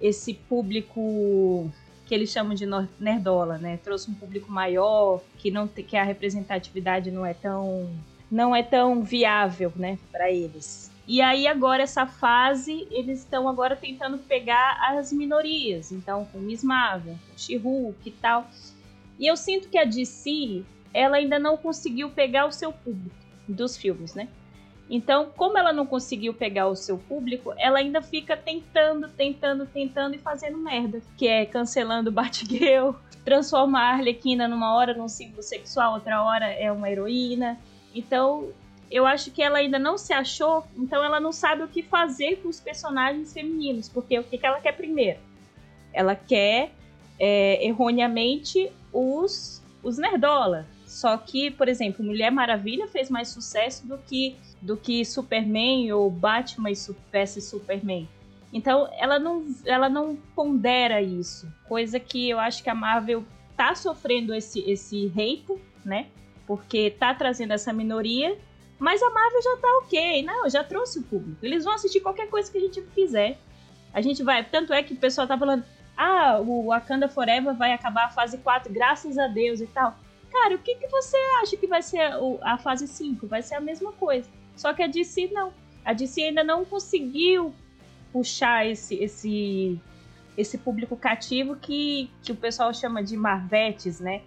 esse 0.00 0.34
público 0.34 1.70
que 2.06 2.12
eles 2.12 2.28
chamam 2.28 2.54
de 2.54 2.66
nerdola, 2.98 3.56
né? 3.56 3.76
Trouxe 3.76 4.10
um 4.10 4.14
público 4.14 4.50
maior, 4.50 5.20
que 5.38 5.48
não 5.48 5.68
que 5.68 5.96
a 5.96 6.02
representatividade 6.02 7.12
não 7.12 7.24
é 7.24 7.34
tão 7.34 7.88
não 8.30 8.54
é 8.54 8.62
tão 8.62 9.02
viável, 9.02 9.72
né, 9.76 9.98
para 10.10 10.30
eles. 10.30 10.90
E 11.06 11.20
aí 11.20 11.46
agora 11.46 11.82
essa 11.82 12.06
fase 12.06 12.88
eles 12.90 13.20
estão 13.20 13.46
agora 13.48 13.76
tentando 13.76 14.18
pegar 14.18 14.78
as 14.90 15.12
minorias, 15.12 15.92
então 15.92 16.24
com 16.32 16.38
Miss 16.38 16.64
Marvel, 16.64 17.16
She-Hulk 17.36 18.08
e 18.08 18.12
tal. 18.12 18.46
E 19.18 19.26
eu 19.26 19.36
sinto 19.36 19.68
que 19.68 19.78
a 19.78 19.84
DC 19.84 20.64
ela 20.92 21.16
ainda 21.16 21.38
não 21.38 21.56
conseguiu 21.56 22.08
pegar 22.10 22.46
o 22.46 22.52
seu 22.52 22.72
público 22.72 23.16
dos 23.46 23.76
filmes, 23.76 24.14
né? 24.14 24.28
Então, 24.88 25.30
como 25.36 25.56
ela 25.56 25.72
não 25.72 25.86
conseguiu 25.86 26.34
pegar 26.34 26.68
o 26.68 26.76
seu 26.76 26.98
público, 26.98 27.54
ela 27.56 27.78
ainda 27.78 28.02
fica 28.02 28.36
tentando, 28.36 29.08
tentando, 29.08 29.66
tentando 29.66 30.14
e 30.14 30.18
fazendo 30.18 30.58
merda. 30.58 31.00
Que 31.16 31.26
é 31.26 31.46
cancelando 31.46 32.12
Batgirl, 32.12 32.92
transformar 33.24 33.92
a 33.92 33.92
Arlequina 33.94 34.46
numa 34.46 34.74
hora 34.74 34.94
num 34.94 35.08
símbolo 35.08 35.42
sexual, 35.42 35.94
outra 35.94 36.22
hora 36.22 36.46
é 36.46 36.70
uma 36.70 36.90
heroína. 36.90 37.58
Então, 37.94 38.48
eu 38.90 39.06
acho 39.06 39.30
que 39.30 39.42
ela 39.42 39.58
ainda 39.58 39.78
não 39.78 39.96
se 39.96 40.12
achou, 40.12 40.64
então 40.76 41.02
ela 41.02 41.20
não 41.20 41.32
sabe 41.32 41.62
o 41.62 41.68
que 41.68 41.82
fazer 41.82 42.36
com 42.36 42.48
os 42.48 42.60
personagens 42.60 43.32
femininos. 43.32 43.88
Porque 43.88 44.18
o 44.18 44.24
que, 44.24 44.38
que 44.38 44.46
ela 44.46 44.60
quer 44.60 44.72
primeiro? 44.72 45.18
Ela 45.92 46.14
quer, 46.14 46.72
é, 47.18 47.64
erroneamente, 47.64 48.70
os, 48.92 49.62
os 49.82 49.98
nerdola. 49.98 50.66
Só 50.86 51.16
que, 51.16 51.50
por 51.50 51.68
exemplo, 51.68 52.04
Mulher 52.04 52.30
Maravilha 52.30 52.86
fez 52.86 53.10
mais 53.10 53.28
sucesso 53.28 53.86
do 53.86 53.98
que 53.98 54.36
do 54.64 54.78
que 54.78 55.04
Superman 55.04 55.92
ou 55.92 56.10
Batman 56.10 56.70
vs 57.12 57.44
Superman. 57.44 58.08
Então 58.52 58.88
ela 58.98 59.18
não, 59.18 59.44
ela 59.66 59.88
não 59.88 60.16
pondera 60.34 61.02
isso. 61.02 61.52
Coisa 61.68 62.00
que 62.00 62.30
eu 62.30 62.38
acho 62.38 62.62
que 62.62 62.70
a 62.70 62.74
Marvel 62.74 63.24
tá 63.56 63.74
sofrendo 63.74 64.32
esse, 64.32 64.60
esse 64.60 65.12
hate, 65.14 65.60
né? 65.84 66.06
Porque 66.46 66.90
tá 66.90 67.14
trazendo 67.14 67.52
essa 67.52 67.72
minoria. 67.72 68.36
Mas 68.78 69.02
a 69.02 69.10
Marvel 69.10 69.42
já 69.42 69.56
tá 69.56 69.68
ok. 69.82 70.22
Não, 70.22 70.48
já 70.50 70.62
trouxe 70.64 70.98
o 70.98 71.02
público. 71.02 71.38
Eles 71.44 71.64
vão 71.64 71.74
assistir 71.74 72.00
qualquer 72.00 72.28
coisa 72.28 72.50
que 72.50 72.58
a 72.58 72.60
gente 72.60 72.82
fizer. 72.94 73.38
A 73.92 74.00
gente 74.00 74.22
vai. 74.22 74.44
Tanto 74.44 74.72
é 74.72 74.82
que 74.82 74.92
o 74.92 74.96
pessoal 74.96 75.26
tá 75.26 75.38
falando. 75.38 75.64
Ah, 75.96 76.40
o 76.40 76.66
Wakanda 76.66 77.08
Forever 77.08 77.54
vai 77.54 77.72
acabar 77.72 78.06
a 78.06 78.10
fase 78.10 78.38
4, 78.38 78.72
graças 78.72 79.16
a 79.16 79.28
Deus 79.28 79.60
e 79.60 79.66
tal. 79.66 79.96
Cara, 80.32 80.56
o 80.56 80.58
que, 80.58 80.74
que 80.74 80.88
você 80.88 81.16
acha 81.40 81.56
que 81.56 81.68
vai 81.68 81.80
ser 81.80 82.16
o- 82.16 82.40
a 82.42 82.58
fase 82.58 82.88
5? 82.88 83.28
Vai 83.28 83.40
ser 83.42 83.54
a 83.54 83.60
mesma 83.60 83.92
coisa. 83.92 84.28
Só 84.56 84.74
que 84.74 84.82
a 84.82 84.88
DC 84.88 85.30
não. 85.32 85.52
A 85.84 85.92
DC 85.92 86.22
ainda 86.22 86.42
não 86.42 86.64
conseguiu 86.64 87.54
puxar 88.12 88.66
esse 88.66 88.94
esse 88.96 89.80
esse 90.36 90.58
público 90.58 90.96
cativo 90.96 91.54
que, 91.54 92.10
que 92.22 92.32
o 92.32 92.34
pessoal 92.36 92.74
chama 92.74 93.04
de 93.04 93.16
marvetes, 93.16 94.00
né? 94.00 94.22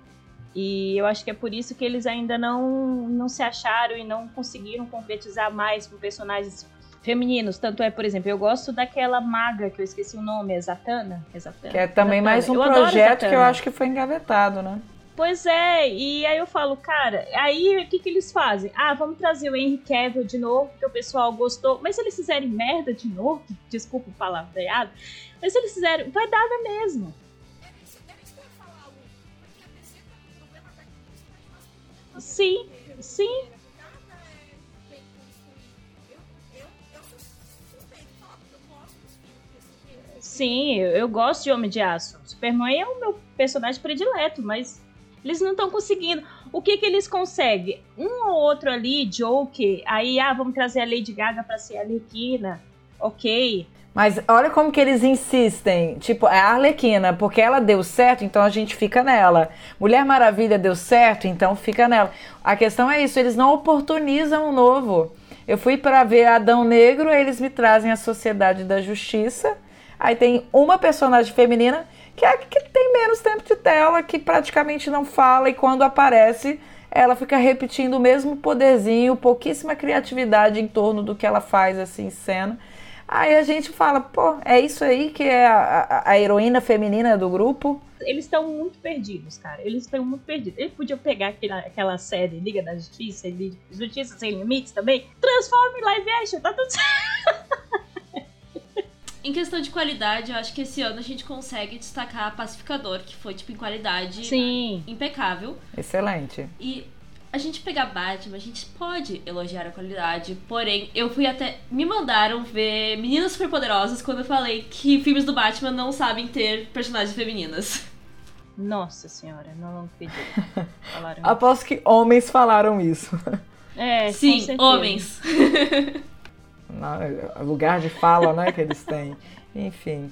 E 0.60 0.98
eu 0.98 1.06
acho 1.06 1.24
que 1.24 1.30
é 1.30 1.36
por 1.36 1.54
isso 1.54 1.76
que 1.76 1.86
eles 1.86 2.08
ainda 2.08 2.36
não, 2.36 3.08
não 3.08 3.30
se 3.30 3.44
acharam 3.44 3.96
e 3.96 4.04
não 4.04 4.28
conseguiram 4.30 4.88
concretizar 4.88 5.54
mais 5.54 5.86
com 5.86 5.98
personagens 5.98 6.66
femininos. 7.04 7.60
Tanto 7.60 7.84
é, 7.84 7.92
por 7.92 8.04
exemplo, 8.04 8.28
eu 8.28 8.40
gosto 8.40 8.72
daquela 8.72 9.22
maga 9.22 9.70
que 9.70 9.80
eu 9.80 9.86
esqueci 9.86 10.18
o 10.18 10.22
nome, 10.22 10.56
é 10.56 10.60
Zatanna? 10.60 11.24
É 11.32 11.40
Zatanna? 11.40 11.72
Que 11.72 11.78
é 11.78 11.86
também 11.86 12.22
Zatanna. 12.22 12.32
mais 12.32 12.50
um 12.50 12.56
Eu 12.56 12.74
projeto 12.74 13.30
que 13.30 13.36
eu 13.36 13.42
acho 13.42 13.62
que 13.62 13.70
foi 13.70 13.86
engavetado, 13.86 14.64
né? 14.64 14.82
Pois 15.16 15.46
é, 15.46 15.94
e 15.94 16.26
aí 16.26 16.40
eu 16.40 16.48
falo, 16.48 16.76
cara, 16.76 17.28
aí 17.36 17.78
o 17.78 17.88
que, 17.88 18.00
que 18.00 18.10
eles 18.10 18.32
fazem? 18.32 18.72
Ah, 18.76 18.96
vamos 18.96 19.20
trazer 19.20 19.52
o 19.52 19.56
Henry 19.56 19.78
Cavill 19.78 20.24
de 20.24 20.40
novo, 20.40 20.72
porque 20.72 20.88
o 20.88 20.90
pessoal 20.90 21.32
gostou. 21.34 21.80
Mas 21.84 21.96
se 21.96 22.02
eles 22.02 22.16
fizerem 22.16 22.50
merda 22.50 22.92
de 22.96 23.08
novo, 23.08 23.44
desculpa 23.70 24.10
o 24.10 24.14
palavreado, 24.14 24.90
mas 25.40 25.54
se 25.54 25.60
eles 25.60 25.76
fizerem, 25.76 26.10
vai 26.10 26.28
dar 26.28 26.50
na 26.50 26.64
desse 32.18 32.44
jeito. 32.44 33.58
Sim, 40.20 40.80
eu, 40.80 41.10
gosto 41.10 41.46
de 41.46 41.52
Homem 41.52 41.68
de 41.68 41.82
Aço. 41.82 42.20
Superman 42.24 42.80
é 42.80 42.86
o 42.86 43.00
meu 43.00 43.20
personagem 43.36 43.82
predileto, 43.82 44.40
mas 44.40 44.80
eles 45.26 45.42
não 45.42 45.52
estão 45.52 45.72
conseguindo. 45.72 46.22
O 46.52 46.62
que 46.62 46.78
que 46.78 46.86
eles 46.86 47.08
conseguem? 47.08 47.82
Um 47.98 48.28
ou 48.28 48.36
outro 48.36 48.70
ali, 48.70 49.06
Joker, 49.06 49.82
aí, 49.86 50.20
ah, 50.20 50.34
vamos 50.34 50.54
trazer 50.54 50.82
a 50.82 50.86
Lady 50.86 51.12
Gaga 51.12 51.44
pra 51.44 51.58
ser 51.58 51.78
a 51.78 51.82
Arlequina. 51.82 52.62
Ok. 53.00 53.66
Mas 53.98 54.20
olha 54.28 54.52
como 54.52 54.72
que 54.72 54.80
eles 54.80 55.04
insistem. 55.04 55.96
Tipo, 55.96 56.28
é 56.28 56.40
a 56.40 56.50
Arlequina, 56.50 57.14
porque 57.14 57.42
ela 57.42 57.60
deu 57.60 57.82
certo, 57.84 58.24
então 58.24 58.44
a 58.44 58.50
gente 58.50 58.76
fica 58.76 59.02
nela. 59.02 59.50
Mulher 59.80 60.06
Maravilha 60.06 60.60
deu 60.60 60.76
certo, 60.76 61.26
então 61.26 61.56
fica 61.56 61.88
nela. 61.88 62.12
A 62.44 62.56
questão 62.56 62.92
é 62.92 63.02
isso, 63.02 63.18
eles 63.18 63.36
não 63.36 63.52
oportunizam 63.56 64.50
o 64.50 64.52
novo. 64.52 65.12
Eu 65.48 65.58
fui 65.58 65.78
pra 65.78 66.04
ver 66.04 66.26
Adão 66.26 66.64
Negro, 66.64 67.10
eles 67.10 67.42
me 67.42 67.50
trazem 67.50 67.90
a 67.90 67.96
Sociedade 67.96 68.66
da 68.66 68.84
Justiça. 68.84 69.58
Aí 70.00 70.16
tem 70.16 70.46
uma 70.54 70.78
personagem 70.78 71.34
feminina 71.34 71.88
que 72.16 72.24
é 72.24 72.30
a 72.30 72.38
que 72.38 72.60
tem 72.70 72.94
menos 72.94 73.20
tempo 73.20 73.42
de 73.44 73.56
tela, 73.56 74.04
que 74.04 74.20
praticamente 74.20 74.92
não 74.92 75.06
fala, 75.06 75.50
e 75.50 75.56
quando 75.56 75.82
aparece, 75.82 76.60
ela 76.92 77.16
fica 77.16 77.38
repetindo 77.38 77.96
o 77.96 78.00
mesmo 78.00 78.38
poderzinho, 78.38 79.16
pouquíssima 79.16 79.76
criatividade 79.76 80.62
em 80.62 80.68
torno 80.68 81.02
do 81.02 81.16
que 81.16 81.26
ela 81.26 81.42
faz 81.42 81.80
assim 81.80 82.06
em 82.06 82.12
cena. 82.12 82.60
Aí 83.08 83.36
a 83.36 83.44
gente 83.44 83.70
fala, 83.70 84.02
pô, 84.02 84.38
é 84.44 84.60
isso 84.60 84.84
aí 84.84 85.12
que 85.12 85.24
é 85.24 85.46
a, 85.48 85.80
a- 86.06 86.10
a 86.12 86.20
heroína 86.20 86.60
feminina 86.60 87.18
do 87.18 87.30
grupo? 87.30 87.82
Eles 88.02 88.26
estão 88.26 88.48
muito 88.48 88.78
perdidos, 88.80 89.38
cara. 89.38 89.62
Eles 89.64 89.84
estão 89.86 90.04
muito 90.06 90.24
perdidos. 90.26 90.60
Eles 90.60 90.74
podiam 90.74 91.00
pegar 91.00 91.30
aquela, 91.30 91.60
aquela 91.60 91.98
série 91.98 92.40
Liga 92.40 92.62
da 92.62 92.76
Justiça, 92.76 93.28
Justiça 93.72 94.18
Sem 94.20 94.32
Limites 94.32 94.72
também, 94.72 95.08
transforma 95.22 95.80
em 95.80 95.82
live 95.84 96.10
action, 96.22 96.40
tá 96.42 96.54
tudo 96.54 96.70
certo. 96.70 97.48
Em 99.24 99.34
questão 99.34 99.60
de 99.60 99.70
qualidade, 99.72 100.32
eu 100.32 100.38
acho 100.38 100.54
que 100.54 100.62
esse 100.62 100.82
ano 100.82 101.00
a 101.00 101.02
gente 101.02 101.26
consegue 101.26 101.78
destacar 101.78 102.34
Pacificador, 102.36 103.00
que 103.00 103.16
foi, 103.16 103.34
tipo, 103.34 103.52
em 103.52 103.56
qualidade 103.56 104.26
Sim. 104.26 104.84
impecável. 104.88 105.58
Excelente. 105.78 106.48
E 106.60 106.86
a 107.32 107.38
gente 107.38 107.60
pegar 107.62 107.88
Batman, 107.88 108.38
a 108.38 108.40
gente 108.40 108.66
pode 108.78 109.22
elogiar 109.26 109.68
a 109.68 109.72
qualidade, 109.72 110.38
porém, 110.48 110.90
eu 110.96 111.10
fui 111.10 111.26
até. 111.26 111.58
Me 111.70 111.86
mandaram 111.86 112.44
ver 112.44 112.98
Meninas 112.98 113.34
Superpoderosas 113.34 114.02
quando 114.02 114.20
eu 114.20 114.26
falei 114.26 114.66
que 114.70 115.02
filmes 115.04 115.26
do 115.26 115.34
Batman 115.34 115.72
não 115.72 115.92
sabem 115.92 116.28
ter 116.28 116.68
personagens 116.74 117.16
femininas. 117.16 117.86
Nossa 118.58 119.08
senhora, 119.08 119.54
não 119.60 119.86
acredito. 119.94 120.18
Falaram. 120.94 121.22
Aposto 121.24 121.66
que 121.66 121.82
homens 121.86 122.30
falaram 122.30 122.82
isso. 122.82 123.20
É, 123.76 124.12
Sim, 124.12 124.48
homens. 124.58 125.22
Na- 126.70 127.00
é 127.04 127.44
lugar 127.44 127.80
de 127.80 127.90
fala, 127.90 128.34
né, 128.34 128.52
que 128.52 128.62
eles 128.62 128.84
têm. 128.84 129.16
Enfim. 129.56 130.12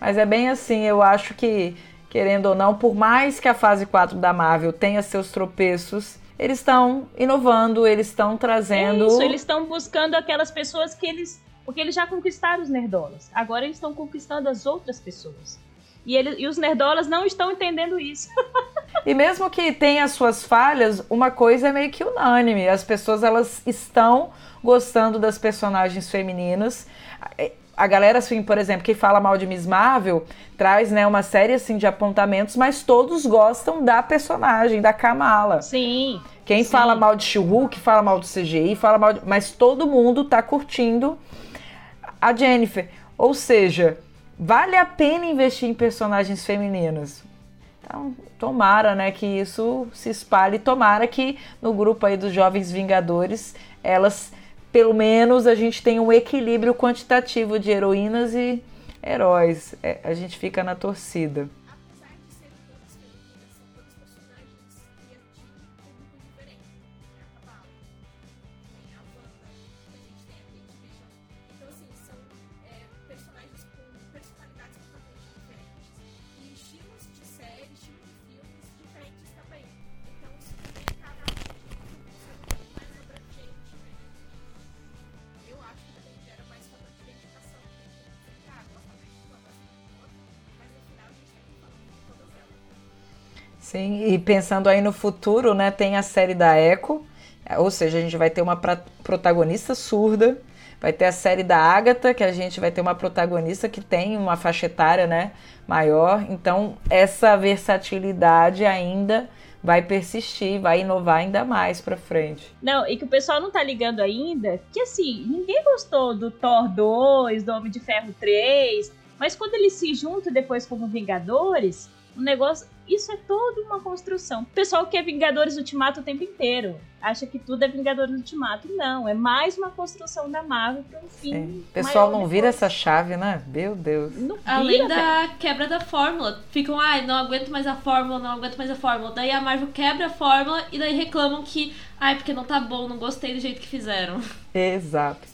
Mas 0.00 0.18
é 0.18 0.26
bem 0.26 0.48
assim, 0.50 0.80
eu 0.82 1.00
acho 1.00 1.34
que, 1.34 1.76
querendo 2.10 2.46
ou 2.46 2.54
não, 2.54 2.74
por 2.74 2.94
mais 2.94 3.38
que 3.38 3.46
a 3.48 3.54
fase 3.54 3.86
4 3.86 4.18
da 4.18 4.32
Marvel 4.32 4.72
tenha 4.72 5.00
seus 5.02 5.30
tropeços, 5.30 6.16
eles 6.38 6.58
estão 6.58 7.08
inovando, 7.16 7.86
eles 7.86 8.08
estão 8.08 8.36
trazendo. 8.36 9.06
Isso, 9.06 9.22
eles 9.22 9.40
estão 9.40 9.66
buscando 9.66 10.14
aquelas 10.14 10.50
pessoas 10.50 10.94
que 10.94 11.06
eles. 11.06 11.42
Porque 11.64 11.80
eles 11.80 11.94
já 11.94 12.06
conquistaram 12.06 12.62
os 12.62 12.68
nerdolas. 12.68 13.30
Agora 13.32 13.64
eles 13.64 13.76
estão 13.76 13.94
conquistando 13.94 14.48
as 14.48 14.66
outras 14.66 15.00
pessoas. 15.00 15.58
E, 16.04 16.14
ele, 16.14 16.34
e 16.38 16.46
os 16.46 16.58
nerdolas 16.58 17.08
não 17.08 17.24
estão 17.24 17.50
entendendo 17.52 17.98
isso. 17.98 18.28
E 19.04 19.12
mesmo 19.12 19.50
que 19.50 19.70
tenha 19.72 20.06
suas 20.08 20.44
falhas, 20.44 21.04
uma 21.10 21.30
coisa 21.30 21.68
é 21.68 21.72
meio 21.72 21.90
que 21.90 22.02
unânime. 22.02 22.66
As 22.68 22.82
pessoas 22.82 23.22
elas 23.22 23.60
estão 23.66 24.30
gostando 24.62 25.18
das 25.18 25.36
personagens 25.36 26.08
femininas. 26.08 26.86
A 27.76 27.86
galera, 27.86 28.18
assim, 28.18 28.42
por 28.42 28.56
exemplo, 28.56 28.84
que 28.84 28.94
fala 28.94 29.20
mal 29.20 29.36
de 29.36 29.46
Miss 29.46 29.66
Marvel, 29.66 30.24
traz 30.56 30.90
né, 30.90 31.06
uma 31.06 31.22
série 31.22 31.54
assim, 31.54 31.76
de 31.76 31.86
apontamentos, 31.86 32.56
mas 32.56 32.82
todos 32.82 33.26
gostam 33.26 33.84
da 33.84 34.02
personagem, 34.02 34.80
da 34.80 34.92
Kamala. 34.92 35.60
Sim. 35.60 36.20
Quem 36.44 36.62
Sim. 36.62 36.70
fala 36.70 36.94
mal 36.94 37.16
de 37.16 37.24
She-Hulk, 37.24 37.80
fala 37.80 38.02
mal 38.02 38.20
do 38.20 38.26
CGI, 38.26 38.76
fala 38.76 38.98
mal 38.98 39.12
de... 39.14 39.20
Mas 39.26 39.50
todo 39.50 39.86
mundo 39.86 40.24
tá 40.24 40.42
curtindo 40.42 41.18
a 42.20 42.34
Jennifer. 42.34 42.88
Ou 43.18 43.34
seja, 43.34 43.98
vale 44.38 44.76
a 44.76 44.84
pena 44.84 45.26
investir 45.26 45.68
em 45.68 45.74
personagens 45.74 46.44
femininos. 46.44 47.22
Então, 47.80 48.14
tomara, 48.38 48.94
né, 48.94 49.10
que 49.10 49.26
isso 49.26 49.86
se 49.92 50.10
espalhe. 50.10 50.58
Tomara 50.58 51.06
que 51.06 51.38
no 51.60 51.72
grupo 51.72 52.06
aí 52.06 52.16
dos 52.16 52.32
Jovens 52.32 52.70
Vingadores, 52.70 53.54
elas, 53.82 54.32
pelo 54.74 54.92
menos, 54.92 55.46
a 55.46 55.54
gente 55.54 55.80
tenha 55.80 56.02
um 56.02 56.12
equilíbrio 56.12 56.74
quantitativo 56.74 57.60
de 57.60 57.70
heroínas 57.70 58.34
e 58.34 58.60
heróis. 59.00 59.72
É, 59.80 60.00
a 60.02 60.12
gente 60.14 60.36
fica 60.36 60.64
na 60.64 60.74
torcida. 60.74 61.48
Sim, 93.74 94.06
e 94.06 94.16
pensando 94.20 94.68
aí 94.68 94.80
no 94.80 94.92
futuro, 94.92 95.52
né, 95.52 95.68
tem 95.68 95.96
a 95.96 96.02
série 96.02 96.32
da 96.32 96.56
Echo, 96.56 97.04
ou 97.58 97.72
seja, 97.72 97.98
a 97.98 98.00
gente 98.00 98.16
vai 98.16 98.30
ter 98.30 98.40
uma 98.40 98.54
protagonista 98.54 99.74
surda, 99.74 100.40
vai 100.80 100.92
ter 100.92 101.06
a 101.06 101.10
série 101.10 101.42
da 101.42 101.56
Agatha, 101.56 102.14
que 102.14 102.22
a 102.22 102.30
gente 102.30 102.60
vai 102.60 102.70
ter 102.70 102.80
uma 102.80 102.94
protagonista 102.94 103.68
que 103.68 103.80
tem 103.80 104.16
uma 104.16 104.36
faixa 104.36 104.66
etária, 104.66 105.08
né, 105.08 105.32
maior. 105.66 106.24
Então, 106.30 106.76
essa 106.88 107.36
versatilidade 107.36 108.64
ainda 108.64 109.28
vai 109.60 109.82
persistir, 109.82 110.60
vai 110.60 110.82
inovar 110.82 111.16
ainda 111.16 111.44
mais 111.44 111.80
pra 111.80 111.96
frente. 111.96 112.54
Não, 112.62 112.86
e 112.86 112.96
que 112.96 113.04
o 113.04 113.08
pessoal 113.08 113.40
não 113.40 113.50
tá 113.50 113.60
ligando 113.60 113.98
ainda, 113.98 114.60
que 114.72 114.78
assim, 114.78 115.26
ninguém 115.26 115.64
gostou 115.64 116.14
do 116.14 116.30
Thor 116.30 116.68
2, 116.68 117.42
do 117.42 117.50
Homem 117.50 117.72
de 117.72 117.80
Ferro 117.80 118.14
3, 118.20 118.92
mas 119.18 119.34
quando 119.34 119.54
eles 119.54 119.72
se 119.72 119.92
juntam 119.94 120.32
depois 120.32 120.64
como 120.64 120.86
Vingadores, 120.86 121.90
o 122.16 122.20
negócio. 122.20 122.72
Isso 122.88 123.10
é 123.12 123.16
toda 123.16 123.62
uma 123.62 123.80
construção. 123.80 124.42
O 124.42 124.46
pessoal 124.46 124.86
quer 124.86 125.02
Vingadores 125.02 125.56
Ultimato 125.56 126.00
o 126.00 126.02
tempo 126.02 126.22
inteiro. 126.22 126.76
Acha 127.00 127.26
que 127.26 127.38
tudo 127.38 127.62
é 127.62 127.68
Vingadores 127.68 128.14
Ultimato. 128.14 128.66
Não, 128.72 129.06
é 129.06 129.12
mais 129.12 129.58
uma 129.58 129.70
construção 129.70 130.30
da 130.30 130.42
Marvel 130.42 130.84
para 130.90 131.00
um 131.00 131.08
fim. 131.08 131.32
Sim. 131.32 131.64
O 131.68 131.72
pessoal 131.72 132.08
maior 132.08 132.20
não 132.20 132.26
vira 132.26 132.46
depois. 132.48 132.62
essa 132.62 132.70
chave, 132.70 133.16
né? 133.16 133.42
Meu 133.46 133.74
Deus. 133.76 134.14
Não 134.16 134.38
Além 134.46 134.82
vira, 134.82 134.88
velho. 134.88 135.28
da 135.28 135.34
quebra 135.38 135.66
da 135.68 135.80
fórmula. 135.80 136.42
Ficam, 136.50 136.78
ai, 136.80 137.06
não 137.06 137.14
aguento 137.16 137.50
mais 137.50 137.66
a 137.66 137.74
fórmula, 137.74 138.18
não 138.18 138.30
aguento 138.30 138.56
mais 138.56 138.70
a 138.70 138.74
fórmula. 138.74 139.12
Daí 139.12 139.30
a 139.30 139.40
Marvel 139.40 139.68
quebra 139.68 140.06
a 140.06 140.10
fórmula 140.10 140.64
e 140.72 140.78
daí 140.78 140.94
reclamam 140.96 141.42
que, 141.42 141.74
ai, 142.00 142.16
porque 142.16 142.32
não 142.32 142.44
tá 142.44 142.58
bom, 142.58 142.88
não 142.88 142.96
gostei 142.96 143.34
do 143.34 143.40
jeito 143.40 143.60
que 143.60 143.66
fizeram. 143.68 144.20
Exato. 144.54 145.33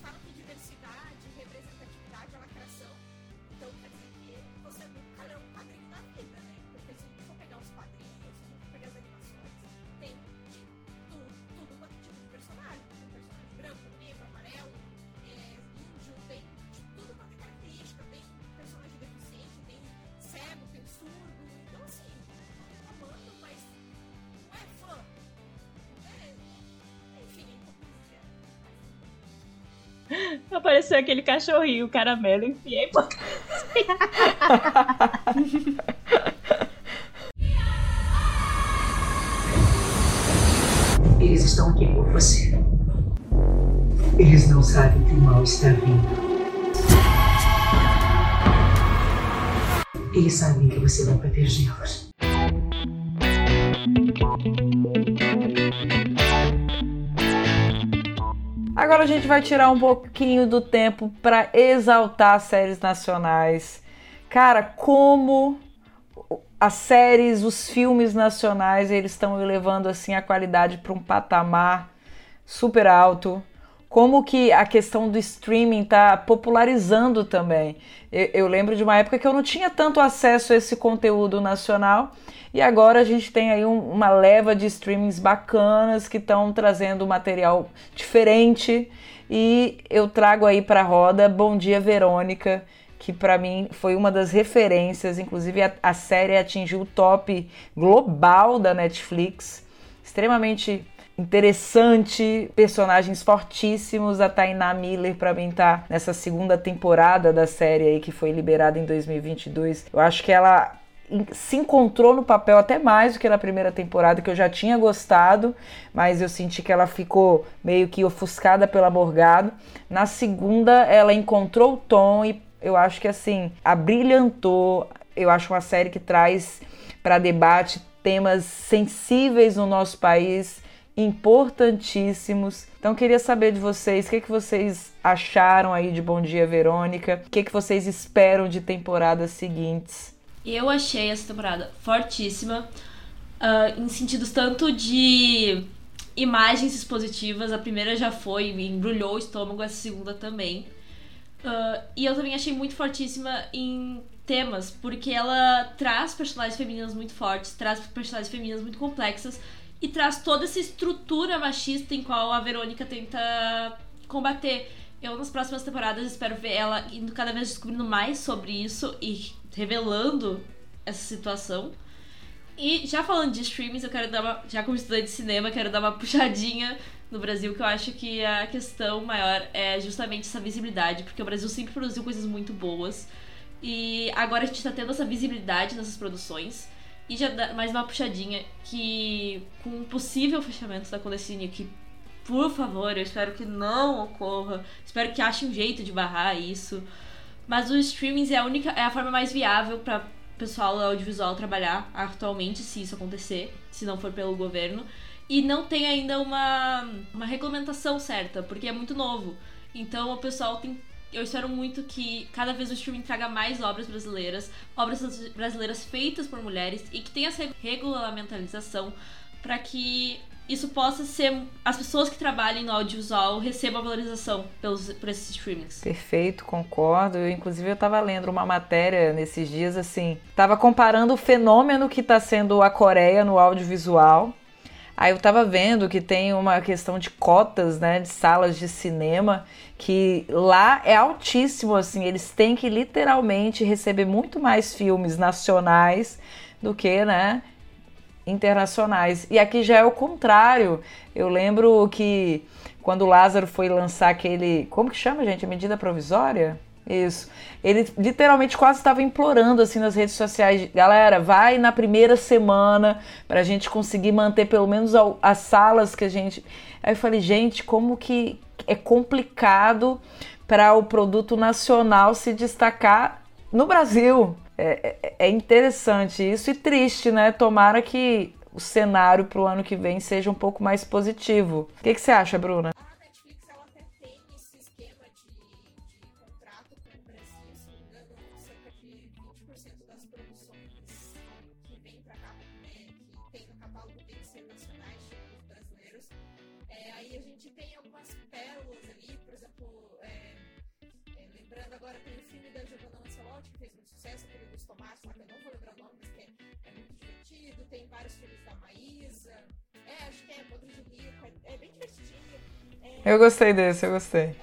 Apareceu 30.51 30.99
aquele 30.99 31.23
cachorrinho, 31.23 31.89
caramelo, 31.89 32.45
enfiei 32.45 32.89
pra 32.89 33.09
Eles 41.21 41.45
estão 41.45 41.71
aqui 41.71 41.87
por 41.87 42.11
você. 42.13 42.59
Eles 44.19 44.49
não 44.49 44.63
sabem 44.63 45.05
que 45.05 45.13
o 45.13 45.21
mal 45.21 45.43
está 45.43 45.69
vindo. 45.69 46.31
Eles 50.15 50.35
sabem 50.35 50.69
que 50.69 50.79
você 50.79 51.05
vai 51.05 51.19
protegê-los. 51.19 52.11
Agora 58.81 59.03
a 59.03 59.07
gente 59.07 59.29
vai 59.29 59.43
tirar 59.43 59.71
um 59.71 59.79
pouquinho 59.79 60.47
do 60.47 60.59
tempo 60.59 61.13
para 61.21 61.51
exaltar 61.53 62.41
séries 62.41 62.81
nacionais. 62.81 63.83
Cara, 64.31 64.63
como 64.63 65.61
as 66.59 66.73
séries, 66.73 67.45
os 67.45 67.69
filmes 67.69 68.15
nacionais, 68.15 68.91
eles 68.91 69.13
estão 69.13 69.39
elevando 69.39 69.87
assim 69.87 70.15
a 70.15 70.23
qualidade 70.23 70.79
para 70.79 70.95
um 70.95 70.99
patamar 70.99 71.91
super 72.47 72.87
alto. 72.87 73.43
Como 73.87 74.25
que 74.25 74.51
a 74.51 74.65
questão 74.65 75.11
do 75.11 75.19
streaming 75.19 75.83
está 75.83 76.17
popularizando 76.17 77.23
também. 77.23 77.77
Eu, 78.11 78.31
eu 78.33 78.49
lembro 78.49 78.75
de 78.75 78.83
uma 78.83 78.97
época 78.97 79.19
que 79.19 79.27
eu 79.27 79.35
não 79.35 79.43
tinha 79.43 79.69
tanto 79.69 80.01
acesso 80.01 80.55
a 80.55 80.57
esse 80.57 80.75
conteúdo 80.75 81.39
nacional 81.39 82.13
e 82.53 82.61
agora 82.61 83.01
a 83.01 83.05
gente 83.05 83.33
tem 83.33 83.51
aí 83.51 83.65
um, 83.65 83.79
uma 83.91 84.11
leva 84.11 84.55
de 84.55 84.67
streamings 84.67 85.19
bacanas 85.19 86.09
que 86.09 86.17
estão 86.17 86.53
trazendo 86.53 87.07
material 87.07 87.71
diferente 87.95 88.91
e 89.31 89.79
eu 89.89 90.09
trago 90.09 90.45
aí 90.45 90.61
para 90.61 90.81
a 90.81 90.85
roda 90.85 91.29
Bom 91.29 91.57
Dia 91.57 91.79
Verônica, 91.79 92.65
que 92.99 93.13
para 93.13 93.39
mim 93.39 93.69
foi 93.71 93.95
uma 93.95 94.11
das 94.11 94.33
referências, 94.33 95.21
inclusive 95.21 95.63
a, 95.63 95.73
a 95.81 95.95
série 95.95 96.37
atingiu 96.37 96.81
o 96.81 96.87
top 96.87 97.49
global 97.77 98.59
da 98.59 98.75
Netflix, 98.75 99.65
extremamente 100.03 100.85
interessante, 101.17 102.51
personagens 102.57 103.23
fortíssimos. 103.23 104.21
A 104.21 104.29
Tainá 104.29 104.75
Miller, 104.75 105.15
para 105.15 105.35
mim, 105.35 105.51
tá 105.51 105.85
nessa 105.89 106.13
segunda 106.13 106.59
temporada 106.59 107.33
da 107.33 107.47
série 107.47 107.85
aí 107.85 108.01
que 108.01 108.11
foi 108.11 108.33
liberada 108.33 108.79
em 108.79 108.85
2022. 108.85 109.87
Eu 109.93 110.01
acho 110.01 110.25
que 110.25 110.33
ela 110.33 110.80
se 111.33 111.57
encontrou 111.57 112.15
no 112.15 112.23
papel 112.23 112.59
até 112.59 112.79
mais 112.79 113.15
do 113.15 113.19
que 113.19 113.29
na 113.29 113.39
primeira 113.39 113.73
temporada, 113.73 114.23
que 114.23 114.31
eu 114.31 114.35
já 114.35 114.49
tinha 114.49 114.79
gostado, 114.79 115.55
mas 115.93 116.21
eu 116.21 116.29
senti 116.29 116.63
que 116.63 116.73
ela 116.73 116.87
ficou 116.87 117.47
meio 117.63 117.89
que 117.89 118.05
ofuscada 118.05 118.67
pela 118.69 118.91
Morgado. 118.91 119.53
Na 119.89 120.07
segunda, 120.07 120.85
ela 120.85 121.13
encontrou 121.13 121.75
o 121.75 121.77
tom 121.77 122.25
e 122.25 122.43
eu 122.63 122.77
acho 122.77 123.01
que 123.01 123.09
assim, 123.09 123.53
abrilhantou. 123.65 124.89
Eu 125.17 125.31
acho 125.31 125.53
uma 125.53 125.61
série 125.61 125.91
que 125.91 125.99
traz 125.99 126.61
para 127.03 127.19
debate 127.19 127.81
temas 128.03 128.45
sensíveis 128.45 129.57
no 129.57 129.67
nosso 129.67 129.99
país 129.99 130.63
importantíssimos. 130.97 132.67
Então 132.79 132.95
queria 132.95 133.19
saber 133.19 133.53
de 133.53 133.61
vocês, 133.61 134.07
o 134.07 134.11
que, 134.11 134.21
que 134.21 134.29
vocês 134.31 134.93
acharam 135.03 135.73
aí 135.73 135.93
de 135.93 136.03
Bom 136.03 136.21
Dia 136.21 136.47
Verônica? 136.47 137.23
O 137.27 137.31
que, 137.31 137.45
que 137.45 137.53
vocês 137.53 137.87
esperam 137.87 138.49
de 138.49 138.61
temporadas 138.61 139.31
seguintes? 139.31 140.10
Eu 140.45 140.71
achei 140.71 141.11
essa 141.11 141.29
temporada 141.29 141.71
fortíssima, 141.81 142.69
uh, 143.41 143.81
em 143.81 143.89
sentidos 143.89 144.31
tanto 144.31 144.73
de 144.73 145.65
imagens 146.17 146.75
expositivas, 146.75 147.53
a 147.53 147.59
primeira 147.59 147.95
já 147.97 148.11
foi, 148.11 148.53
me 148.53 148.67
embrulhou 148.67 149.15
o 149.15 149.19
estômago, 149.19 149.63
a 149.63 149.69
segunda 149.69 150.15
também. 150.15 150.67
Uh, 151.45 151.83
e 151.97 152.05
eu 152.05 152.15
também 152.15 152.35
achei 152.35 152.53
muito 152.53 152.75
fortíssima 152.75 153.45
em 153.53 154.03
temas, 154.27 154.71
porque 154.71 155.11
ela 155.11 155.65
traz 155.77 156.15
personagens 156.15 156.57
femininas 156.57 156.95
muito 156.95 157.13
fortes, 157.13 157.53
traz 157.53 157.81
personagens 157.81 158.31
femininas 158.31 158.63
muito 158.63 158.79
complexas, 158.79 159.41
e 159.83 159.89
traz 159.89 160.23
toda 160.23 160.45
essa 160.45 160.61
estrutura 160.61 161.39
machista 161.39 161.95
em 161.95 162.03
qual 162.03 162.33
a 162.33 162.41
Verônica 162.41 162.85
tenta 162.85 163.79
combater. 164.07 164.71
Eu, 165.03 165.17
nas 165.17 165.31
próximas 165.31 165.63
temporadas, 165.63 166.13
espero 166.13 166.37
ver 166.37 166.53
ela 166.53 166.87
indo 166.93 167.13
cada 167.13 167.33
vez 167.33 167.49
descobrindo 167.49 167.85
mais 167.85 168.19
sobre 168.19 168.53
isso 168.53 168.95
e 169.01 169.33
revelando 169.55 170.43
essa 170.85 171.03
situação. 171.03 171.73
E 172.57 172.87
já 172.87 173.03
falando 173.03 173.33
de 173.33 173.41
streamings, 173.43 173.85
eu 173.85 173.91
quero 173.91 174.11
dar 174.11 174.21
uma. 174.21 174.45
Já 174.49 174.63
como 174.63 174.77
estudante 174.77 175.05
de 175.05 175.11
cinema, 175.11 175.51
quero 175.51 175.71
dar 175.71 175.81
uma 175.81 175.93
puxadinha 175.93 176.79
no 177.11 177.19
Brasil, 177.19 177.55
que 177.55 177.63
eu 177.63 177.67
acho 177.67 177.93
que 177.93 178.25
a 178.25 178.47
questão 178.47 179.05
maior 179.05 179.49
é 179.53 179.81
justamente 179.81 180.29
essa 180.29 180.39
visibilidade, 180.39 181.03
porque 181.03 181.21
o 181.21 181.25
Brasil 181.25 181.49
sempre 181.49 181.73
produziu 181.73 182.05
coisas 182.05 182.25
muito 182.25 182.53
boas. 182.53 183.09
E 183.63 184.11
agora 184.15 184.45
a 184.45 184.47
gente 184.47 184.63
tá 184.63 184.71
tendo 184.71 184.91
essa 184.91 185.05
visibilidade 185.05 185.75
nessas 185.75 185.97
produções. 185.97 186.69
E 187.09 187.17
já 187.17 187.29
dá 187.29 187.53
mais 187.53 187.73
uma 187.73 187.85
puxadinha 187.85 188.45
que 188.65 189.43
com 189.65 189.71
um 189.71 189.85
possível 189.85 190.41
fechamento 190.41 190.91
da 190.91 190.99
Condecine, 190.99 191.49
que 191.49 191.69
por 192.25 192.51
favor, 192.51 192.97
eu 192.97 193.03
espero 193.03 193.33
que 193.33 193.45
não 193.45 194.05
ocorra. 194.05 194.65
Espero 194.87 195.13
que 195.13 195.21
ache 195.21 195.45
um 195.45 195.53
jeito 195.53 195.83
de 195.83 195.91
barrar 195.91 196.39
isso. 196.39 196.83
Mas 197.51 197.69
o 197.69 197.77
streaming 197.77 198.33
é 198.33 198.37
a 198.37 198.45
única 198.45 198.71
é 198.71 198.83
a 198.83 198.93
forma 198.93 199.11
mais 199.11 199.33
viável 199.33 199.81
para 199.81 200.07
pessoal 200.39 200.79
audiovisual 200.79 201.35
trabalhar 201.35 201.91
atualmente, 201.93 202.61
se 202.61 202.83
isso 202.83 202.95
acontecer, 202.95 203.53
se 203.73 203.85
não 203.85 203.99
for 203.99 204.13
pelo 204.13 204.37
governo. 204.37 204.87
E 205.29 205.43
não 205.43 205.67
tem 205.67 205.85
ainda 205.85 206.21
uma, 206.21 206.89
uma 207.13 207.27
regulamentação 207.27 207.99
certa, 207.99 208.41
porque 208.41 208.69
é 208.69 208.73
muito 208.73 208.95
novo. 208.95 209.37
Então 209.75 210.13
o 210.13 210.19
pessoal 210.19 210.59
tem 210.59 210.81
eu 211.13 211.25
espero 211.25 211.49
muito 211.49 211.83
que 211.83 212.29
cada 212.33 212.53
vez 212.53 212.71
o 212.71 212.75
streaming 212.75 213.03
traga 213.03 213.29
mais 213.29 213.61
obras 213.61 213.89
brasileiras, 213.89 214.49
obras 214.77 215.29
brasileiras 215.31 215.85
feitas 215.85 216.29
por 216.29 216.41
mulheres 216.41 216.85
e 216.93 217.01
que 217.01 217.11
tenha 217.11 217.31
essa 217.31 217.49
regulamentalização 217.61 218.93
para 219.43 219.59
que 219.59 220.21
isso 220.53 220.69
possa 220.69 221.05
ser 221.05 221.43
as 221.65 221.77
pessoas 221.77 222.09
que 222.09 222.19
trabalhem 222.19 222.65
no 222.65 222.73
audiovisual 222.73 223.39
recebam 223.39 223.81
a 223.81 223.85
valorização 223.85 224.45
pelos 224.61 224.93
por 224.95 225.09
esses 225.09 225.31
streamings. 225.31 225.81
Perfeito, 225.81 226.45
concordo. 226.45 227.19
Eu, 227.19 227.31
inclusive 227.31 227.69
eu 227.69 227.75
estava 227.75 228.01
lendo 228.01 228.29
uma 228.29 228.45
matéria 228.45 229.13
nesses 229.13 229.49
dias 229.49 229.77
assim, 229.77 230.19
estava 230.29 230.57
comparando 230.57 231.15
o 231.15 231.17
fenômeno 231.17 231.89
que 231.89 232.01
está 232.01 232.19
sendo 232.19 232.63
a 232.63 232.71
Coreia 232.71 233.25
no 233.25 233.39
audiovisual 233.39 234.35
Aí 235.01 235.13
eu 235.13 235.19
tava 235.19 235.47
vendo 235.47 235.89
que 235.89 235.99
tem 235.99 236.35
uma 236.35 236.61
questão 236.61 236.99
de 236.99 237.09
cotas, 237.09 237.81
né, 237.81 238.01
de 238.01 238.09
salas 238.09 238.59
de 238.59 238.69
cinema, 238.69 239.47
que 239.79 240.27
lá 240.29 240.83
é 240.85 240.95
altíssimo, 240.95 241.75
assim, 241.75 242.05
eles 242.05 242.31
têm 242.33 242.55
que 242.55 242.69
literalmente 242.69 243.65
receber 243.65 244.05
muito 244.05 244.39
mais 244.39 244.75
filmes 244.75 245.17
nacionais 245.17 246.19
do 246.61 246.75
que, 246.75 247.03
né, 247.03 247.43
internacionais. 248.27 249.27
E 249.31 249.39
aqui 249.39 249.63
já 249.63 249.79
é 249.79 249.85
o 249.85 249.91
contrário. 249.91 250.81
Eu 251.15 251.29
lembro 251.29 251.89
que 251.89 252.45
quando 252.83 253.03
o 253.03 253.07
Lázaro 253.07 253.47
foi 253.47 253.69
lançar 253.69 254.09
aquele, 254.09 254.67
como 254.71 254.91
que 254.91 254.97
chama, 254.97 255.25
gente, 255.25 255.45
a 255.45 255.49
medida 255.49 255.77
provisória? 255.77 256.59
Isso. 256.89 257.31
Ele 257.63 257.87
literalmente 257.97 258.57
quase 258.57 258.79
estava 258.79 259.03
implorando 259.03 259.63
assim 259.63 259.79
nas 259.79 259.95
redes 259.95 260.15
sociais, 260.15 260.69
galera, 260.75 261.21
vai 261.21 261.59
na 261.59 261.71
primeira 261.71 262.17
semana 262.17 263.01
para 263.29 263.41
a 263.41 263.45
gente 263.45 263.71
conseguir 263.71 264.13
manter 264.13 264.47
pelo 264.47 264.67
menos 264.67 264.93
as 265.23 265.39
salas 265.39 265.95
que 265.95 266.05
a 266.05 266.09
gente. 266.09 266.45
Aí 266.83 266.93
eu 266.93 266.97
falei, 266.97 267.21
gente, 267.21 267.63
como 267.63 267.97
que 267.97 268.41
é 268.67 268.75
complicado 268.75 270.01
para 270.49 270.75
o 270.75 270.83
produto 270.83 271.37
nacional 271.37 272.15
se 272.15 272.33
destacar 272.33 273.23
no 273.53 273.67
Brasil. 273.67 274.37
É, 274.61 274.97
é, 275.03 275.15
é 275.27 275.29
interessante 275.31 276.23
isso 276.23 276.51
e 276.51 276.55
triste, 276.55 277.11
né? 277.11 277.33
Tomara 277.33 277.81
que 277.81 278.35
o 278.53 278.61
cenário 278.61 279.25
para 279.25 279.41
o 279.41 279.47
ano 279.47 279.65
que 279.65 279.75
vem 279.75 279.99
seja 280.01 280.31
um 280.31 280.35
pouco 280.35 280.63
mais 280.63 280.85
positivo. 280.85 281.69
O 281.79 281.83
que, 281.83 281.95
que 281.95 282.01
você 282.01 282.11
acha, 282.11 282.39
Bruna? 282.39 282.71
Eu 313.05 313.19
gostei 313.19 313.53
desse, 313.53 313.87
eu 313.87 313.93
gostei. 313.93 314.35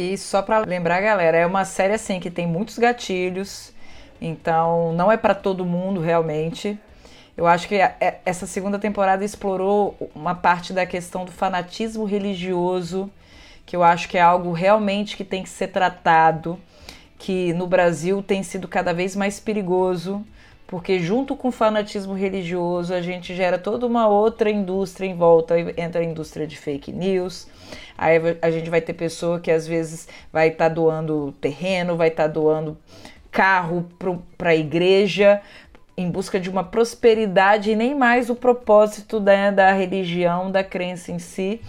E 0.00 0.16
só 0.16 0.40
pra 0.40 0.60
lembrar, 0.60 1.02
galera, 1.02 1.36
é 1.36 1.44
uma 1.44 1.66
série 1.66 1.92
assim 1.92 2.18
que 2.18 2.30
tem 2.30 2.46
muitos 2.46 2.78
gatilhos, 2.78 3.70
então 4.18 4.94
não 4.94 5.12
é 5.12 5.16
pra 5.18 5.34
todo 5.34 5.62
mundo 5.62 6.00
realmente. 6.00 6.78
Eu 7.36 7.46
acho 7.46 7.68
que 7.68 7.74
é- 7.74 8.18
essa 8.24 8.46
segunda 8.46 8.78
temporada 8.78 9.22
explorou 9.26 9.94
uma 10.14 10.34
parte 10.34 10.72
da 10.72 10.86
questão 10.86 11.26
do 11.26 11.30
fanatismo 11.30 12.06
religioso, 12.06 13.10
que 13.66 13.76
eu 13.76 13.82
acho 13.82 14.08
que 14.08 14.16
é 14.16 14.22
algo 14.22 14.52
realmente 14.52 15.18
que 15.18 15.24
tem 15.24 15.42
que 15.42 15.50
ser 15.50 15.68
tratado, 15.68 16.58
que 17.18 17.52
no 17.52 17.66
Brasil 17.66 18.22
tem 18.22 18.42
sido 18.42 18.66
cada 18.66 18.94
vez 18.94 19.14
mais 19.14 19.38
perigoso, 19.38 20.24
porque 20.70 21.00
junto 21.00 21.34
com 21.34 21.48
o 21.48 21.52
fanatismo 21.52 22.14
religioso 22.14 22.94
a 22.94 23.02
gente 23.02 23.34
gera 23.34 23.58
toda 23.58 23.84
uma 23.84 24.06
outra 24.06 24.48
indústria 24.48 25.04
em 25.04 25.16
volta, 25.16 25.58
entra 25.76 26.00
a 26.00 26.04
indústria 26.04 26.46
de 26.46 26.56
fake 26.56 26.92
news, 26.92 27.48
aí 27.98 28.18
a 28.40 28.52
gente 28.52 28.70
vai 28.70 28.80
ter 28.80 28.92
pessoa 28.92 29.40
que 29.40 29.50
às 29.50 29.66
vezes 29.66 30.06
vai 30.32 30.46
estar 30.46 30.68
doando 30.68 31.34
terreno, 31.40 31.96
vai 31.96 32.06
estar 32.06 32.28
doando 32.28 32.78
carro 33.32 33.84
para 34.38 34.50
a 34.50 34.54
igreja 34.54 35.42
em 35.96 36.08
busca 36.08 36.38
de 36.38 36.48
uma 36.48 36.62
prosperidade 36.62 37.72
e 37.72 37.76
nem 37.76 37.92
mais 37.92 38.30
o 38.30 38.36
propósito 38.36 39.18
né, 39.18 39.50
da 39.50 39.72
religião, 39.72 40.52
da 40.52 40.62
crença 40.62 41.10
em 41.10 41.18
si. 41.18 41.60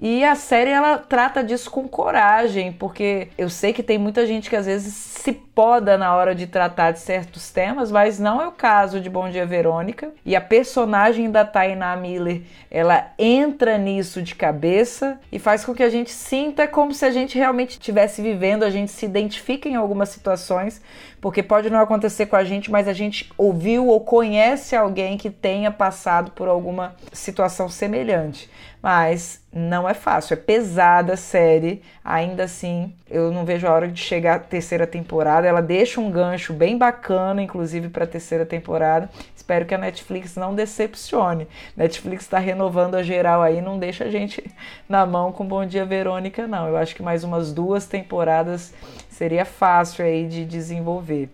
E 0.00 0.24
a 0.24 0.34
série 0.34 0.70
ela 0.70 0.98
trata 0.98 1.42
disso 1.42 1.70
com 1.70 1.88
coragem, 1.88 2.72
porque 2.72 3.28
eu 3.38 3.48
sei 3.48 3.72
que 3.72 3.82
tem 3.82 3.98
muita 3.98 4.26
gente 4.26 4.50
que 4.50 4.56
às 4.56 4.66
vezes 4.66 4.92
se 4.92 5.32
poda 5.32 5.96
na 5.96 6.14
hora 6.14 6.34
de 6.34 6.46
tratar 6.46 6.90
de 6.90 6.98
certos 6.98 7.50
temas, 7.50 7.90
mas 7.90 8.18
não 8.18 8.42
é 8.42 8.46
o 8.46 8.52
caso 8.52 9.00
de 9.00 9.08
Bom 9.08 9.30
Dia 9.30 9.46
Verônica. 9.46 10.12
E 10.26 10.34
a 10.34 10.40
personagem 10.40 11.30
da 11.30 11.44
Tainá 11.44 11.96
Miller, 11.96 12.42
ela 12.70 13.12
entra 13.18 13.78
nisso 13.78 14.20
de 14.20 14.34
cabeça 14.34 15.18
e 15.30 15.38
faz 15.38 15.64
com 15.64 15.74
que 15.74 15.82
a 15.82 15.88
gente 15.88 16.10
sinta 16.10 16.66
como 16.66 16.92
se 16.92 17.04
a 17.04 17.10
gente 17.10 17.38
realmente 17.38 17.72
estivesse 17.72 18.20
vivendo, 18.20 18.64
a 18.64 18.70
gente 18.70 18.90
se 18.90 19.06
identifica 19.06 19.68
em 19.68 19.76
algumas 19.76 20.08
situações, 20.08 20.82
porque 21.24 21.42
pode 21.42 21.70
não 21.70 21.80
acontecer 21.80 22.26
com 22.26 22.36
a 22.36 22.44
gente, 22.44 22.70
mas 22.70 22.86
a 22.86 22.92
gente 22.92 23.32
ouviu 23.38 23.86
ou 23.86 23.98
conhece 23.98 24.76
alguém 24.76 25.16
que 25.16 25.30
tenha 25.30 25.70
passado 25.70 26.32
por 26.32 26.48
alguma 26.48 26.94
situação 27.14 27.66
semelhante. 27.66 28.50
Mas 28.82 29.40
não 29.50 29.88
é 29.88 29.94
fácil, 29.94 30.34
é 30.34 30.36
pesada 30.36 31.14
a 31.14 31.16
série. 31.16 31.80
Ainda 32.04 32.44
assim, 32.44 32.92
eu 33.10 33.32
não 33.32 33.42
vejo 33.42 33.66
a 33.66 33.72
hora 33.72 33.88
de 33.88 33.98
chegar 34.02 34.34
à 34.34 34.38
terceira 34.38 34.86
temporada. 34.86 35.46
Ela 35.46 35.62
deixa 35.62 35.98
um 35.98 36.10
gancho 36.10 36.52
bem 36.52 36.76
bacana, 36.76 37.40
inclusive, 37.40 37.88
para 37.88 38.04
a 38.04 38.06
terceira 38.06 38.44
temporada. 38.44 39.08
Espero 39.44 39.66
que 39.66 39.74
a 39.74 39.78
Netflix 39.78 40.36
não 40.36 40.54
decepcione. 40.54 41.46
Netflix 41.76 42.22
está 42.22 42.38
renovando 42.38 42.94
a 42.94 43.02
geral 43.02 43.42
aí, 43.42 43.60
não 43.60 43.78
deixa 43.78 44.04
a 44.04 44.10
gente 44.10 44.42
na 44.88 45.04
mão 45.04 45.32
com 45.32 45.44
Bom 45.46 45.66
Dia 45.66 45.84
Verônica, 45.84 46.46
não. 46.46 46.66
Eu 46.66 46.78
acho 46.78 46.96
que 46.96 47.02
mais 47.02 47.24
umas 47.24 47.52
duas 47.52 47.84
temporadas 47.86 48.72
seria 49.10 49.44
fácil 49.44 50.02
aí 50.02 50.26
de 50.26 50.46
desenvolver. 50.46 51.28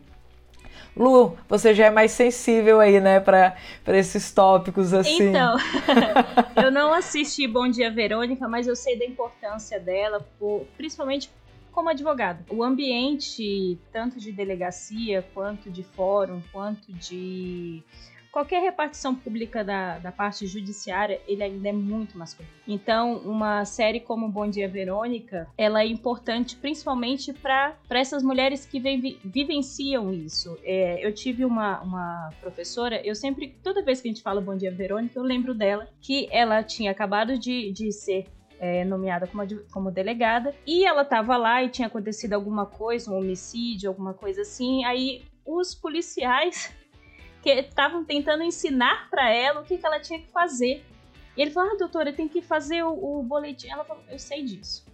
Lu, 0.97 1.37
você 1.49 1.73
já 1.73 1.87
é 1.87 1.91
mais 1.91 2.11
sensível 2.11 2.81
aí, 2.81 2.99
né, 2.99 3.21
para 3.21 3.55
esses 3.87 4.33
tópicos 4.33 4.93
assim. 4.93 5.29
Então, 5.29 5.57
eu 6.61 6.73
não 6.73 6.93
assisti 6.93 7.47
Bom 7.47 7.69
Dia 7.69 7.93
Verônica, 7.93 8.49
mas 8.49 8.67
eu 8.67 8.75
sei 8.75 8.99
da 8.99 9.05
importância 9.05 9.79
dela, 9.79 10.27
por, 10.37 10.67
principalmente 10.77 11.31
como 11.71 11.89
advogada. 11.89 12.45
O 12.51 12.63
ambiente, 12.63 13.79
tanto 13.93 14.19
de 14.19 14.33
delegacia, 14.33 15.25
quanto 15.35 15.71
de 15.71 15.83
fórum, 15.83 16.41
quanto 16.53 16.93
de 16.93 17.83
qualquer 18.31 18.63
repartição 18.63 19.15
pública 19.15 19.65
da, 19.65 19.99
da 19.99 20.13
parte 20.13 20.47
judiciária, 20.47 21.21
ele 21.27 21.43
ainda 21.43 21.69
é 21.69 21.73
muito 21.73 22.17
masculino. 22.17 22.53
Então, 22.67 23.19
uma 23.19 23.65
série 23.65 24.01
como 24.01 24.29
Bom 24.29 24.49
Dia 24.49 24.69
Verônica, 24.69 25.49
ela 25.59 25.83
é 25.83 25.87
importante 25.87 26.57
principalmente 26.57 27.33
para 27.33 27.77
essas 27.91 28.23
mulheres 28.23 28.65
que 28.65 28.79
vi, 28.79 29.19
vivenciam 29.25 30.13
isso. 30.13 30.57
É, 30.63 31.05
eu 31.05 31.13
tive 31.13 31.45
uma, 31.45 31.81
uma 31.81 32.33
professora, 32.41 33.01
eu 33.05 33.15
sempre, 33.15 33.57
toda 33.63 33.83
vez 33.83 34.01
que 34.01 34.09
a 34.09 34.11
gente 34.11 34.23
fala 34.23 34.41
Bom 34.41 34.57
Dia 34.57 34.71
Verônica, 34.71 35.19
eu 35.19 35.25
lembro 35.25 35.55
dela 35.55 35.89
que 36.01 36.29
ela 36.31 36.63
tinha 36.63 36.91
acabado 36.91 37.39
de, 37.39 37.73
de 37.73 37.93
ser 37.93 38.27
é, 38.61 38.85
nomeada 38.85 39.27
como, 39.27 39.43
como, 39.73 39.91
delegada, 39.91 40.55
e 40.67 40.85
ela 40.85 41.01
estava 41.01 41.35
lá 41.39 41.65
e 41.65 41.71
tinha 41.71 41.89
acontecido 41.89 42.35
alguma 42.35 42.67
coisa, 42.67 43.11
um 43.11 43.17
homicídio, 43.17 43.89
alguma 43.89 44.13
coisa 44.13 44.43
assim, 44.43 44.85
aí 44.85 45.25
os 45.47 45.75
policiais 45.75 46.71
que 47.43 47.49
estavam 47.49 48.05
tentando 48.05 48.43
ensinar 48.43 49.09
para 49.09 49.31
ela 49.31 49.63
o 49.63 49.65
que, 49.65 49.79
que, 49.79 49.87
ela 49.87 49.99
tinha 49.99 50.21
que 50.21 50.31
fazer. 50.31 50.85
E 51.35 51.41
ele 51.41 51.51
falou: 51.51 51.73
Ah, 51.73 51.77
doutora, 51.79 52.13
tem 52.13 52.29
que 52.29 52.43
fazer 52.43 52.83
o, 52.83 52.93
o, 52.93 53.23
boletim. 53.23 53.69
Ela 53.69 53.83
falou: 53.83 54.03
Eu 54.11 54.19
sei 54.19 54.45
disso. 54.45 54.85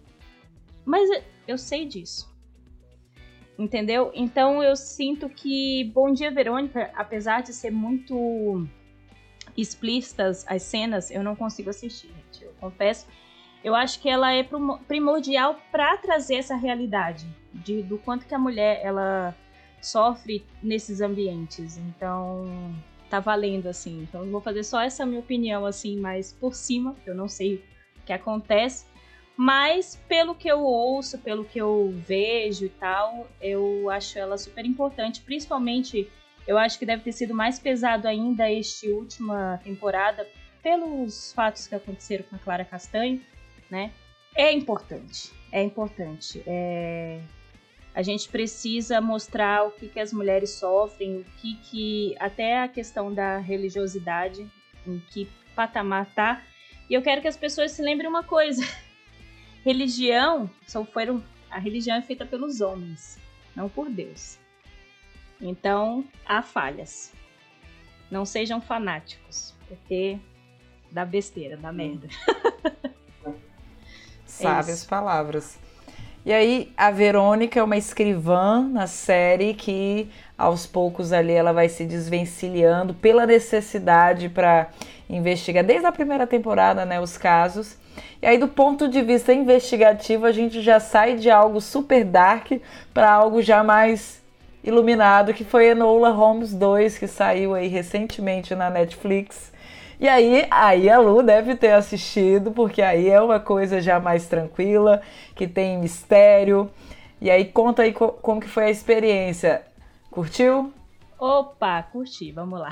Mas 0.85 1.09
eu 1.45 1.57
sei 1.57 1.85
disso. 1.85 2.33
Entendeu? 3.59 4.11
Então 4.13 4.63
eu 4.63 4.77
sinto 4.77 5.27
que 5.27 5.91
Bom 5.93 6.13
Dia 6.13 6.31
Verônica, 6.31 6.89
apesar 6.95 7.41
de 7.41 7.51
ser 7.51 7.71
muito 7.71 8.65
explícitas 9.57 10.45
as 10.47 10.61
cenas, 10.61 11.11
eu 11.11 11.23
não 11.23 11.35
consigo 11.35 11.69
assistir, 11.69 12.07
gente. 12.07 12.45
Eu 12.45 12.53
confesso. 12.61 13.07
Eu 13.63 13.75
acho 13.75 13.99
que 13.99 14.09
ela 14.09 14.31
é 14.31 14.47
primordial 14.87 15.59
para 15.71 15.97
trazer 15.97 16.35
essa 16.35 16.55
realidade 16.55 17.27
de, 17.53 17.81
do 17.81 17.97
quanto 17.97 18.25
que 18.25 18.35
a 18.35 18.39
mulher 18.39 18.81
ela 18.83 19.35
sofre 19.81 20.45
nesses 20.61 21.01
ambientes. 21.01 21.77
Então, 21.77 22.45
tá 23.09 23.19
valendo 23.19 23.67
assim. 23.67 24.03
Então, 24.03 24.23
eu 24.23 24.31
vou 24.31 24.41
fazer 24.41 24.63
só 24.63 24.81
essa 24.81 25.05
minha 25.05 25.19
opinião 25.19 25.65
assim, 25.65 25.99
mais 25.99 26.33
por 26.33 26.53
cima, 26.53 26.95
eu 27.05 27.15
não 27.15 27.27
sei 27.27 27.55
o 27.55 28.05
que 28.05 28.13
acontece, 28.13 28.85
mas 29.35 30.01
pelo 30.07 30.33
que 30.33 30.47
eu 30.47 30.61
ouço, 30.61 31.17
pelo 31.19 31.45
que 31.45 31.59
eu 31.59 31.93
vejo 32.05 32.65
e 32.65 32.69
tal, 32.69 33.27
eu 33.41 33.89
acho 33.89 34.17
ela 34.17 34.37
super 34.37 34.65
importante, 34.65 35.21
principalmente 35.21 36.09
eu 36.47 36.57
acho 36.57 36.79
que 36.79 36.85
deve 36.85 37.03
ter 37.03 37.11
sido 37.11 37.33
mais 37.33 37.59
pesado 37.59 38.07
ainda 38.07 38.49
este 38.49 38.89
última 38.89 39.59
temporada 39.63 40.25
pelos 40.63 41.33
fatos 41.33 41.67
que 41.67 41.75
aconteceram 41.75 42.23
com 42.29 42.35
a 42.35 42.39
Clara 42.39 42.65
Castanho, 42.65 43.21
né? 43.69 43.91
É 44.35 44.51
importante, 44.51 45.31
é 45.51 45.63
importante. 45.63 46.43
É... 46.45 47.21
A 47.93 48.03
gente 48.03 48.29
precisa 48.29 49.01
mostrar 49.01 49.65
o 49.65 49.71
que, 49.71 49.87
que 49.87 49.99
as 49.99 50.13
mulheres 50.13 50.51
sofrem, 50.51 51.21
o 51.21 51.23
que, 51.41 51.55
que 51.55 52.15
até 52.19 52.61
a 52.61 52.67
questão 52.67 53.11
da 53.11 53.39
religiosidade, 53.39 54.47
em 54.85 54.99
que 54.99 55.27
patamar 55.55 56.05
tá. 56.13 56.43
E 56.87 56.93
eu 56.93 57.01
quero 57.01 57.21
que 57.21 57.27
as 57.27 57.35
pessoas 57.35 57.71
se 57.71 57.81
lembrem 57.81 58.07
uma 58.07 58.23
coisa: 58.23 58.61
religião 59.65 60.47
só 60.67 60.85
foram 60.85 61.23
a 61.49 61.59
religião 61.59 61.97
é 61.97 62.01
feita 62.01 62.25
pelos 62.25 62.61
homens, 62.61 63.17
não 63.55 63.67
por 63.67 63.89
Deus. 63.89 64.37
Então, 65.41 66.03
há 66.25 66.41
falhas. 66.41 67.13
Não 68.09 68.25
sejam 68.25 68.61
fanáticos, 68.61 69.55
porque 69.67 70.19
dá 70.91 71.05
besteira, 71.05 71.57
dá 71.57 71.71
merda. 71.71 72.07
Sábias 74.41 74.83
é 74.83 74.87
palavras. 74.87 75.57
E 76.25 76.33
aí, 76.33 76.73
a 76.75 76.91
Verônica 76.91 77.59
é 77.59 77.63
uma 77.63 77.77
escrivã 77.77 78.67
na 78.67 78.85
série 78.85 79.53
que 79.53 80.09
aos 80.37 80.67
poucos 80.67 81.13
ali 81.13 81.31
ela 81.31 81.53
vai 81.53 81.69
se 81.69 81.85
desvencilhando 81.85 82.93
pela 82.93 83.25
necessidade 83.25 84.27
para 84.27 84.67
investigar 85.09 85.63
desde 85.63 85.85
a 85.85 85.91
primeira 85.91 86.27
temporada, 86.27 86.85
né, 86.85 86.99
os 86.99 87.17
casos. 87.17 87.77
E 88.21 88.27
aí 88.27 88.37
do 88.37 88.47
ponto 88.47 88.87
de 88.87 89.01
vista 89.01 89.33
investigativo, 89.33 90.25
a 90.25 90.31
gente 90.31 90.61
já 90.61 90.79
sai 90.79 91.15
de 91.15 91.29
algo 91.29 91.61
super 91.61 92.03
dark 92.03 92.51
para 92.93 93.09
algo 93.09 93.41
já 93.41 93.63
mais 93.63 94.21
iluminado, 94.63 95.33
que 95.33 95.45
foi 95.45 95.67
Enola 95.67 96.09
Holmes 96.09 96.53
2, 96.53 96.97
que 96.97 97.07
saiu 97.07 97.55
aí 97.55 97.67
recentemente 97.67 98.53
na 98.53 98.69
Netflix. 98.69 99.51
E 99.99 100.07
aí, 100.07 100.45
aí 100.51 100.89
a 100.89 100.99
Lu 100.99 101.23
deve 101.23 101.55
ter 101.55 101.71
assistido, 101.71 102.51
porque 102.51 102.83
aí 102.83 103.09
é 103.09 103.19
uma 103.19 103.39
coisa 103.39 103.81
já 103.81 103.99
mais 103.99 104.27
tranquila, 104.27 105.01
que 105.35 105.47
tem 105.47 105.79
mistério. 105.79 106.69
E 107.19 107.31
aí 107.31 107.45
conta 107.45 107.81
aí 107.81 107.91
co 107.91 108.09
como 108.11 108.39
que 108.39 108.47
foi 108.47 108.65
a 108.65 108.69
experiência. 108.69 109.65
Curtiu? 110.11 110.71
Opa, 111.17 111.81
curti, 111.81 112.31
vamos 112.31 112.59
lá. 112.59 112.69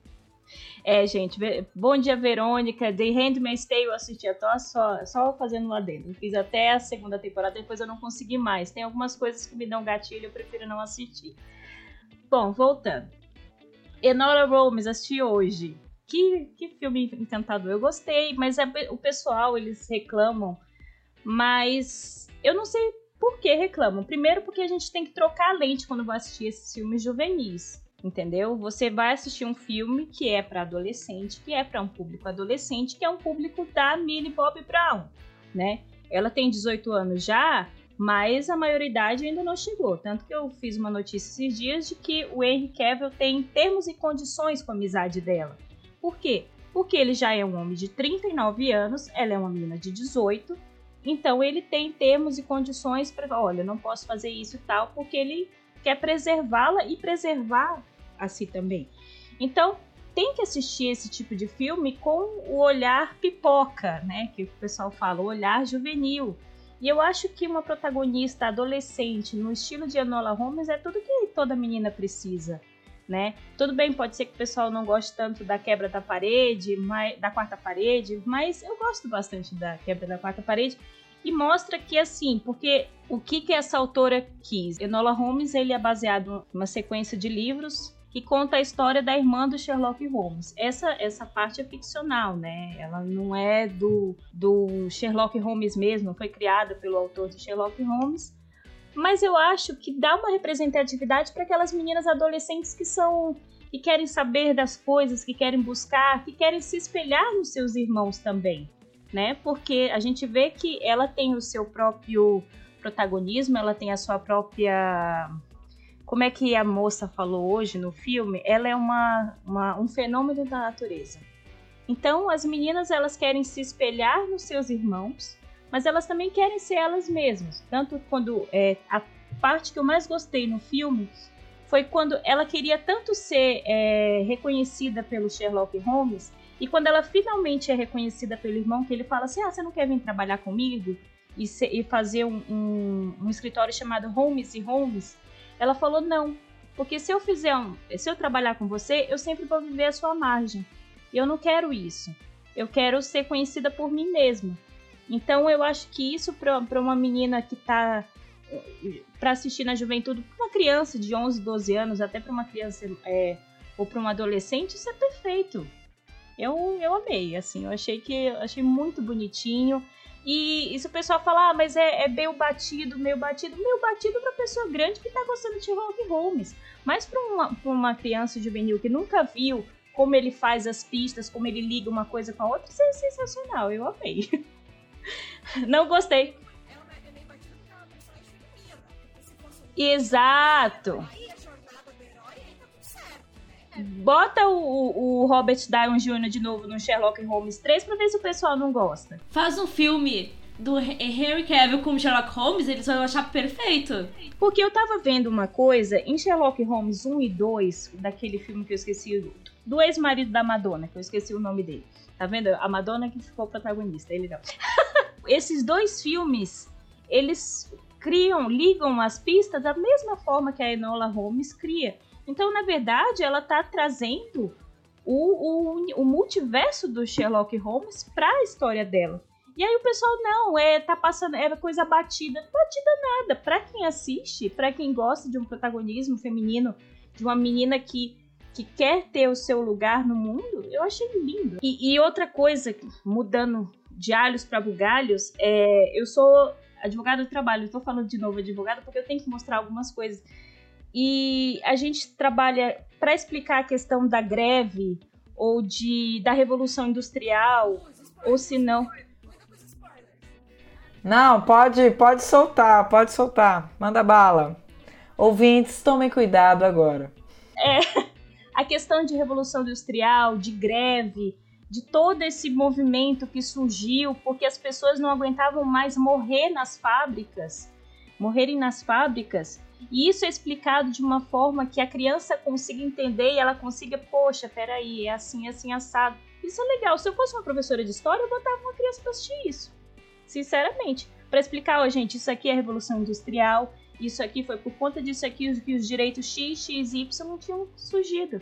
é, 0.84 1.06
gente, 1.06 1.40
bom 1.74 1.96
dia, 1.96 2.14
Verônica. 2.14 2.92
The 2.92 3.10
Handmaid's 3.10 3.64
Tale 3.64 3.84
eu 3.84 3.94
assisti, 3.94 4.26
eu 4.26 4.36
só, 4.58 5.02
só 5.06 5.32
fazendo 5.32 5.68
lá 5.68 5.80
dentro. 5.80 6.12
Fiz 6.12 6.34
até 6.34 6.72
a 6.72 6.78
segunda 6.78 7.18
temporada, 7.18 7.54
depois 7.54 7.80
eu 7.80 7.86
não 7.86 7.96
consegui 7.96 8.36
mais. 8.36 8.70
Tem 8.70 8.82
algumas 8.82 9.16
coisas 9.16 9.46
que 9.46 9.56
me 9.56 9.64
dão 9.64 9.82
gatilho, 9.82 10.26
eu 10.26 10.30
prefiro 10.30 10.68
não 10.68 10.78
assistir. 10.78 11.34
Bom, 12.30 12.52
voltando. 12.52 13.08
Enola 14.02 14.44
Holmes, 14.44 14.86
assisti 14.86 15.22
hoje 15.22 15.87
que, 16.08 16.46
que 16.56 16.68
filme 16.68 17.10
encantador. 17.12 17.70
Eu 17.70 17.78
gostei, 17.78 18.32
mas 18.34 18.58
é, 18.58 18.64
o 18.90 18.96
pessoal, 18.96 19.56
eles 19.56 19.86
reclamam, 19.88 20.56
mas 21.22 22.26
eu 22.42 22.54
não 22.54 22.64
sei 22.64 22.80
por 23.20 23.38
que 23.38 23.54
reclamam. 23.54 24.02
Primeiro 24.02 24.42
porque 24.42 24.62
a 24.62 24.66
gente 24.66 24.90
tem 24.90 25.04
que 25.04 25.12
trocar 25.12 25.50
a 25.50 25.58
lente 25.58 25.86
quando 25.86 26.04
vai 26.04 26.16
assistir 26.16 26.46
esses 26.46 26.72
filmes 26.72 27.02
juvenis. 27.02 27.86
Entendeu? 28.02 28.56
Você 28.56 28.90
vai 28.90 29.12
assistir 29.12 29.44
um 29.44 29.54
filme 29.54 30.06
que 30.06 30.28
é 30.28 30.40
para 30.40 30.62
adolescente, 30.62 31.40
que 31.44 31.52
é 31.52 31.64
para 31.64 31.82
um 31.82 31.88
público 31.88 32.28
adolescente, 32.28 32.96
que 32.96 33.04
é 33.04 33.10
um 33.10 33.16
público 33.16 33.66
da 33.74 33.96
Millie 33.96 34.30
Bob 34.30 34.62
Brown, 34.62 35.08
né? 35.52 35.80
Ela 36.08 36.30
tem 36.30 36.48
18 36.48 36.92
anos 36.92 37.24
já, 37.24 37.68
mas 37.98 38.48
a 38.48 38.56
maioridade 38.56 39.26
ainda 39.26 39.42
não 39.42 39.56
chegou. 39.56 39.96
Tanto 39.98 40.24
que 40.24 40.32
eu 40.32 40.48
fiz 40.48 40.76
uma 40.76 40.90
notícia 40.90 41.44
esses 41.44 41.58
dias 41.58 41.88
de 41.88 41.96
que 41.96 42.24
o 42.26 42.44
Henry 42.44 42.68
Cavill 42.68 43.10
tem 43.10 43.42
termos 43.42 43.88
e 43.88 43.94
condições 43.94 44.62
com 44.62 44.70
a 44.70 44.74
amizade 44.76 45.20
dela. 45.20 45.58
Por 46.08 46.16
quê? 46.16 46.46
Porque 46.72 46.96
ele 46.96 47.12
já 47.12 47.34
é 47.34 47.44
um 47.44 47.54
homem 47.54 47.74
de 47.74 47.86
39 47.86 48.72
anos, 48.72 49.10
ela 49.12 49.34
é 49.34 49.38
uma 49.38 49.50
menina 49.50 49.76
de 49.76 49.92
18, 49.92 50.56
então 51.04 51.44
ele 51.44 51.60
tem 51.60 51.92
termos 51.92 52.38
e 52.38 52.42
condições 52.42 53.10
para, 53.10 53.38
olha, 53.38 53.62
não 53.62 53.76
posso 53.76 54.06
fazer 54.06 54.30
isso 54.30 54.56
e 54.56 54.58
tal, 54.60 54.90
porque 54.94 55.18
ele 55.18 55.50
quer 55.82 56.00
preservá-la 56.00 56.86
e 56.86 56.96
preservar 56.96 57.84
a 58.18 58.26
si 58.26 58.46
também. 58.46 58.88
Então, 59.38 59.76
tem 60.14 60.32
que 60.32 60.40
assistir 60.40 60.88
esse 60.88 61.10
tipo 61.10 61.36
de 61.36 61.46
filme 61.46 61.98
com 61.98 62.42
o 62.48 62.56
olhar 62.56 63.18
pipoca, 63.18 64.00
né? 64.00 64.32
Que 64.34 64.44
o 64.44 64.46
pessoal 64.58 64.90
fala, 64.90 65.20
o 65.20 65.26
olhar 65.26 65.66
juvenil. 65.66 66.34
E 66.80 66.88
eu 66.88 67.02
acho 67.02 67.28
que 67.28 67.46
uma 67.46 67.60
protagonista 67.60 68.46
adolescente 68.46 69.36
no 69.36 69.52
estilo 69.52 69.86
de 69.86 69.98
Enola 69.98 70.32
Holmes 70.32 70.70
é 70.70 70.78
tudo 70.78 71.02
que 71.02 71.26
toda 71.34 71.54
menina 71.54 71.90
precisa 71.90 72.62
né? 73.08 73.34
Tudo 73.56 73.74
bem, 73.74 73.92
pode 73.92 74.14
ser 74.14 74.26
que 74.26 74.34
o 74.34 74.38
pessoal 74.38 74.70
não 74.70 74.84
goste 74.84 75.16
tanto 75.16 75.42
da 75.42 75.58
quebra 75.58 75.88
da 75.88 76.00
parede, 76.00 76.76
mas, 76.76 77.18
da 77.18 77.30
quarta 77.30 77.56
parede, 77.56 78.22
mas 78.26 78.62
eu 78.62 78.76
gosto 78.76 79.08
bastante 79.08 79.54
da 79.54 79.78
quebra 79.78 80.06
da 80.06 80.18
quarta 80.18 80.42
parede 80.42 80.76
e 81.24 81.32
mostra 81.32 81.78
que 81.78 81.98
assim, 81.98 82.40
porque 82.44 82.86
o 83.08 83.18
que 83.18 83.40
que 83.40 83.52
essa 83.52 83.78
autora 83.78 84.26
quis? 84.42 84.78
Enola 84.78 85.12
Holmes 85.12 85.54
ele 85.54 85.72
é 85.72 85.78
baseado 85.78 86.44
em 86.52 86.56
uma 86.56 86.66
sequência 86.66 87.16
de 87.16 87.28
livros 87.28 87.96
que 88.10 88.22
conta 88.22 88.56
a 88.56 88.60
história 88.60 89.02
da 89.02 89.16
irmã 89.16 89.48
do 89.48 89.58
Sherlock 89.58 90.06
Holmes. 90.06 90.54
Essa 90.56 90.90
essa 90.98 91.26
parte 91.26 91.60
é 91.60 91.64
ficcional, 91.64 92.36
né? 92.36 92.74
Ela 92.78 93.00
não 93.00 93.34
é 93.34 93.66
do, 93.66 94.16
do 94.32 94.88
Sherlock 94.90 95.38
Holmes 95.38 95.76
mesmo, 95.76 96.14
foi 96.14 96.28
criada 96.28 96.74
pelo 96.74 96.96
autor 96.96 97.28
de 97.28 97.40
Sherlock 97.40 97.82
Holmes 97.82 98.37
mas 98.98 99.22
eu 99.22 99.36
acho 99.36 99.76
que 99.76 99.92
dá 99.92 100.16
uma 100.16 100.32
representatividade 100.32 101.32
para 101.32 101.44
aquelas 101.44 101.72
meninas 101.72 102.04
adolescentes 102.04 102.74
que 102.74 102.84
são 102.84 103.36
que 103.70 103.78
querem 103.78 104.08
saber 104.08 104.54
das 104.54 104.76
coisas, 104.76 105.24
que 105.24 105.32
querem 105.32 105.62
buscar, 105.62 106.24
que 106.24 106.32
querem 106.32 106.60
se 106.60 106.76
espelhar 106.76 107.32
nos 107.34 107.50
seus 107.50 107.76
irmãos 107.76 108.18
também, 108.18 108.68
né? 109.12 109.34
Porque 109.44 109.88
a 109.94 110.00
gente 110.00 110.26
vê 110.26 110.50
que 110.50 110.82
ela 110.82 111.06
tem 111.06 111.36
o 111.36 111.40
seu 111.40 111.64
próprio 111.64 112.42
protagonismo, 112.80 113.56
ela 113.56 113.72
tem 113.72 113.92
a 113.92 113.96
sua 113.96 114.18
própria 114.18 115.30
como 116.04 116.24
é 116.24 116.30
que 116.30 116.56
a 116.56 116.64
moça 116.64 117.06
falou 117.06 117.52
hoje 117.52 117.78
no 117.78 117.92
filme, 117.92 118.42
ela 118.44 118.66
é 118.66 118.74
uma, 118.74 119.36
uma, 119.46 119.78
um 119.78 119.86
fenômeno 119.86 120.44
da 120.44 120.58
natureza. 120.58 121.20
Então, 121.86 122.28
as 122.28 122.44
meninas 122.44 122.90
elas 122.90 123.16
querem 123.16 123.44
se 123.44 123.60
espelhar 123.60 124.26
nos 124.26 124.42
seus 124.42 124.70
irmãos 124.70 125.37
mas 125.70 125.86
elas 125.86 126.06
também 126.06 126.30
querem 126.30 126.58
ser 126.58 126.74
elas 126.74 127.08
mesmas. 127.08 127.62
Tanto 127.70 128.00
quando 128.08 128.48
é, 128.52 128.76
a 128.90 129.02
parte 129.40 129.72
que 129.72 129.78
eu 129.78 129.84
mais 129.84 130.06
gostei 130.06 130.46
no 130.46 130.58
filme 130.58 131.08
foi 131.66 131.84
quando 131.84 132.18
ela 132.24 132.46
queria 132.46 132.78
tanto 132.78 133.14
ser 133.14 133.62
é, 133.66 134.24
reconhecida 134.26 135.02
pelo 135.02 135.28
Sherlock 135.28 135.76
Holmes 135.78 136.32
e 136.60 136.66
quando 136.66 136.88
ela 136.88 137.02
finalmente 137.02 137.70
é 137.70 137.74
reconhecida 137.74 138.36
pelo 138.36 138.56
irmão, 138.56 138.84
que 138.84 138.92
ele 138.92 139.04
fala 139.04 139.26
assim: 139.26 139.42
Ah, 139.42 139.50
você 139.50 139.62
não 139.62 139.70
quer 139.70 139.86
vir 139.86 140.00
trabalhar 140.00 140.38
comigo 140.38 140.96
e, 141.36 141.44
e 141.44 141.82
fazer 141.84 142.24
um, 142.24 142.42
um, 142.50 143.14
um, 143.22 143.30
escritório 143.30 143.72
chamado 143.72 144.08
Holmes 144.08 144.54
e 144.54 144.60
Holmes? 144.60 145.16
Ela 145.58 145.74
falou: 145.74 146.00
Não, 146.00 146.36
porque 146.74 146.98
se 146.98 147.12
eu 147.12 147.20
fizer 147.20 147.56
um, 147.56 147.76
se 147.96 148.10
eu 148.10 148.16
trabalhar 148.16 148.56
com 148.56 148.66
você, 148.66 149.06
eu 149.08 149.18
sempre 149.18 149.44
vou 149.44 149.60
viver 149.60 149.84
a 149.84 149.92
sua 149.92 150.14
margem. 150.14 150.66
E 151.12 151.16
eu 151.16 151.26
não 151.26 151.38
quero 151.38 151.72
isso. 151.72 152.14
Eu 152.56 152.66
quero 152.66 153.00
ser 153.00 153.24
conhecida 153.24 153.70
por 153.70 153.90
mim 153.90 154.10
mesma. 154.10 154.56
Então 155.08 155.48
eu 155.48 155.62
acho 155.62 155.88
que 155.88 156.14
isso 156.14 156.32
para 156.32 156.80
uma 156.80 156.94
menina 156.94 157.40
que 157.40 157.54
está 157.54 158.04
para 159.18 159.32
assistir 159.32 159.64
na 159.64 159.74
juventude, 159.74 160.22
para 160.22 160.44
uma 160.44 160.52
criança 160.52 160.98
de 160.98 161.14
11, 161.14 161.40
12 161.40 161.76
anos, 161.76 162.00
até 162.00 162.20
para 162.20 162.32
uma 162.32 162.44
criança 162.44 162.90
é, 163.04 163.36
ou 163.76 163.84
para 163.84 164.00
um 164.00 164.08
adolescente, 164.08 164.74
isso 164.74 164.88
é 164.88 164.92
perfeito. 164.94 165.66
Eu, 166.38 166.78
eu 166.80 166.94
amei, 166.94 167.36
assim, 167.36 167.64
eu 167.64 167.70
achei 167.72 168.00
que 168.00 168.28
achei 168.28 168.62
muito 168.62 169.02
bonitinho. 169.02 169.84
E 170.24 170.74
isso 170.74 170.88
o 170.88 170.90
pessoal 170.90 171.22
fala, 171.22 171.50
ah, 171.50 171.54
mas 171.54 171.74
é, 171.74 172.04
é 172.04 172.08
meio 172.08 172.32
batido, 172.32 172.98
meio 172.98 173.16
batido, 173.16 173.56
meio 173.56 173.80
batido 173.80 174.20
para 174.20 174.32
pessoa 174.32 174.68
grande 174.68 175.00
que 175.00 175.10
tá 175.10 175.24
gostando 175.26 175.58
de 175.58 175.72
Rock 175.72 176.08
Holmes. 176.08 176.54
Mas 176.84 177.06
para 177.06 177.20
uma, 177.20 177.56
uma 177.64 177.94
criança 177.94 178.40
juvenil 178.40 178.78
que 178.78 178.88
nunca 178.88 179.22
viu 179.22 179.64
como 179.94 180.14
ele 180.14 180.30
faz 180.30 180.66
as 180.66 180.84
pistas, 180.84 181.28
como 181.28 181.46
ele 181.46 181.60
liga 181.60 181.90
uma 181.90 182.04
coisa 182.04 182.32
com 182.32 182.44
a 182.44 182.46
outra, 182.46 182.70
isso 182.70 182.82
é 182.82 182.92
sensacional, 182.92 183.72
eu 183.72 183.86
amei. 183.86 184.28
Não 185.66 185.86
gostei. 185.88 186.36
Exato. 189.76 191.06
Bota 193.76 194.46
o, 194.48 195.22
o- 195.22 195.26
Robert 195.26 195.58
Downey 195.68 196.00
Jr. 196.00 196.28
de 196.28 196.40
novo 196.40 196.66
no 196.66 196.80
Sherlock 196.80 197.22
Holmes 197.24 197.58
3 197.58 197.84
pra 197.84 197.94
ver 197.94 198.08
se 198.08 198.16
o 198.16 198.20
pessoal 198.20 198.56
não 198.56 198.72
gosta. 198.72 199.20
Faz 199.30 199.56
um 199.56 199.68
filme 199.68 200.32
do 200.58 200.76
He- 200.80 200.96
Henry 201.00 201.44
Cavill 201.44 201.80
como 201.82 202.00
Sherlock 202.00 202.28
Holmes, 202.30 202.66
eles 202.68 202.86
vão 202.86 203.02
achar 203.02 203.30
perfeito. 203.30 204.08
Porque 204.36 204.60
eu 204.60 204.70
tava 204.72 204.98
vendo 204.98 205.28
uma 205.28 205.46
coisa 205.46 206.00
em 206.00 206.18
Sherlock 206.18 206.60
Holmes 206.64 207.06
1 207.06 207.20
e 207.22 207.28
2, 207.28 207.92
daquele 207.94 208.40
filme 208.40 208.64
que 208.64 208.72
eu 208.72 208.76
esqueci, 208.76 209.20
do- 209.20 209.32
do 209.64 209.80
ex-marido 209.80 210.32
da 210.32 210.42
Madonna, 210.42 210.88
que 210.88 210.96
eu 210.96 211.00
esqueci 211.00 211.32
o 211.32 211.38
nome 211.38 211.62
dele. 211.62 211.86
Tá 212.18 212.26
vendo? 212.26 212.48
A 212.48 212.68
Madonna 212.68 213.08
que 213.08 213.20
ficou 213.20 213.46
protagonista, 213.46 214.12
ele 214.12 214.26
não. 214.26 214.38
Esses 215.28 215.62
dois 215.62 216.02
filmes, 216.02 216.68
eles 217.08 217.72
criam, 218.00 218.48
ligam 218.48 219.00
as 219.00 219.18
pistas 219.18 219.62
da 219.62 219.74
mesma 219.74 220.16
forma 220.16 220.52
que 220.52 220.62
a 220.62 220.72
Enola 220.72 221.06
Holmes 221.06 221.52
cria. 221.52 221.98
Então, 222.26 222.52
na 222.52 222.62
verdade, 222.62 223.22
ela 223.22 223.40
tá 223.40 223.62
trazendo 223.62 224.54
o, 225.04 225.14
o, 225.14 226.02
o 226.02 226.04
multiverso 226.04 226.86
do 226.86 227.06
Sherlock 227.06 227.56
Holmes 227.56 228.04
pra 228.14 228.42
história 228.42 228.84
dela. 228.84 229.22
E 229.56 229.64
aí 229.64 229.74
o 229.74 229.82
pessoal, 229.82 230.12
não, 230.22 230.58
é, 230.58 230.78
tá 230.78 230.94
passando, 230.94 231.34
é 231.34 231.56
coisa 231.56 231.84
batida. 231.84 232.40
Batida 232.40 232.90
nada. 233.02 233.34
Pra 233.34 233.58
quem 233.60 233.86
assiste, 233.86 234.48
pra 234.48 234.70
quem 234.70 234.92
gosta 234.92 235.28
de 235.28 235.36
um 235.36 235.44
protagonismo 235.44 236.16
feminino, 236.16 236.74
de 237.14 237.24
uma 237.24 237.34
menina 237.34 237.76
que, 237.78 238.16
que 238.54 238.62
quer 238.62 239.08
ter 239.08 239.28
o 239.28 239.34
seu 239.34 239.60
lugar 239.60 240.06
no 240.06 240.14
mundo, 240.14 240.62
eu 240.70 240.82
achei 240.84 241.08
lindo. 241.20 241.58
E, 241.60 241.92
e 241.92 241.98
outra 241.98 242.24
coisa, 242.26 242.72
mudando 243.04 243.68
de 243.98 244.12
alhos 244.12 244.44
pra 244.44 244.60
bugalhos, 244.60 245.32
é, 245.38 246.00
eu 246.00 246.06
sou 246.06 246.54
advogada 246.82 247.24
do 247.24 247.28
trabalho. 247.28 247.68
Tô 247.68 247.80
falando 247.80 248.06
de 248.06 248.16
novo 248.16 248.38
advogada 248.38 248.80
porque 248.82 248.98
eu 248.98 249.04
tenho 249.04 249.20
que 249.20 249.28
mostrar 249.28 249.56
algumas 249.56 249.90
coisas. 249.90 250.22
E 250.94 251.60
a 251.64 251.74
gente 251.74 252.14
trabalha 252.14 252.80
para 253.00 253.12
explicar 253.12 253.60
a 253.60 253.64
questão 253.64 254.06
da 254.06 254.20
greve 254.20 254.98
ou 255.36 255.60
de 255.60 256.20
da 256.24 256.32
revolução 256.32 256.88
industrial, 256.88 257.80
ou 258.24 258.38
se 258.38 258.58
não, 258.58 258.88
Não, 261.02 261.40
pode, 261.40 261.90
pode 261.92 262.22
soltar, 262.22 262.88
pode 262.88 263.12
soltar. 263.12 263.70
Manda 263.78 264.02
bala. 264.02 264.56
Ouvintes, 265.16 265.82
tomem 265.82 266.10
cuidado 266.10 266.64
agora. 266.64 267.12
a 268.54 268.64
questão 268.64 269.04
de 269.04 269.14
revolução 269.14 269.62
industrial, 269.62 270.36
de 270.36 270.50
greve, 270.50 271.36
de 271.70 271.82
todo 271.82 272.22
esse 272.22 272.48
movimento 272.48 273.26
que 273.26 273.42
surgiu 273.42 274.14
porque 274.14 274.46
as 274.46 274.56
pessoas 274.56 274.98
não 274.98 275.10
aguentavam 275.10 275.64
mais 275.64 275.96
morrer 275.96 276.48
nas 276.50 276.78
fábricas, 276.78 277.70
morrerem 278.18 278.58
nas 278.58 278.82
fábricas. 278.82 279.62
E 279.92 280.08
isso 280.08 280.24
é 280.24 280.28
explicado 280.28 280.90
de 280.90 281.02
uma 281.02 281.20
forma 281.20 281.66
que 281.66 281.80
a 281.80 281.86
criança 281.86 282.36
consiga 282.36 282.82
entender 282.82 283.34
e 283.34 283.38
ela 283.38 283.54
consiga, 283.54 283.96
poxa, 283.96 284.48
peraí, 284.48 285.06
é 285.06 285.12
assim, 285.12 285.46
assim, 285.46 285.72
assado. 285.72 286.16
Isso 286.42 286.60
é 286.60 286.64
legal. 286.64 286.98
Se 286.98 287.08
eu 287.08 287.14
fosse 287.14 287.36
uma 287.36 287.44
professora 287.44 287.84
de 287.84 287.90
história, 287.90 288.22
eu 288.22 288.28
botava 288.28 288.60
uma 288.62 288.72
criança 288.72 289.00
pra 289.00 289.10
assistir 289.10 289.48
isso. 289.48 289.72
Sinceramente. 290.26 291.08
Pra 291.30 291.38
explicar, 291.38 291.80
ó, 291.80 291.88
gente, 291.88 292.16
isso 292.16 292.30
aqui 292.30 292.48
é 292.48 292.52
a 292.52 292.56
Revolução 292.56 293.00
Industrial, 293.00 293.72
isso 294.00 294.22
aqui 294.22 294.42
foi 294.42 294.56
por 294.56 294.72
conta 294.74 295.02
disso 295.02 295.26
aqui 295.26 295.60
que 295.60 295.74
os 295.76 295.86
direitos 295.86 296.26
X, 296.26 296.64
X, 296.64 296.94
Y 296.94 297.38
tinham 297.38 297.68
surgido. 297.76 298.40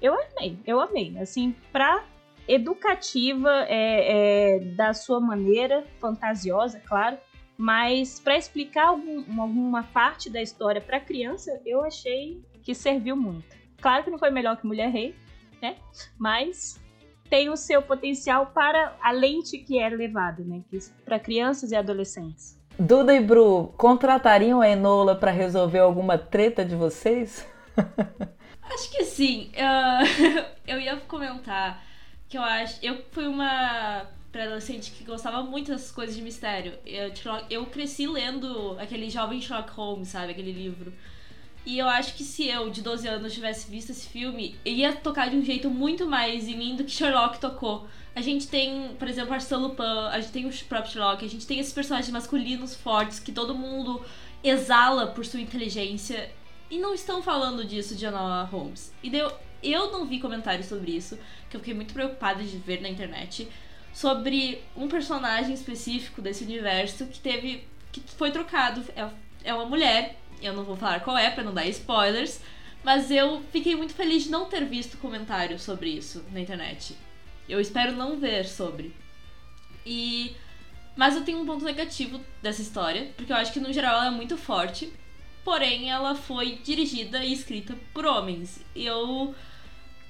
Eu 0.00 0.14
amei, 0.14 0.58
eu 0.66 0.80
amei. 0.80 1.16
Assim, 1.18 1.56
pra 1.72 2.04
educativa, 2.48 3.64
é, 3.68 4.56
é, 4.56 4.60
da 4.60 4.94
sua 4.94 5.20
maneira, 5.20 5.84
fantasiosa, 6.00 6.80
claro, 6.86 7.18
mas 7.56 8.18
pra 8.20 8.36
explicar 8.36 8.88
algum- 8.88 9.40
alguma 9.40 9.82
parte 9.82 10.30
da 10.30 10.40
história 10.40 10.80
pra 10.80 10.98
criança, 11.00 11.60
eu 11.66 11.84
achei 11.84 12.40
que 12.62 12.74
serviu 12.74 13.16
muito. 13.16 13.56
Claro 13.80 14.04
que 14.04 14.10
não 14.10 14.18
foi 14.18 14.30
melhor 14.30 14.56
que 14.56 14.66
Mulher 14.66 14.88
Rei, 14.90 15.14
né? 15.60 15.76
Mas 16.18 16.80
tem 17.28 17.48
o 17.50 17.56
seu 17.56 17.82
potencial 17.82 18.46
para 18.46 18.96
a 19.02 19.10
lente 19.12 19.58
que 19.58 19.78
é 19.78 19.88
levada, 19.88 20.42
né? 20.42 20.62
Para 21.04 21.18
crianças 21.18 21.70
e 21.72 21.76
adolescentes. 21.76 22.58
Duda 22.78 23.12
e 23.14 23.20
Bru, 23.20 23.74
contratariam 23.76 24.60
a 24.60 24.68
Enola 24.68 25.14
pra 25.16 25.30
resolver 25.32 25.80
alguma 25.80 26.16
treta 26.16 26.64
de 26.64 26.76
vocês? 26.76 27.46
Acho 28.62 28.90
que 28.92 29.04
sim. 29.04 29.50
Ah, 29.58 30.00
eu 30.66 30.78
ia 30.78 30.96
comentar 31.08 31.82
que 32.28 32.36
eu 32.36 32.42
acho. 32.42 32.78
Eu 32.82 33.04
fui 33.10 33.26
uma 33.26 34.06
pré-adolescente 34.30 34.90
que 34.92 35.04
gostava 35.04 35.42
muito 35.42 35.70
dessas 35.70 35.90
coisas 35.90 36.14
de 36.14 36.22
mistério. 36.22 36.74
Eu, 36.84 37.12
eu 37.48 37.66
cresci 37.66 38.06
lendo 38.06 38.76
aquele 38.78 39.08
Jovem 39.08 39.40
Sherlock 39.40 39.70
Holmes, 39.72 40.08
sabe? 40.08 40.32
Aquele 40.32 40.52
livro. 40.52 40.92
E 41.64 41.78
eu 41.78 41.88
acho 41.88 42.14
que 42.14 42.24
se 42.24 42.46
eu, 42.48 42.70
de 42.70 42.80
12 42.80 43.06
anos, 43.06 43.34
tivesse 43.34 43.70
visto 43.70 43.90
esse 43.90 44.08
filme, 44.08 44.56
ia 44.64 44.94
tocar 44.94 45.28
de 45.28 45.36
um 45.36 45.44
jeito 45.44 45.68
muito 45.68 46.06
mais 46.06 46.48
em 46.48 46.56
mim 46.56 46.76
do 46.76 46.84
que 46.84 46.90
Sherlock 46.90 47.38
tocou. 47.38 47.86
A 48.14 48.20
gente 48.20 48.48
tem, 48.48 48.94
por 48.98 49.06
exemplo, 49.06 49.34
Arsène 49.34 49.62
Lupin, 49.62 49.82
a 50.10 50.18
gente 50.20 50.32
tem 50.32 50.46
o 50.46 50.64
próprio 50.64 50.92
Sherlock, 50.92 51.24
a 51.24 51.28
gente 51.28 51.46
tem 51.46 51.58
esses 51.58 51.72
personagens 51.72 52.10
masculinos 52.10 52.74
fortes 52.74 53.20
que 53.20 53.32
todo 53.32 53.54
mundo 53.54 54.02
exala 54.42 55.08
por 55.08 55.26
sua 55.26 55.40
inteligência. 55.40 56.30
E 56.70 56.78
não 56.78 56.94
estão 56.94 57.22
falando 57.22 57.64
disso 57.64 57.94
de 57.94 58.04
Enola 58.04 58.44
Holmes. 58.44 58.92
E 59.02 59.10
daí 59.10 59.22
eu, 59.62 59.90
não 59.92 60.06
vi 60.06 60.20
comentários 60.20 60.66
sobre 60.66 60.92
isso, 60.92 61.18
que 61.48 61.56
eu 61.56 61.60
fiquei 61.60 61.74
muito 61.74 61.94
preocupada 61.94 62.42
de 62.42 62.56
ver 62.58 62.80
na 62.80 62.88
internet, 62.88 63.48
sobre 63.92 64.62
um 64.76 64.88
personagem 64.88 65.54
específico 65.54 66.22
desse 66.22 66.44
universo 66.44 67.06
que 67.06 67.18
teve. 67.18 67.66
que 67.90 68.00
foi 68.16 68.30
trocado. 68.30 68.84
É, 68.94 69.08
é 69.44 69.54
uma 69.54 69.66
mulher, 69.66 70.16
eu 70.40 70.52
não 70.52 70.64
vou 70.64 70.76
falar 70.76 71.00
qual 71.00 71.16
é 71.16 71.30
pra 71.30 71.44
não 71.44 71.54
dar 71.54 71.66
spoilers, 71.66 72.40
mas 72.84 73.10
eu 73.10 73.42
fiquei 73.52 73.74
muito 73.74 73.94
feliz 73.94 74.24
de 74.24 74.30
não 74.30 74.46
ter 74.46 74.64
visto 74.64 74.96
comentários 74.98 75.62
sobre 75.62 75.90
isso 75.90 76.24
na 76.32 76.40
internet. 76.40 76.96
Eu 77.48 77.60
espero 77.60 77.92
não 77.92 78.18
ver 78.18 78.46
sobre. 78.46 78.94
E. 79.84 80.36
Mas 80.94 81.14
eu 81.14 81.24
tenho 81.24 81.40
um 81.40 81.46
ponto 81.46 81.64
negativo 81.64 82.20
dessa 82.42 82.60
história, 82.60 83.12
porque 83.16 83.32
eu 83.32 83.36
acho 83.36 83.52
que 83.52 83.60
no 83.60 83.72
geral 83.72 83.94
ela 84.00 84.08
é 84.08 84.10
muito 84.10 84.36
forte, 84.36 84.92
porém 85.44 85.90
ela 85.90 86.14
foi 86.14 86.56
dirigida 86.56 87.24
e 87.24 87.32
escrita 87.32 87.74
por 87.94 88.04
homens. 88.04 88.60
Eu. 88.74 89.34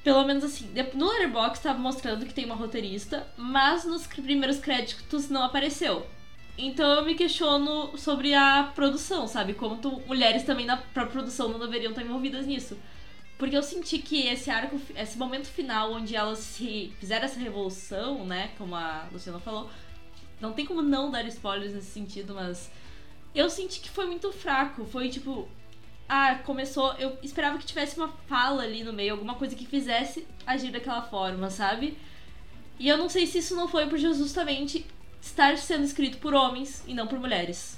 Pelo 0.08 0.24
menos 0.24 0.42
assim, 0.42 0.70
no 0.94 1.06
Letterboxd 1.06 1.62
tava 1.62 1.78
mostrando 1.78 2.24
que 2.24 2.32
tem 2.32 2.46
uma 2.46 2.54
roteirista, 2.54 3.28
mas 3.36 3.84
nos 3.84 4.06
primeiros 4.06 4.58
créditos 4.58 5.28
não 5.28 5.42
apareceu. 5.42 6.06
Então 6.56 6.88
eu 6.94 7.04
me 7.04 7.14
questiono 7.14 7.94
sobre 7.98 8.32
a 8.32 8.72
produção, 8.74 9.28
sabe? 9.28 9.52
Tu- 9.52 10.02
mulheres 10.06 10.44
também 10.44 10.64
na 10.64 10.78
própria 10.78 11.12
produção 11.12 11.50
não 11.50 11.58
deveriam 11.58 11.90
estar 11.90 12.00
envolvidas 12.02 12.46
nisso. 12.46 12.78
Porque 13.36 13.54
eu 13.54 13.62
senti 13.62 13.98
que 13.98 14.26
esse 14.28 14.50
arco, 14.50 14.80
esse 14.96 15.18
momento 15.18 15.46
final 15.46 15.92
onde 15.92 16.16
elas 16.16 16.38
se 16.38 16.90
fizeram 16.98 17.26
essa 17.26 17.38
revolução, 17.38 18.24
né? 18.24 18.52
Como 18.56 18.74
a 18.74 19.06
Luciana 19.12 19.38
falou, 19.38 19.68
não 20.40 20.54
tem 20.54 20.64
como 20.64 20.80
não 20.80 21.10
dar 21.10 21.26
spoilers 21.26 21.74
nesse 21.74 21.90
sentido, 21.90 22.32
mas 22.34 22.70
eu 23.34 23.50
senti 23.50 23.78
que 23.78 23.90
foi 23.90 24.06
muito 24.06 24.32
fraco. 24.32 24.86
Foi 24.86 25.10
tipo, 25.10 25.46
ah, 26.08 26.36
começou. 26.44 26.92
Eu 26.94 27.18
esperava 27.22 27.58
que 27.58 27.66
tivesse 27.66 27.96
uma 27.96 28.08
fala 28.26 28.62
ali 28.62 28.82
no 28.82 28.92
meio, 28.92 29.12
alguma 29.12 29.34
coisa 29.34 29.54
que 29.54 29.66
fizesse 29.66 30.26
agir 30.46 30.70
daquela 30.70 31.02
forma, 31.02 31.50
sabe? 31.50 31.98
E 32.78 32.88
eu 32.88 32.96
não 32.96 33.08
sei 33.08 33.26
se 33.26 33.38
isso 33.38 33.54
não 33.54 33.68
foi 33.68 33.86
por 33.86 33.98
justamente 33.98 34.86
estar 35.20 35.58
sendo 35.58 35.84
escrito 35.84 36.18
por 36.18 36.32
homens 36.32 36.82
e 36.86 36.94
não 36.94 37.06
por 37.06 37.18
mulheres. 37.18 37.77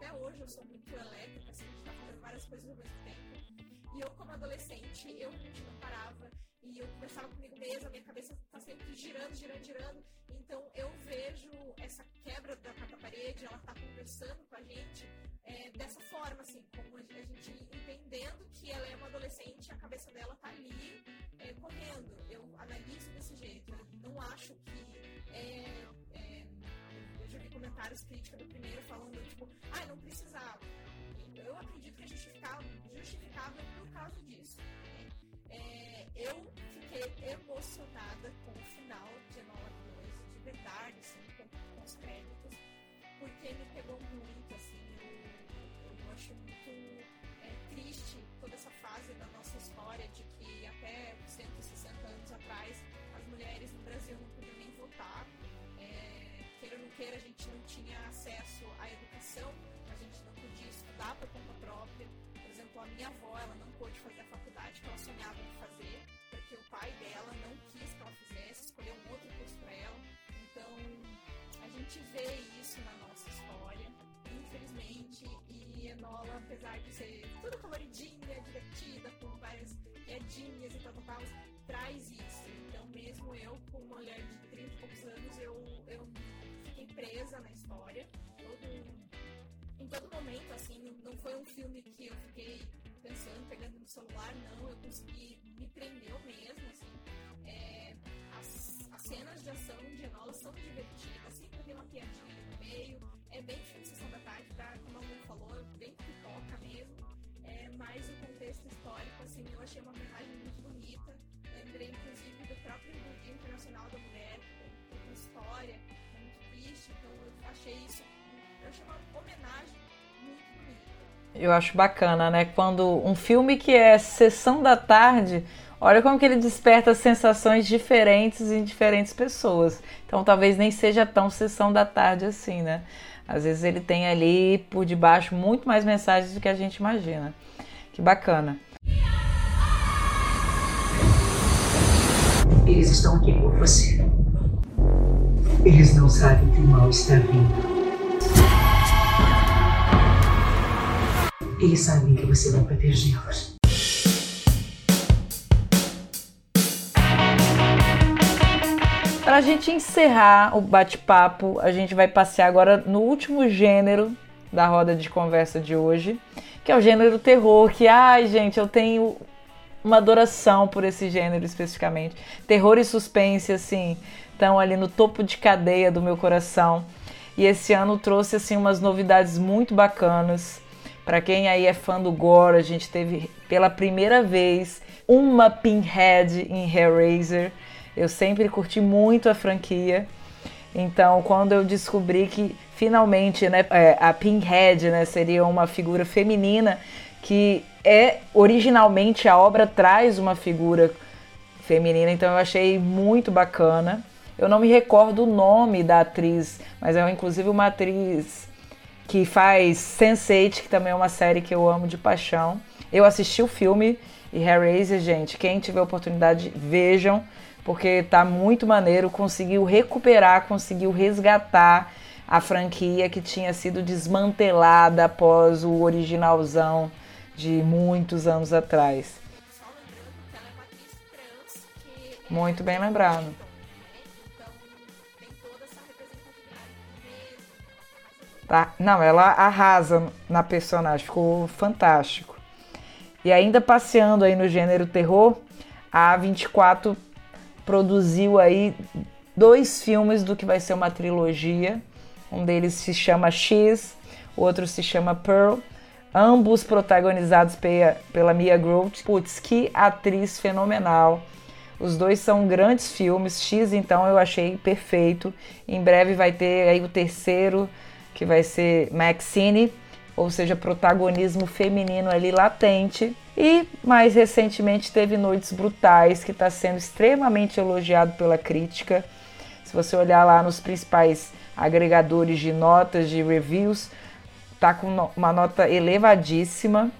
Até 0.00 0.14
hoje 0.14 0.40
eu 0.40 0.48
sou 0.48 0.64
muito 0.64 0.90
elétrica, 0.94 1.50
assim, 1.50 1.66
a 1.66 1.70
gente 1.72 1.84
tá 1.84 1.92
fazendo 1.92 2.20
várias 2.22 2.46
coisas 2.46 2.70
ao 2.70 2.74
mesmo 2.74 3.04
tempo. 3.04 3.96
E 3.96 4.00
eu, 4.00 4.10
como 4.12 4.32
adolescente, 4.32 5.14
eu 5.20 5.30
não 5.30 5.76
parava. 5.78 6.30
E 6.62 6.78
eu 6.78 6.88
conversava 6.88 7.28
comigo 7.28 7.54
mesma, 7.58 7.90
minha 7.90 8.02
cabeça 8.02 8.34
tá 8.50 8.58
sempre 8.60 8.94
girando, 8.94 9.34
girando, 9.34 9.62
girando. 9.62 10.02
Então 10.30 10.64
eu 10.74 10.90
vejo 11.04 11.50
essa 11.76 12.02
quebra 12.24 12.56
da 12.56 12.72
quarta 12.72 12.96
parede, 12.96 13.44
ela 13.44 13.58
tá 13.58 13.74
conversando 13.74 14.42
com 14.48 14.56
a 14.56 14.62
gente 14.62 15.04
é, 15.44 15.70
dessa 15.72 16.00
forma, 16.00 16.40
assim, 16.40 16.64
como 16.74 16.96
a 16.96 17.02
gente 17.02 17.50
entendendo 17.50 18.42
que 18.54 18.70
ela 18.70 18.86
é 18.86 18.96
uma 18.96 19.08
adolescente, 19.08 19.70
a 19.70 19.76
cabeça 19.76 20.10
dela 20.12 20.34
tá 20.36 20.48
ali 20.48 21.04
é, 21.40 21.52
correndo. 21.60 22.24
Eu 22.30 22.42
analiso 22.58 23.10
desse 23.10 23.36
jeito. 23.36 23.70
Eu 23.70 24.08
não 24.08 24.18
acho 24.32 24.54
que. 24.54 24.80
É, 25.34 25.88
é, 26.14 26.46
eu 27.20 27.28
já 27.28 27.38
vi 27.38 27.50
comentários 27.50 28.02
críticos 28.04 28.38
do 28.38 28.46
primeiro 28.46 28.80
falando, 28.84 29.22
tipo, 29.28 29.46
ah, 29.72 29.86
não 29.88 29.96
precisava. 29.98 30.29
Foi 91.22 91.36
um 91.36 91.44
filme 91.44 91.82
que 91.82 92.06
eu 92.06 92.14
fiquei 92.28 92.60
pensando, 93.02 93.48
pegando 93.48 93.78
no 93.78 93.86
celular, 93.86 94.34
não, 94.36 94.68
eu 94.68 94.76
consegui, 94.76 95.38
me 95.58 95.66
prendeu 95.68 96.18
mesmo, 96.20 96.68
assim. 96.68 96.92
É, 97.46 97.94
as, 98.38 98.88
as 98.92 99.02
cenas 99.02 99.42
de 99.42 99.50
ação 99.50 99.76
Eu 121.40 121.52
acho 121.52 121.74
bacana, 121.74 122.30
né? 122.30 122.44
Quando 122.44 122.86
um 123.02 123.14
filme 123.14 123.56
que 123.56 123.72
é 123.72 123.96
sessão 123.96 124.62
da 124.62 124.76
tarde, 124.76 125.42
olha 125.80 126.02
como 126.02 126.18
que 126.18 126.24
ele 126.26 126.36
desperta 126.36 126.94
sensações 126.94 127.66
diferentes 127.66 128.50
em 128.50 128.62
diferentes 128.62 129.14
pessoas. 129.14 129.82
Então 130.06 130.22
talvez 130.22 130.58
nem 130.58 130.70
seja 130.70 131.06
tão 131.06 131.30
sessão 131.30 131.72
da 131.72 131.86
tarde 131.86 132.26
assim, 132.26 132.60
né? 132.60 132.82
Às 133.26 133.44
vezes 133.44 133.64
ele 133.64 133.80
tem 133.80 134.06
ali 134.06 134.66
por 134.68 134.84
debaixo 134.84 135.34
muito 135.34 135.66
mais 135.66 135.82
mensagens 135.82 136.34
do 136.34 136.40
que 136.40 136.48
a 136.48 136.54
gente 136.54 136.76
imagina. 136.76 137.32
Que 137.94 138.02
bacana. 138.02 138.58
Eles 142.66 142.90
estão 142.90 143.16
aqui 143.16 143.32
por 143.32 143.56
você. 143.56 144.04
Eles 145.64 145.96
não 145.96 146.10
sabem 146.10 146.50
que 146.50 146.60
o 146.60 146.66
mal 146.66 146.90
está 146.90 147.14
vindo. 147.14 147.69
Eles 151.60 151.80
sabem 151.80 152.14
que 152.14 152.24
você 152.24 152.50
vai 152.52 152.64
protegê-los. 152.64 153.54
Para 159.22 159.36
a 159.36 159.40
gente 159.42 159.70
encerrar 159.70 160.56
o 160.56 160.62
bate-papo, 160.62 161.60
a 161.60 161.70
gente 161.70 161.94
vai 161.94 162.08
passear 162.08 162.46
agora 162.48 162.78
no 162.78 163.00
último 163.00 163.46
gênero 163.50 164.10
da 164.50 164.66
roda 164.66 164.96
de 164.96 165.10
conversa 165.10 165.60
de 165.60 165.76
hoje, 165.76 166.18
que 166.64 166.72
é 166.72 166.76
o 166.76 166.80
gênero 166.80 167.18
terror. 167.18 167.70
Que, 167.70 167.86
ai, 167.86 168.26
gente, 168.26 168.58
eu 168.58 168.66
tenho 168.66 169.18
uma 169.84 169.98
adoração 169.98 170.66
por 170.66 170.82
esse 170.82 171.10
gênero 171.10 171.44
especificamente. 171.44 172.16
Terror 172.46 172.78
e 172.78 172.84
suspense, 172.84 173.52
assim, 173.52 173.98
estão 174.32 174.58
ali 174.58 174.78
no 174.78 174.88
topo 174.88 175.22
de 175.22 175.36
cadeia 175.36 175.92
do 175.92 176.00
meu 176.00 176.16
coração. 176.16 176.86
E 177.36 177.44
esse 177.44 177.74
ano 177.74 177.98
trouxe, 177.98 178.36
assim, 178.36 178.56
umas 178.56 178.80
novidades 178.80 179.36
muito 179.36 179.74
bacanas. 179.74 180.60
Para 181.10 181.20
quem 181.20 181.48
aí 181.48 181.66
é 181.66 181.72
fã 181.72 182.00
do 182.00 182.12
gore, 182.12 182.56
a 182.56 182.62
gente 182.62 182.88
teve 182.88 183.28
pela 183.48 183.68
primeira 183.68 184.22
vez 184.22 184.80
uma 185.08 185.50
Pinhead 185.50 186.46
em 186.48 186.72
Hellraiser. 186.72 187.50
Eu 187.96 188.08
sempre 188.08 188.48
curti 188.48 188.80
muito 188.80 189.28
a 189.28 189.34
franquia. 189.34 190.06
Então, 190.72 191.20
quando 191.22 191.50
eu 191.50 191.64
descobri 191.64 192.28
que 192.28 192.54
finalmente 192.76 193.48
né, 193.48 193.66
é, 193.70 193.96
a 193.98 194.12
Pinhead 194.12 194.88
né, 194.88 195.04
seria 195.04 195.44
uma 195.44 195.66
figura 195.66 196.04
feminina, 196.04 196.78
que 197.22 197.64
é 197.82 198.18
originalmente 198.32 199.28
a 199.28 199.36
obra 199.36 199.66
traz 199.66 200.16
uma 200.16 200.36
figura 200.36 200.92
feminina, 201.64 202.12
então 202.12 202.30
eu 202.30 202.38
achei 202.38 202.78
muito 202.78 203.32
bacana. 203.32 204.00
Eu 204.38 204.48
não 204.48 204.60
me 204.60 204.68
recordo 204.68 205.24
o 205.24 205.26
nome 205.26 205.82
da 205.82 206.02
atriz, 206.02 206.60
mas 206.80 206.94
é 206.94 207.10
inclusive 207.10 207.48
uma 207.48 207.66
atriz 207.66 208.48
que 209.10 209.24
faz 209.24 209.76
Sense8, 209.98 210.62
que 210.62 210.68
também 210.68 210.92
é 210.92 210.94
uma 210.94 211.08
série 211.08 211.40
que 211.40 211.52
eu 211.52 211.68
amo 211.68 211.88
de 211.88 211.98
paixão. 211.98 212.60
Eu 212.92 213.04
assisti 213.04 213.42
o 213.42 213.48
filme 213.48 213.98
e 214.32 214.40
Hellraiser, 214.40 215.00
gente, 215.00 215.36
quem 215.36 215.58
tiver 215.58 215.80
oportunidade, 215.80 216.52
vejam, 216.54 217.24
porque 217.64 218.04
tá 218.04 218.24
muito 218.24 218.68
maneiro, 218.68 219.10
conseguiu 219.10 219.64
recuperar, 219.64 220.46
conseguiu 220.46 220.92
resgatar 220.92 221.92
a 222.28 222.40
franquia 222.40 223.10
que 223.10 223.20
tinha 223.20 223.52
sido 223.52 223.82
desmantelada 223.82 225.06
após 225.06 225.64
o 225.64 225.82
originalzão 225.82 226.88
de 227.34 227.64
muitos 227.64 228.28
anos 228.28 228.52
atrás. 228.52 229.14
Muito 232.30 232.62
bem 232.62 232.78
lembrado. 232.78 233.49
Tá? 238.50 238.74
Não, 238.80 239.00
ela 239.00 239.26
arrasa 239.26 240.08
na 240.28 240.42
personagem, 240.42 241.06
ficou 241.06 241.46
fantástico. 241.46 242.36
E 243.24 243.30
ainda 243.32 243.60
passeando 243.60 244.24
aí 244.24 244.34
no 244.34 244.48
gênero 244.48 244.86
terror, 244.88 245.36
a 245.92 246.18
A24 246.18 246.96
produziu 247.64 248.40
aí 248.40 248.74
dois 249.36 249.84
filmes 249.84 250.24
do 250.24 250.34
que 250.34 250.44
vai 250.44 250.58
ser 250.58 250.72
uma 250.72 250.90
trilogia. 250.90 251.80
Um 252.32 252.44
deles 252.44 252.74
se 252.74 252.92
chama 252.92 253.30
X, 253.30 253.96
o 254.36 254.42
outro 254.42 254.66
se 254.66 254.82
chama 254.82 255.14
Pearl. 255.14 255.58
Ambos 256.12 256.64
protagonizados 256.64 257.54
pe- 257.54 257.94
pela 258.12 258.34
Mia 258.34 258.56
Groth. 258.56 259.04
Putz, 259.04 259.38
que 259.38 259.70
atriz 259.72 260.40
fenomenal. 260.40 261.22
Os 261.78 261.96
dois 261.96 262.18
são 262.18 262.48
grandes 262.48 262.90
filmes. 262.90 263.40
X, 263.40 263.72
então, 263.72 264.04
eu 264.08 264.18
achei 264.18 264.56
perfeito. 264.56 265.32
Em 265.68 265.80
breve 265.80 266.14
vai 266.14 266.32
ter 266.32 266.68
aí 266.68 266.80
o 266.82 266.88
terceiro, 266.88 267.68
que 268.20 268.26
vai 268.26 268.42
ser 268.42 268.92
Maxine, 268.92 269.72
ou 270.14 270.30
seja, 270.30 270.54
protagonismo 270.54 271.46
feminino 271.46 272.10
ali 272.10 272.30
latente. 272.30 273.16
E 273.34 273.66
mais 273.82 274.14
recentemente 274.14 274.92
teve 274.92 275.16
Noites 275.16 275.50
Brutais, 275.52 276.22
que 276.22 276.30
está 276.30 276.50
sendo 276.50 276.76
extremamente 276.76 277.58
elogiado 277.58 278.12
pela 278.18 278.36
crítica. 278.36 279.02
Se 279.64 279.74
você 279.74 279.96
olhar 279.96 280.22
lá 280.24 280.42
nos 280.42 280.60
principais 280.60 281.32
agregadores 281.56 282.38
de 282.38 282.52
notas, 282.52 283.08
de 283.08 283.22
reviews, 283.22 283.88
tá 284.60 284.74
com 284.74 285.08
uma 285.16 285.32
nota 285.32 285.66
elevadíssima 285.66 286.90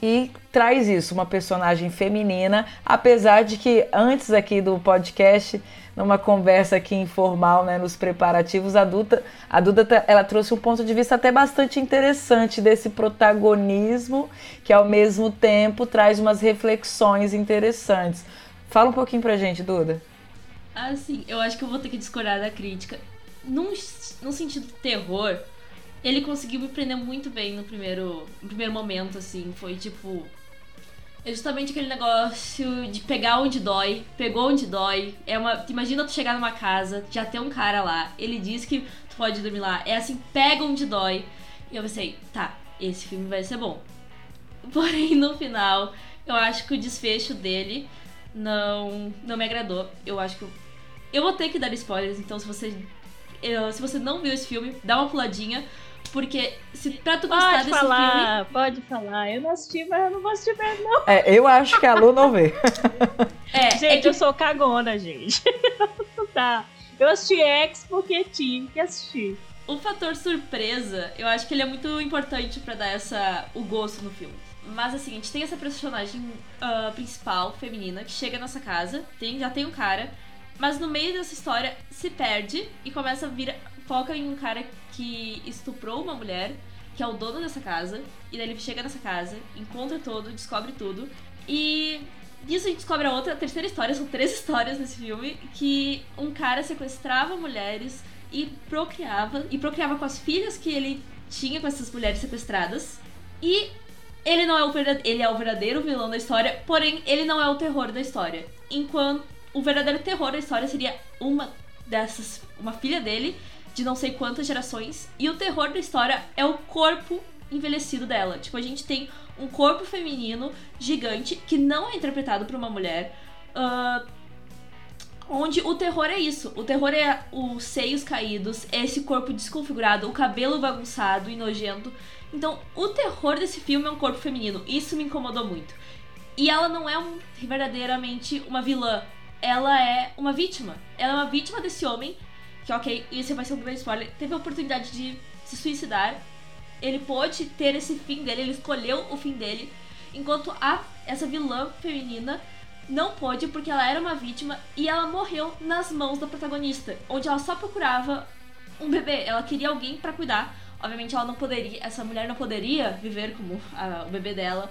e 0.00 0.30
traz 0.52 0.86
isso, 0.86 1.12
uma 1.12 1.26
personagem 1.26 1.90
feminina, 1.90 2.66
apesar 2.86 3.42
de 3.42 3.56
que 3.56 3.88
antes 3.92 4.30
aqui 4.30 4.60
do 4.60 4.78
podcast, 4.78 5.60
numa 5.96 6.18
conversa 6.18 6.76
aqui 6.76 6.94
informal, 6.94 7.64
né, 7.64 7.78
nos 7.78 7.96
preparativos, 7.96 8.74
a 8.76 8.84
Duda, 8.84 9.22
a 9.48 9.60
Duda 9.60 9.84
tá- 9.84 10.04
ela 10.06 10.24
trouxe 10.24 10.52
um 10.52 10.56
ponto 10.56 10.84
de 10.84 10.92
vista 10.92 11.14
até 11.14 11.30
bastante 11.30 11.78
interessante 11.78 12.60
desse 12.60 12.90
protagonismo, 12.90 14.28
que 14.64 14.72
ao 14.72 14.84
mesmo 14.84 15.30
tempo 15.30 15.86
traz 15.86 16.18
umas 16.18 16.40
reflexões 16.40 17.32
interessantes. 17.32 18.24
Fala 18.70 18.90
um 18.90 18.92
pouquinho 18.92 19.22
pra 19.22 19.36
gente, 19.36 19.62
Duda. 19.62 20.02
Assim, 20.74 21.24
eu 21.28 21.40
acho 21.40 21.56
que 21.56 21.62
eu 21.62 21.68
vou 21.68 21.78
ter 21.78 21.88
que 21.88 21.96
discordar 21.96 22.40
da 22.40 22.50
crítica. 22.50 22.98
Num, 23.44 23.72
num 24.22 24.32
sentido 24.32 24.66
terror, 24.82 25.36
ele 26.02 26.22
conseguiu 26.22 26.58
me 26.60 26.68
prender 26.68 26.96
muito 26.96 27.30
bem 27.30 27.54
no 27.54 27.62
primeiro, 27.62 28.26
no 28.42 28.48
primeiro 28.48 28.72
momento, 28.72 29.18
assim. 29.18 29.54
Foi 29.56 29.76
tipo. 29.76 30.26
É 31.24 31.30
justamente 31.30 31.70
aquele 31.70 31.88
negócio 31.88 32.86
de 32.88 33.00
pegar 33.00 33.40
onde 33.40 33.58
dói, 33.58 34.04
pegou 34.16 34.50
onde 34.50 34.66
dói. 34.66 35.14
É 35.26 35.38
uma. 35.38 35.64
Imagina 35.68 36.04
tu 36.04 36.12
chegar 36.12 36.34
numa 36.34 36.52
casa, 36.52 37.04
já 37.10 37.24
tem 37.24 37.40
um 37.40 37.48
cara 37.48 37.82
lá, 37.82 38.12
ele 38.18 38.38
diz 38.38 38.64
que 38.66 38.80
tu 39.08 39.16
pode 39.16 39.40
dormir 39.40 39.60
lá. 39.60 39.82
É 39.86 39.96
assim, 39.96 40.20
pega 40.34 40.62
onde 40.62 40.84
dói. 40.84 41.24
E 41.72 41.76
eu 41.76 41.82
pensei, 41.82 42.18
tá, 42.32 42.54
esse 42.78 43.06
filme 43.08 43.26
vai 43.26 43.42
ser 43.42 43.56
bom. 43.56 43.82
Porém, 44.72 45.14
no 45.14 45.34
final, 45.36 45.94
eu 46.26 46.34
acho 46.34 46.66
que 46.66 46.74
o 46.74 46.78
desfecho 46.78 47.32
dele 47.32 47.88
não, 48.34 49.12
não 49.24 49.36
me 49.36 49.44
agradou. 49.44 49.90
Eu 50.04 50.20
acho 50.20 50.36
que. 50.36 50.44
Eu, 50.44 50.50
eu 51.12 51.22
vou 51.22 51.32
ter 51.32 51.48
que 51.48 51.58
dar 51.58 51.72
spoilers, 51.72 52.18
então 52.18 52.38
se 52.38 52.46
você. 52.46 52.74
eu- 53.42 53.72
se 53.72 53.80
você 53.80 53.98
não 53.98 54.20
viu 54.20 54.32
esse 54.32 54.46
filme, 54.46 54.76
dá 54.84 55.00
uma 55.00 55.08
puladinha. 55.08 55.64
Porque 56.14 56.54
se 56.72 56.90
pra 56.92 57.18
tu 57.18 57.26
gostar 57.26 57.50
Pode 57.50 57.64
desse 57.64 57.78
filme. 57.80 57.88
falar, 57.88 58.44
pode 58.44 58.80
falar. 58.82 59.30
Eu 59.32 59.40
não 59.40 59.50
assisti, 59.50 59.84
mas 59.86 60.04
eu 60.04 60.10
não 60.12 60.20
vou 60.22 60.30
assistir 60.30 60.56
mesmo, 60.56 60.84
não. 60.84 61.02
É, 61.08 61.36
eu 61.36 61.44
acho 61.44 61.80
que 61.80 61.84
a 61.86 61.94
Lu 61.94 62.12
não 62.12 62.30
vê. 62.30 62.54
É, 63.52 63.70
Gente, 63.72 63.84
é 63.86 64.00
que 64.00 64.06
eu 64.08 64.14
sou 64.14 64.32
cagona, 64.32 64.96
gente. 64.96 65.42
Dá. 66.32 66.64
Eu 67.00 67.08
assisti 67.08 67.42
X 67.42 67.84
porque 67.88 68.22
tive 68.22 68.68
que 68.68 68.78
assistir. 68.78 69.36
o 69.66 69.76
fator 69.78 70.14
surpresa, 70.14 71.12
eu 71.18 71.26
acho 71.26 71.48
que 71.48 71.54
ele 71.54 71.62
é 71.62 71.66
muito 71.66 72.00
importante 72.00 72.60
pra 72.60 72.74
dar 72.76 72.86
essa 72.86 73.46
o 73.52 73.62
gosto 73.64 74.04
no 74.04 74.10
filme. 74.10 74.34
Mas 74.66 74.94
assim, 74.94 75.10
a 75.10 75.14
gente 75.14 75.32
tem 75.32 75.42
essa 75.42 75.56
personagem 75.56 76.32
ah, 76.60 76.92
principal, 76.94 77.56
feminina, 77.58 78.04
que 78.04 78.12
chega 78.12 78.38
nessa 78.38 78.60
casa, 78.60 79.02
tem, 79.18 79.40
já 79.40 79.50
tem 79.50 79.66
um 79.66 79.72
cara, 79.72 80.08
mas 80.56 80.78
no 80.78 80.86
meio 80.86 81.12
dessa 81.14 81.34
história 81.34 81.76
se 81.90 82.08
perde 82.10 82.68
e 82.84 82.92
começa 82.92 83.26
a 83.26 83.28
vir. 83.28 83.52
Foca 83.86 84.16
em 84.16 84.28
um 84.28 84.36
cara 84.36 84.64
que 84.92 85.42
estuprou 85.46 86.02
uma 86.02 86.14
mulher, 86.14 86.54
que 86.96 87.02
é 87.02 87.06
o 87.06 87.12
dono 87.12 87.40
dessa 87.40 87.60
casa, 87.60 88.02
e 88.30 88.38
daí 88.38 88.50
ele 88.50 88.58
chega 88.58 88.82
nessa 88.82 88.98
casa, 88.98 89.36
encontra 89.56 89.98
tudo, 89.98 90.30
descobre 90.30 90.72
tudo, 90.72 91.08
e 91.48 92.00
disso 92.44 92.66
a 92.66 92.68
gente 92.68 92.78
descobre 92.78 93.06
a 93.06 93.12
outra, 93.12 93.32
a 93.32 93.36
terceira 93.36 93.66
história, 93.66 93.94
são 93.94 94.06
três 94.06 94.32
histórias 94.38 94.78
nesse 94.78 94.96
filme, 94.96 95.36
que 95.54 96.02
um 96.16 96.32
cara 96.32 96.62
sequestrava 96.62 97.36
mulheres 97.36 98.02
e 98.32 98.46
procriava, 98.68 99.46
e 99.50 99.58
procriava 99.58 99.96
com 99.96 100.04
as 100.04 100.18
filhas 100.18 100.56
que 100.56 100.70
ele 100.70 101.02
tinha 101.30 101.60
com 101.60 101.66
essas 101.66 101.90
mulheres 101.90 102.18
sequestradas, 102.18 102.98
e 103.42 103.70
ele 104.24 104.46
não 104.46 104.56
é 104.56 104.64
o 104.64 104.72
ele 105.04 105.22
é 105.22 105.28
o 105.28 105.36
verdadeiro 105.36 105.82
vilão 105.82 106.08
da 106.08 106.16
história, 106.16 106.62
porém 106.66 107.02
ele 107.06 107.24
não 107.24 107.42
é 107.42 107.48
o 107.48 107.56
terror 107.56 107.92
da 107.92 108.00
história. 108.00 108.46
Enquanto 108.70 109.24
o 109.52 109.62
verdadeiro 109.62 109.98
terror 109.98 110.32
da 110.32 110.38
história 110.38 110.66
seria 110.66 110.96
uma 111.20 111.52
dessas, 111.86 112.40
uma 112.58 112.72
filha 112.72 113.00
dele 113.00 113.36
de 113.74 113.84
não 113.84 113.94
sei 113.94 114.12
quantas 114.12 114.46
gerações, 114.46 115.08
e 115.18 115.28
o 115.28 115.36
terror 115.36 115.72
da 115.72 115.78
história 115.78 116.22
é 116.36 116.44
o 116.44 116.54
corpo 116.54 117.20
envelhecido 117.50 118.06
dela. 118.06 118.38
Tipo, 118.38 118.56
a 118.56 118.62
gente 118.62 118.84
tem 118.84 119.08
um 119.38 119.48
corpo 119.48 119.84
feminino 119.84 120.52
gigante 120.78 121.36
que 121.36 121.58
não 121.58 121.88
é 121.88 121.96
interpretado 121.96 122.44
por 122.44 122.54
uma 122.54 122.70
mulher. 122.70 123.18
ah, 123.54 124.04
onde 125.28 125.60
o 125.62 125.74
terror 125.74 126.06
é 126.06 126.18
isso. 126.18 126.52
O 126.56 126.64
terror 126.64 126.90
é 126.90 127.24
os 127.32 127.64
seios 127.64 128.02
caídos, 128.04 128.66
é 128.70 128.84
esse 128.84 129.02
corpo 129.02 129.32
desconfigurado, 129.32 130.08
o 130.08 130.12
cabelo 130.12 130.58
bagunçado 130.58 131.30
e 131.30 131.36
nojento. 131.36 131.92
Então, 132.32 132.58
o 132.74 132.88
terror 132.88 133.38
desse 133.38 133.60
filme 133.60 133.86
é 133.86 133.90
um 133.90 133.96
corpo 133.96 134.18
feminino. 134.18 134.62
Isso 134.66 134.96
me 134.96 135.04
incomodou 135.04 135.46
muito. 135.46 135.74
E 136.36 136.50
ela 136.50 136.68
não 136.68 136.88
é 136.88 136.98
um- 136.98 137.18
verdadeiramente 137.40 138.42
uma 138.46 138.60
vilã. 138.60 139.02
Ela 139.40 139.80
é 139.80 140.12
uma 140.16 140.32
vítima. 140.32 140.76
Ela 140.98 141.12
é 141.12 141.16
uma 141.16 141.30
vítima 141.30 141.60
desse 141.60 141.86
homem, 141.86 142.16
que, 142.64 142.72
ok, 142.72 143.06
isso 143.12 143.34
vai 143.34 143.44
ser 143.44 143.54
um 143.54 143.60
grande 143.60 143.78
spoiler, 143.78 144.10
teve 144.18 144.32
a 144.32 144.36
oportunidade 144.36 144.90
de 144.90 145.18
se 145.44 145.56
suicidar. 145.56 146.20
Ele 146.80 146.98
pôde 146.98 147.46
ter 147.46 147.74
esse 147.74 147.96
fim 147.98 148.24
dele, 148.24 148.42
ele 148.42 148.50
escolheu 148.52 149.06
o 149.10 149.16
fim 149.16 149.32
dele. 149.32 149.72
Enquanto 150.12 150.54
a 150.60 150.82
essa 151.06 151.26
vilã 151.26 151.70
feminina 151.80 152.40
não 152.88 153.12
pôde 153.12 153.46
porque 153.48 153.70
ela 153.70 153.88
era 153.88 154.00
uma 154.00 154.14
vítima 154.14 154.58
e 154.76 154.88
ela 154.88 155.06
morreu 155.06 155.54
nas 155.60 155.90
mãos 155.90 156.18
da 156.18 156.26
protagonista, 156.26 156.96
onde 157.08 157.28
ela 157.28 157.38
só 157.38 157.54
procurava 157.54 158.26
um 158.80 158.90
bebê, 158.90 159.22
ela 159.24 159.42
queria 159.42 159.68
alguém 159.70 159.96
pra 159.96 160.12
cuidar. 160.12 160.54
Obviamente 160.82 161.14
ela 161.14 161.24
não 161.24 161.34
poderia, 161.34 161.78
essa 161.82 162.04
mulher 162.04 162.28
não 162.28 162.34
poderia 162.34 162.90
viver 163.02 163.34
como 163.34 163.60
a- 163.74 164.04
o 164.06 164.10
bebê 164.10 164.34
dela, 164.34 164.70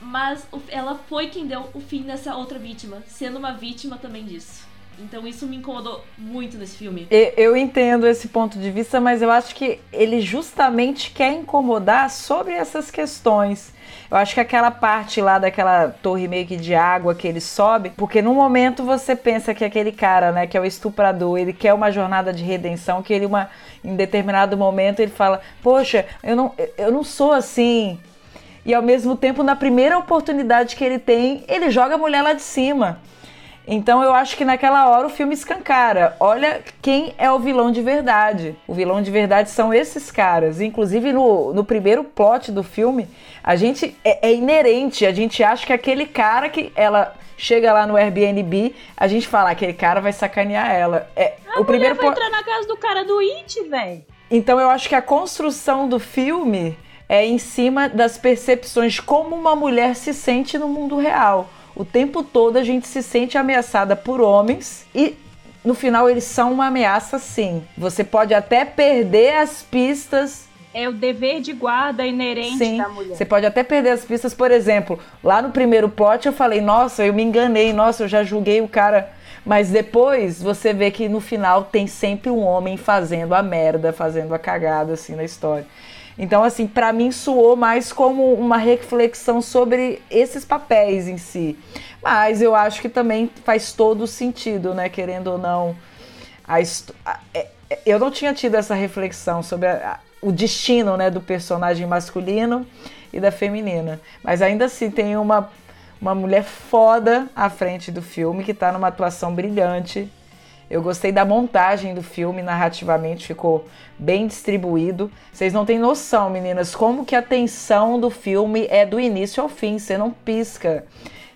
mas 0.00 0.46
ela 0.68 0.94
foi 1.08 1.28
quem 1.28 1.46
deu 1.46 1.70
o 1.74 1.80
fim 1.80 2.02
dessa 2.02 2.34
outra 2.34 2.58
vítima, 2.58 3.02
sendo 3.06 3.38
uma 3.38 3.52
vítima 3.52 3.98
também 3.98 4.24
disso. 4.24 4.66
Então 4.98 5.26
isso 5.26 5.46
me 5.46 5.56
incomodou 5.56 6.04
muito 6.16 6.56
nesse 6.56 6.76
filme. 6.76 7.06
Eu 7.10 7.56
entendo 7.56 8.06
esse 8.06 8.28
ponto 8.28 8.58
de 8.58 8.70
vista, 8.70 9.00
mas 9.00 9.22
eu 9.22 9.30
acho 9.30 9.54
que 9.54 9.80
ele 9.92 10.20
justamente 10.20 11.10
quer 11.10 11.32
incomodar 11.32 12.10
sobre 12.10 12.52
essas 12.52 12.90
questões. 12.90 13.72
Eu 14.10 14.16
acho 14.16 14.34
que 14.34 14.40
aquela 14.40 14.70
parte 14.70 15.20
lá 15.20 15.38
daquela 15.38 15.88
torre 15.88 16.28
meio 16.28 16.46
que 16.46 16.56
de 16.56 16.74
água 16.74 17.14
que 17.14 17.26
ele 17.26 17.40
sobe, 17.40 17.90
porque 17.90 18.22
no 18.22 18.34
momento 18.34 18.84
você 18.84 19.16
pensa 19.16 19.54
que 19.54 19.64
aquele 19.64 19.92
cara, 19.92 20.30
né, 20.30 20.46
que 20.46 20.56
é 20.56 20.60
o 20.60 20.64
estuprador, 20.64 21.38
ele 21.38 21.52
quer 21.52 21.74
uma 21.74 21.90
jornada 21.90 22.32
de 22.32 22.44
redenção, 22.44 23.02
que 23.02 23.12
ele 23.12 23.26
uma 23.26 23.50
em 23.82 23.96
determinado 23.96 24.56
momento 24.56 25.00
ele 25.00 25.10
fala: 25.10 25.40
"Poxa, 25.62 26.06
eu 26.22 26.36
não 26.36 26.54
eu 26.78 26.92
não 26.92 27.02
sou 27.02 27.32
assim". 27.32 27.98
E 28.64 28.72
ao 28.72 28.82
mesmo 28.82 29.14
tempo, 29.14 29.42
na 29.42 29.54
primeira 29.54 29.98
oportunidade 29.98 30.74
que 30.74 30.84
ele 30.84 30.98
tem, 30.98 31.44
ele 31.48 31.70
joga 31.70 31.96
a 31.96 31.98
mulher 31.98 32.22
lá 32.22 32.32
de 32.32 32.42
cima. 32.42 32.98
Então 33.66 34.02
eu 34.02 34.12
acho 34.12 34.36
que 34.36 34.44
naquela 34.44 34.88
hora 34.90 35.06
o 35.06 35.10
filme 35.10 35.34
escancara. 35.34 36.16
Olha 36.20 36.62
quem 36.82 37.14
é 37.16 37.30
o 37.30 37.38
vilão 37.38 37.70
de 37.72 37.80
verdade. 37.80 38.54
O 38.66 38.74
vilão 38.74 39.00
de 39.00 39.10
verdade 39.10 39.50
são 39.50 39.72
esses 39.72 40.10
caras. 40.10 40.60
Inclusive 40.60 41.12
no, 41.12 41.52
no 41.54 41.64
primeiro 41.64 42.04
plot 42.04 42.52
do 42.52 42.62
filme, 42.62 43.08
a 43.42 43.56
gente 43.56 43.96
é, 44.04 44.28
é 44.28 44.34
inerente. 44.34 45.06
A 45.06 45.12
gente 45.12 45.42
acha 45.42 45.66
que 45.66 45.72
aquele 45.72 46.06
cara 46.06 46.48
que 46.48 46.70
ela 46.76 47.14
chega 47.36 47.72
lá 47.72 47.86
no 47.86 47.96
Airbnb, 47.96 48.74
a 48.96 49.08
gente 49.08 49.26
fala 49.26 49.50
aquele 49.50 49.72
cara 49.72 50.00
vai 50.00 50.12
sacanear 50.12 50.70
ela. 50.70 51.08
É, 51.16 51.34
o 51.56 51.64
primeiro 51.64 51.94
Vai 51.94 52.06
entrar 52.08 52.30
na 52.30 52.42
casa 52.42 52.68
do 52.68 52.76
cara 52.76 53.04
do 53.04 53.18
It, 53.18 53.62
velho. 53.68 54.04
então 54.30 54.60
eu 54.60 54.70
acho 54.70 54.88
que 54.88 54.94
a 54.94 55.02
construção 55.02 55.88
do 55.88 55.98
filme 55.98 56.78
é 57.08 57.24
em 57.24 57.38
cima 57.38 57.88
das 57.88 58.16
percepções 58.16 58.94
de 58.94 59.02
como 59.02 59.36
uma 59.36 59.54
mulher 59.54 59.94
se 59.94 60.14
sente 60.14 60.56
no 60.58 60.68
mundo 60.68 60.96
real. 60.96 61.48
O 61.76 61.84
tempo 61.84 62.22
todo 62.22 62.56
a 62.56 62.62
gente 62.64 62.86
se 62.86 63.02
sente 63.02 63.36
ameaçada 63.36 63.96
por 63.96 64.20
homens 64.20 64.86
e 64.94 65.16
no 65.64 65.74
final 65.74 66.08
eles 66.08 66.24
são 66.24 66.52
uma 66.52 66.66
ameaça 66.66 67.18
sim. 67.18 67.62
Você 67.76 68.04
pode 68.04 68.32
até 68.34 68.64
perder 68.64 69.36
as 69.38 69.62
pistas 69.62 70.44
É 70.72 70.88
o 70.88 70.92
dever 70.92 71.40
de 71.40 71.52
guarda 71.52 72.06
inerente 72.06 72.58
Sim, 72.58 72.78
da 72.78 72.88
mulher. 72.88 73.16
você 73.16 73.24
pode 73.24 73.46
até 73.46 73.62
perder 73.62 73.90
as 73.90 74.04
pistas, 74.04 74.34
por 74.34 74.50
exemplo, 74.50 74.98
lá 75.22 75.40
no 75.40 75.50
primeiro 75.50 75.88
plot 75.88 76.26
eu 76.26 76.32
falei, 76.32 76.60
nossa, 76.60 77.04
eu 77.04 77.12
me 77.14 77.22
enganei, 77.22 77.72
nossa, 77.72 78.04
eu 78.04 78.08
já 78.08 78.22
julguei 78.22 78.60
o 78.60 78.68
cara. 78.68 79.10
Mas 79.46 79.68
depois 79.70 80.42
você 80.42 80.72
vê 80.72 80.90
que 80.90 81.06
no 81.08 81.20
final 81.20 81.64
tem 81.64 81.86
sempre 81.86 82.30
um 82.30 82.40
homem 82.40 82.76
fazendo 82.78 83.34
a 83.34 83.42
merda, 83.42 83.92
fazendo 83.92 84.34
a 84.34 84.38
cagada 84.38 84.94
assim 84.94 85.14
na 85.14 85.22
história. 85.24 85.66
Então, 86.18 86.44
assim, 86.44 86.66
pra 86.66 86.92
mim 86.92 87.10
soou 87.10 87.56
mais 87.56 87.92
como 87.92 88.34
uma 88.34 88.56
reflexão 88.56 89.42
sobre 89.42 90.00
esses 90.10 90.44
papéis 90.44 91.08
em 91.08 91.18
si. 91.18 91.58
Mas 92.02 92.40
eu 92.40 92.54
acho 92.54 92.80
que 92.80 92.88
também 92.88 93.30
faz 93.44 93.72
todo 93.72 94.06
sentido, 94.06 94.74
né? 94.74 94.88
Querendo 94.88 95.28
ou 95.32 95.38
não. 95.38 95.74
A 96.46 96.60
é- 96.60 97.46
é- 97.70 97.78
eu 97.86 97.98
não 97.98 98.10
tinha 98.10 98.32
tido 98.34 98.54
essa 98.54 98.74
reflexão 98.74 99.42
sobre 99.42 99.68
a- 99.68 99.98
o 100.22 100.30
destino 100.30 100.96
né, 100.96 101.10
do 101.10 101.20
personagem 101.20 101.86
masculino 101.86 102.66
e 103.12 103.18
da 103.18 103.30
feminina. 103.32 104.00
Mas 104.22 104.40
ainda 104.42 104.66
assim 104.66 104.90
tem 104.90 105.16
uma, 105.16 105.50
uma 106.00 106.14
mulher 106.14 106.44
foda 106.44 107.28
à 107.34 107.48
frente 107.50 107.90
do 107.90 108.02
filme 108.02 108.44
que 108.44 108.54
tá 108.54 108.70
numa 108.70 108.88
atuação 108.88 109.34
brilhante. 109.34 110.10
Eu 110.74 110.82
gostei 110.82 111.12
da 111.12 111.24
montagem 111.24 111.94
do 111.94 112.02
filme, 112.02 112.42
narrativamente 112.42 113.28
ficou 113.28 113.64
bem 113.96 114.26
distribuído. 114.26 115.08
Vocês 115.32 115.52
não 115.52 115.64
têm 115.64 115.78
noção, 115.78 116.28
meninas, 116.28 116.74
como 116.74 117.06
que 117.06 117.14
a 117.14 117.22
tensão 117.22 118.00
do 118.00 118.10
filme 118.10 118.66
é 118.68 118.84
do 118.84 118.98
início 118.98 119.40
ao 119.40 119.48
fim, 119.48 119.78
você 119.78 119.96
não 119.96 120.10
pisca. 120.10 120.84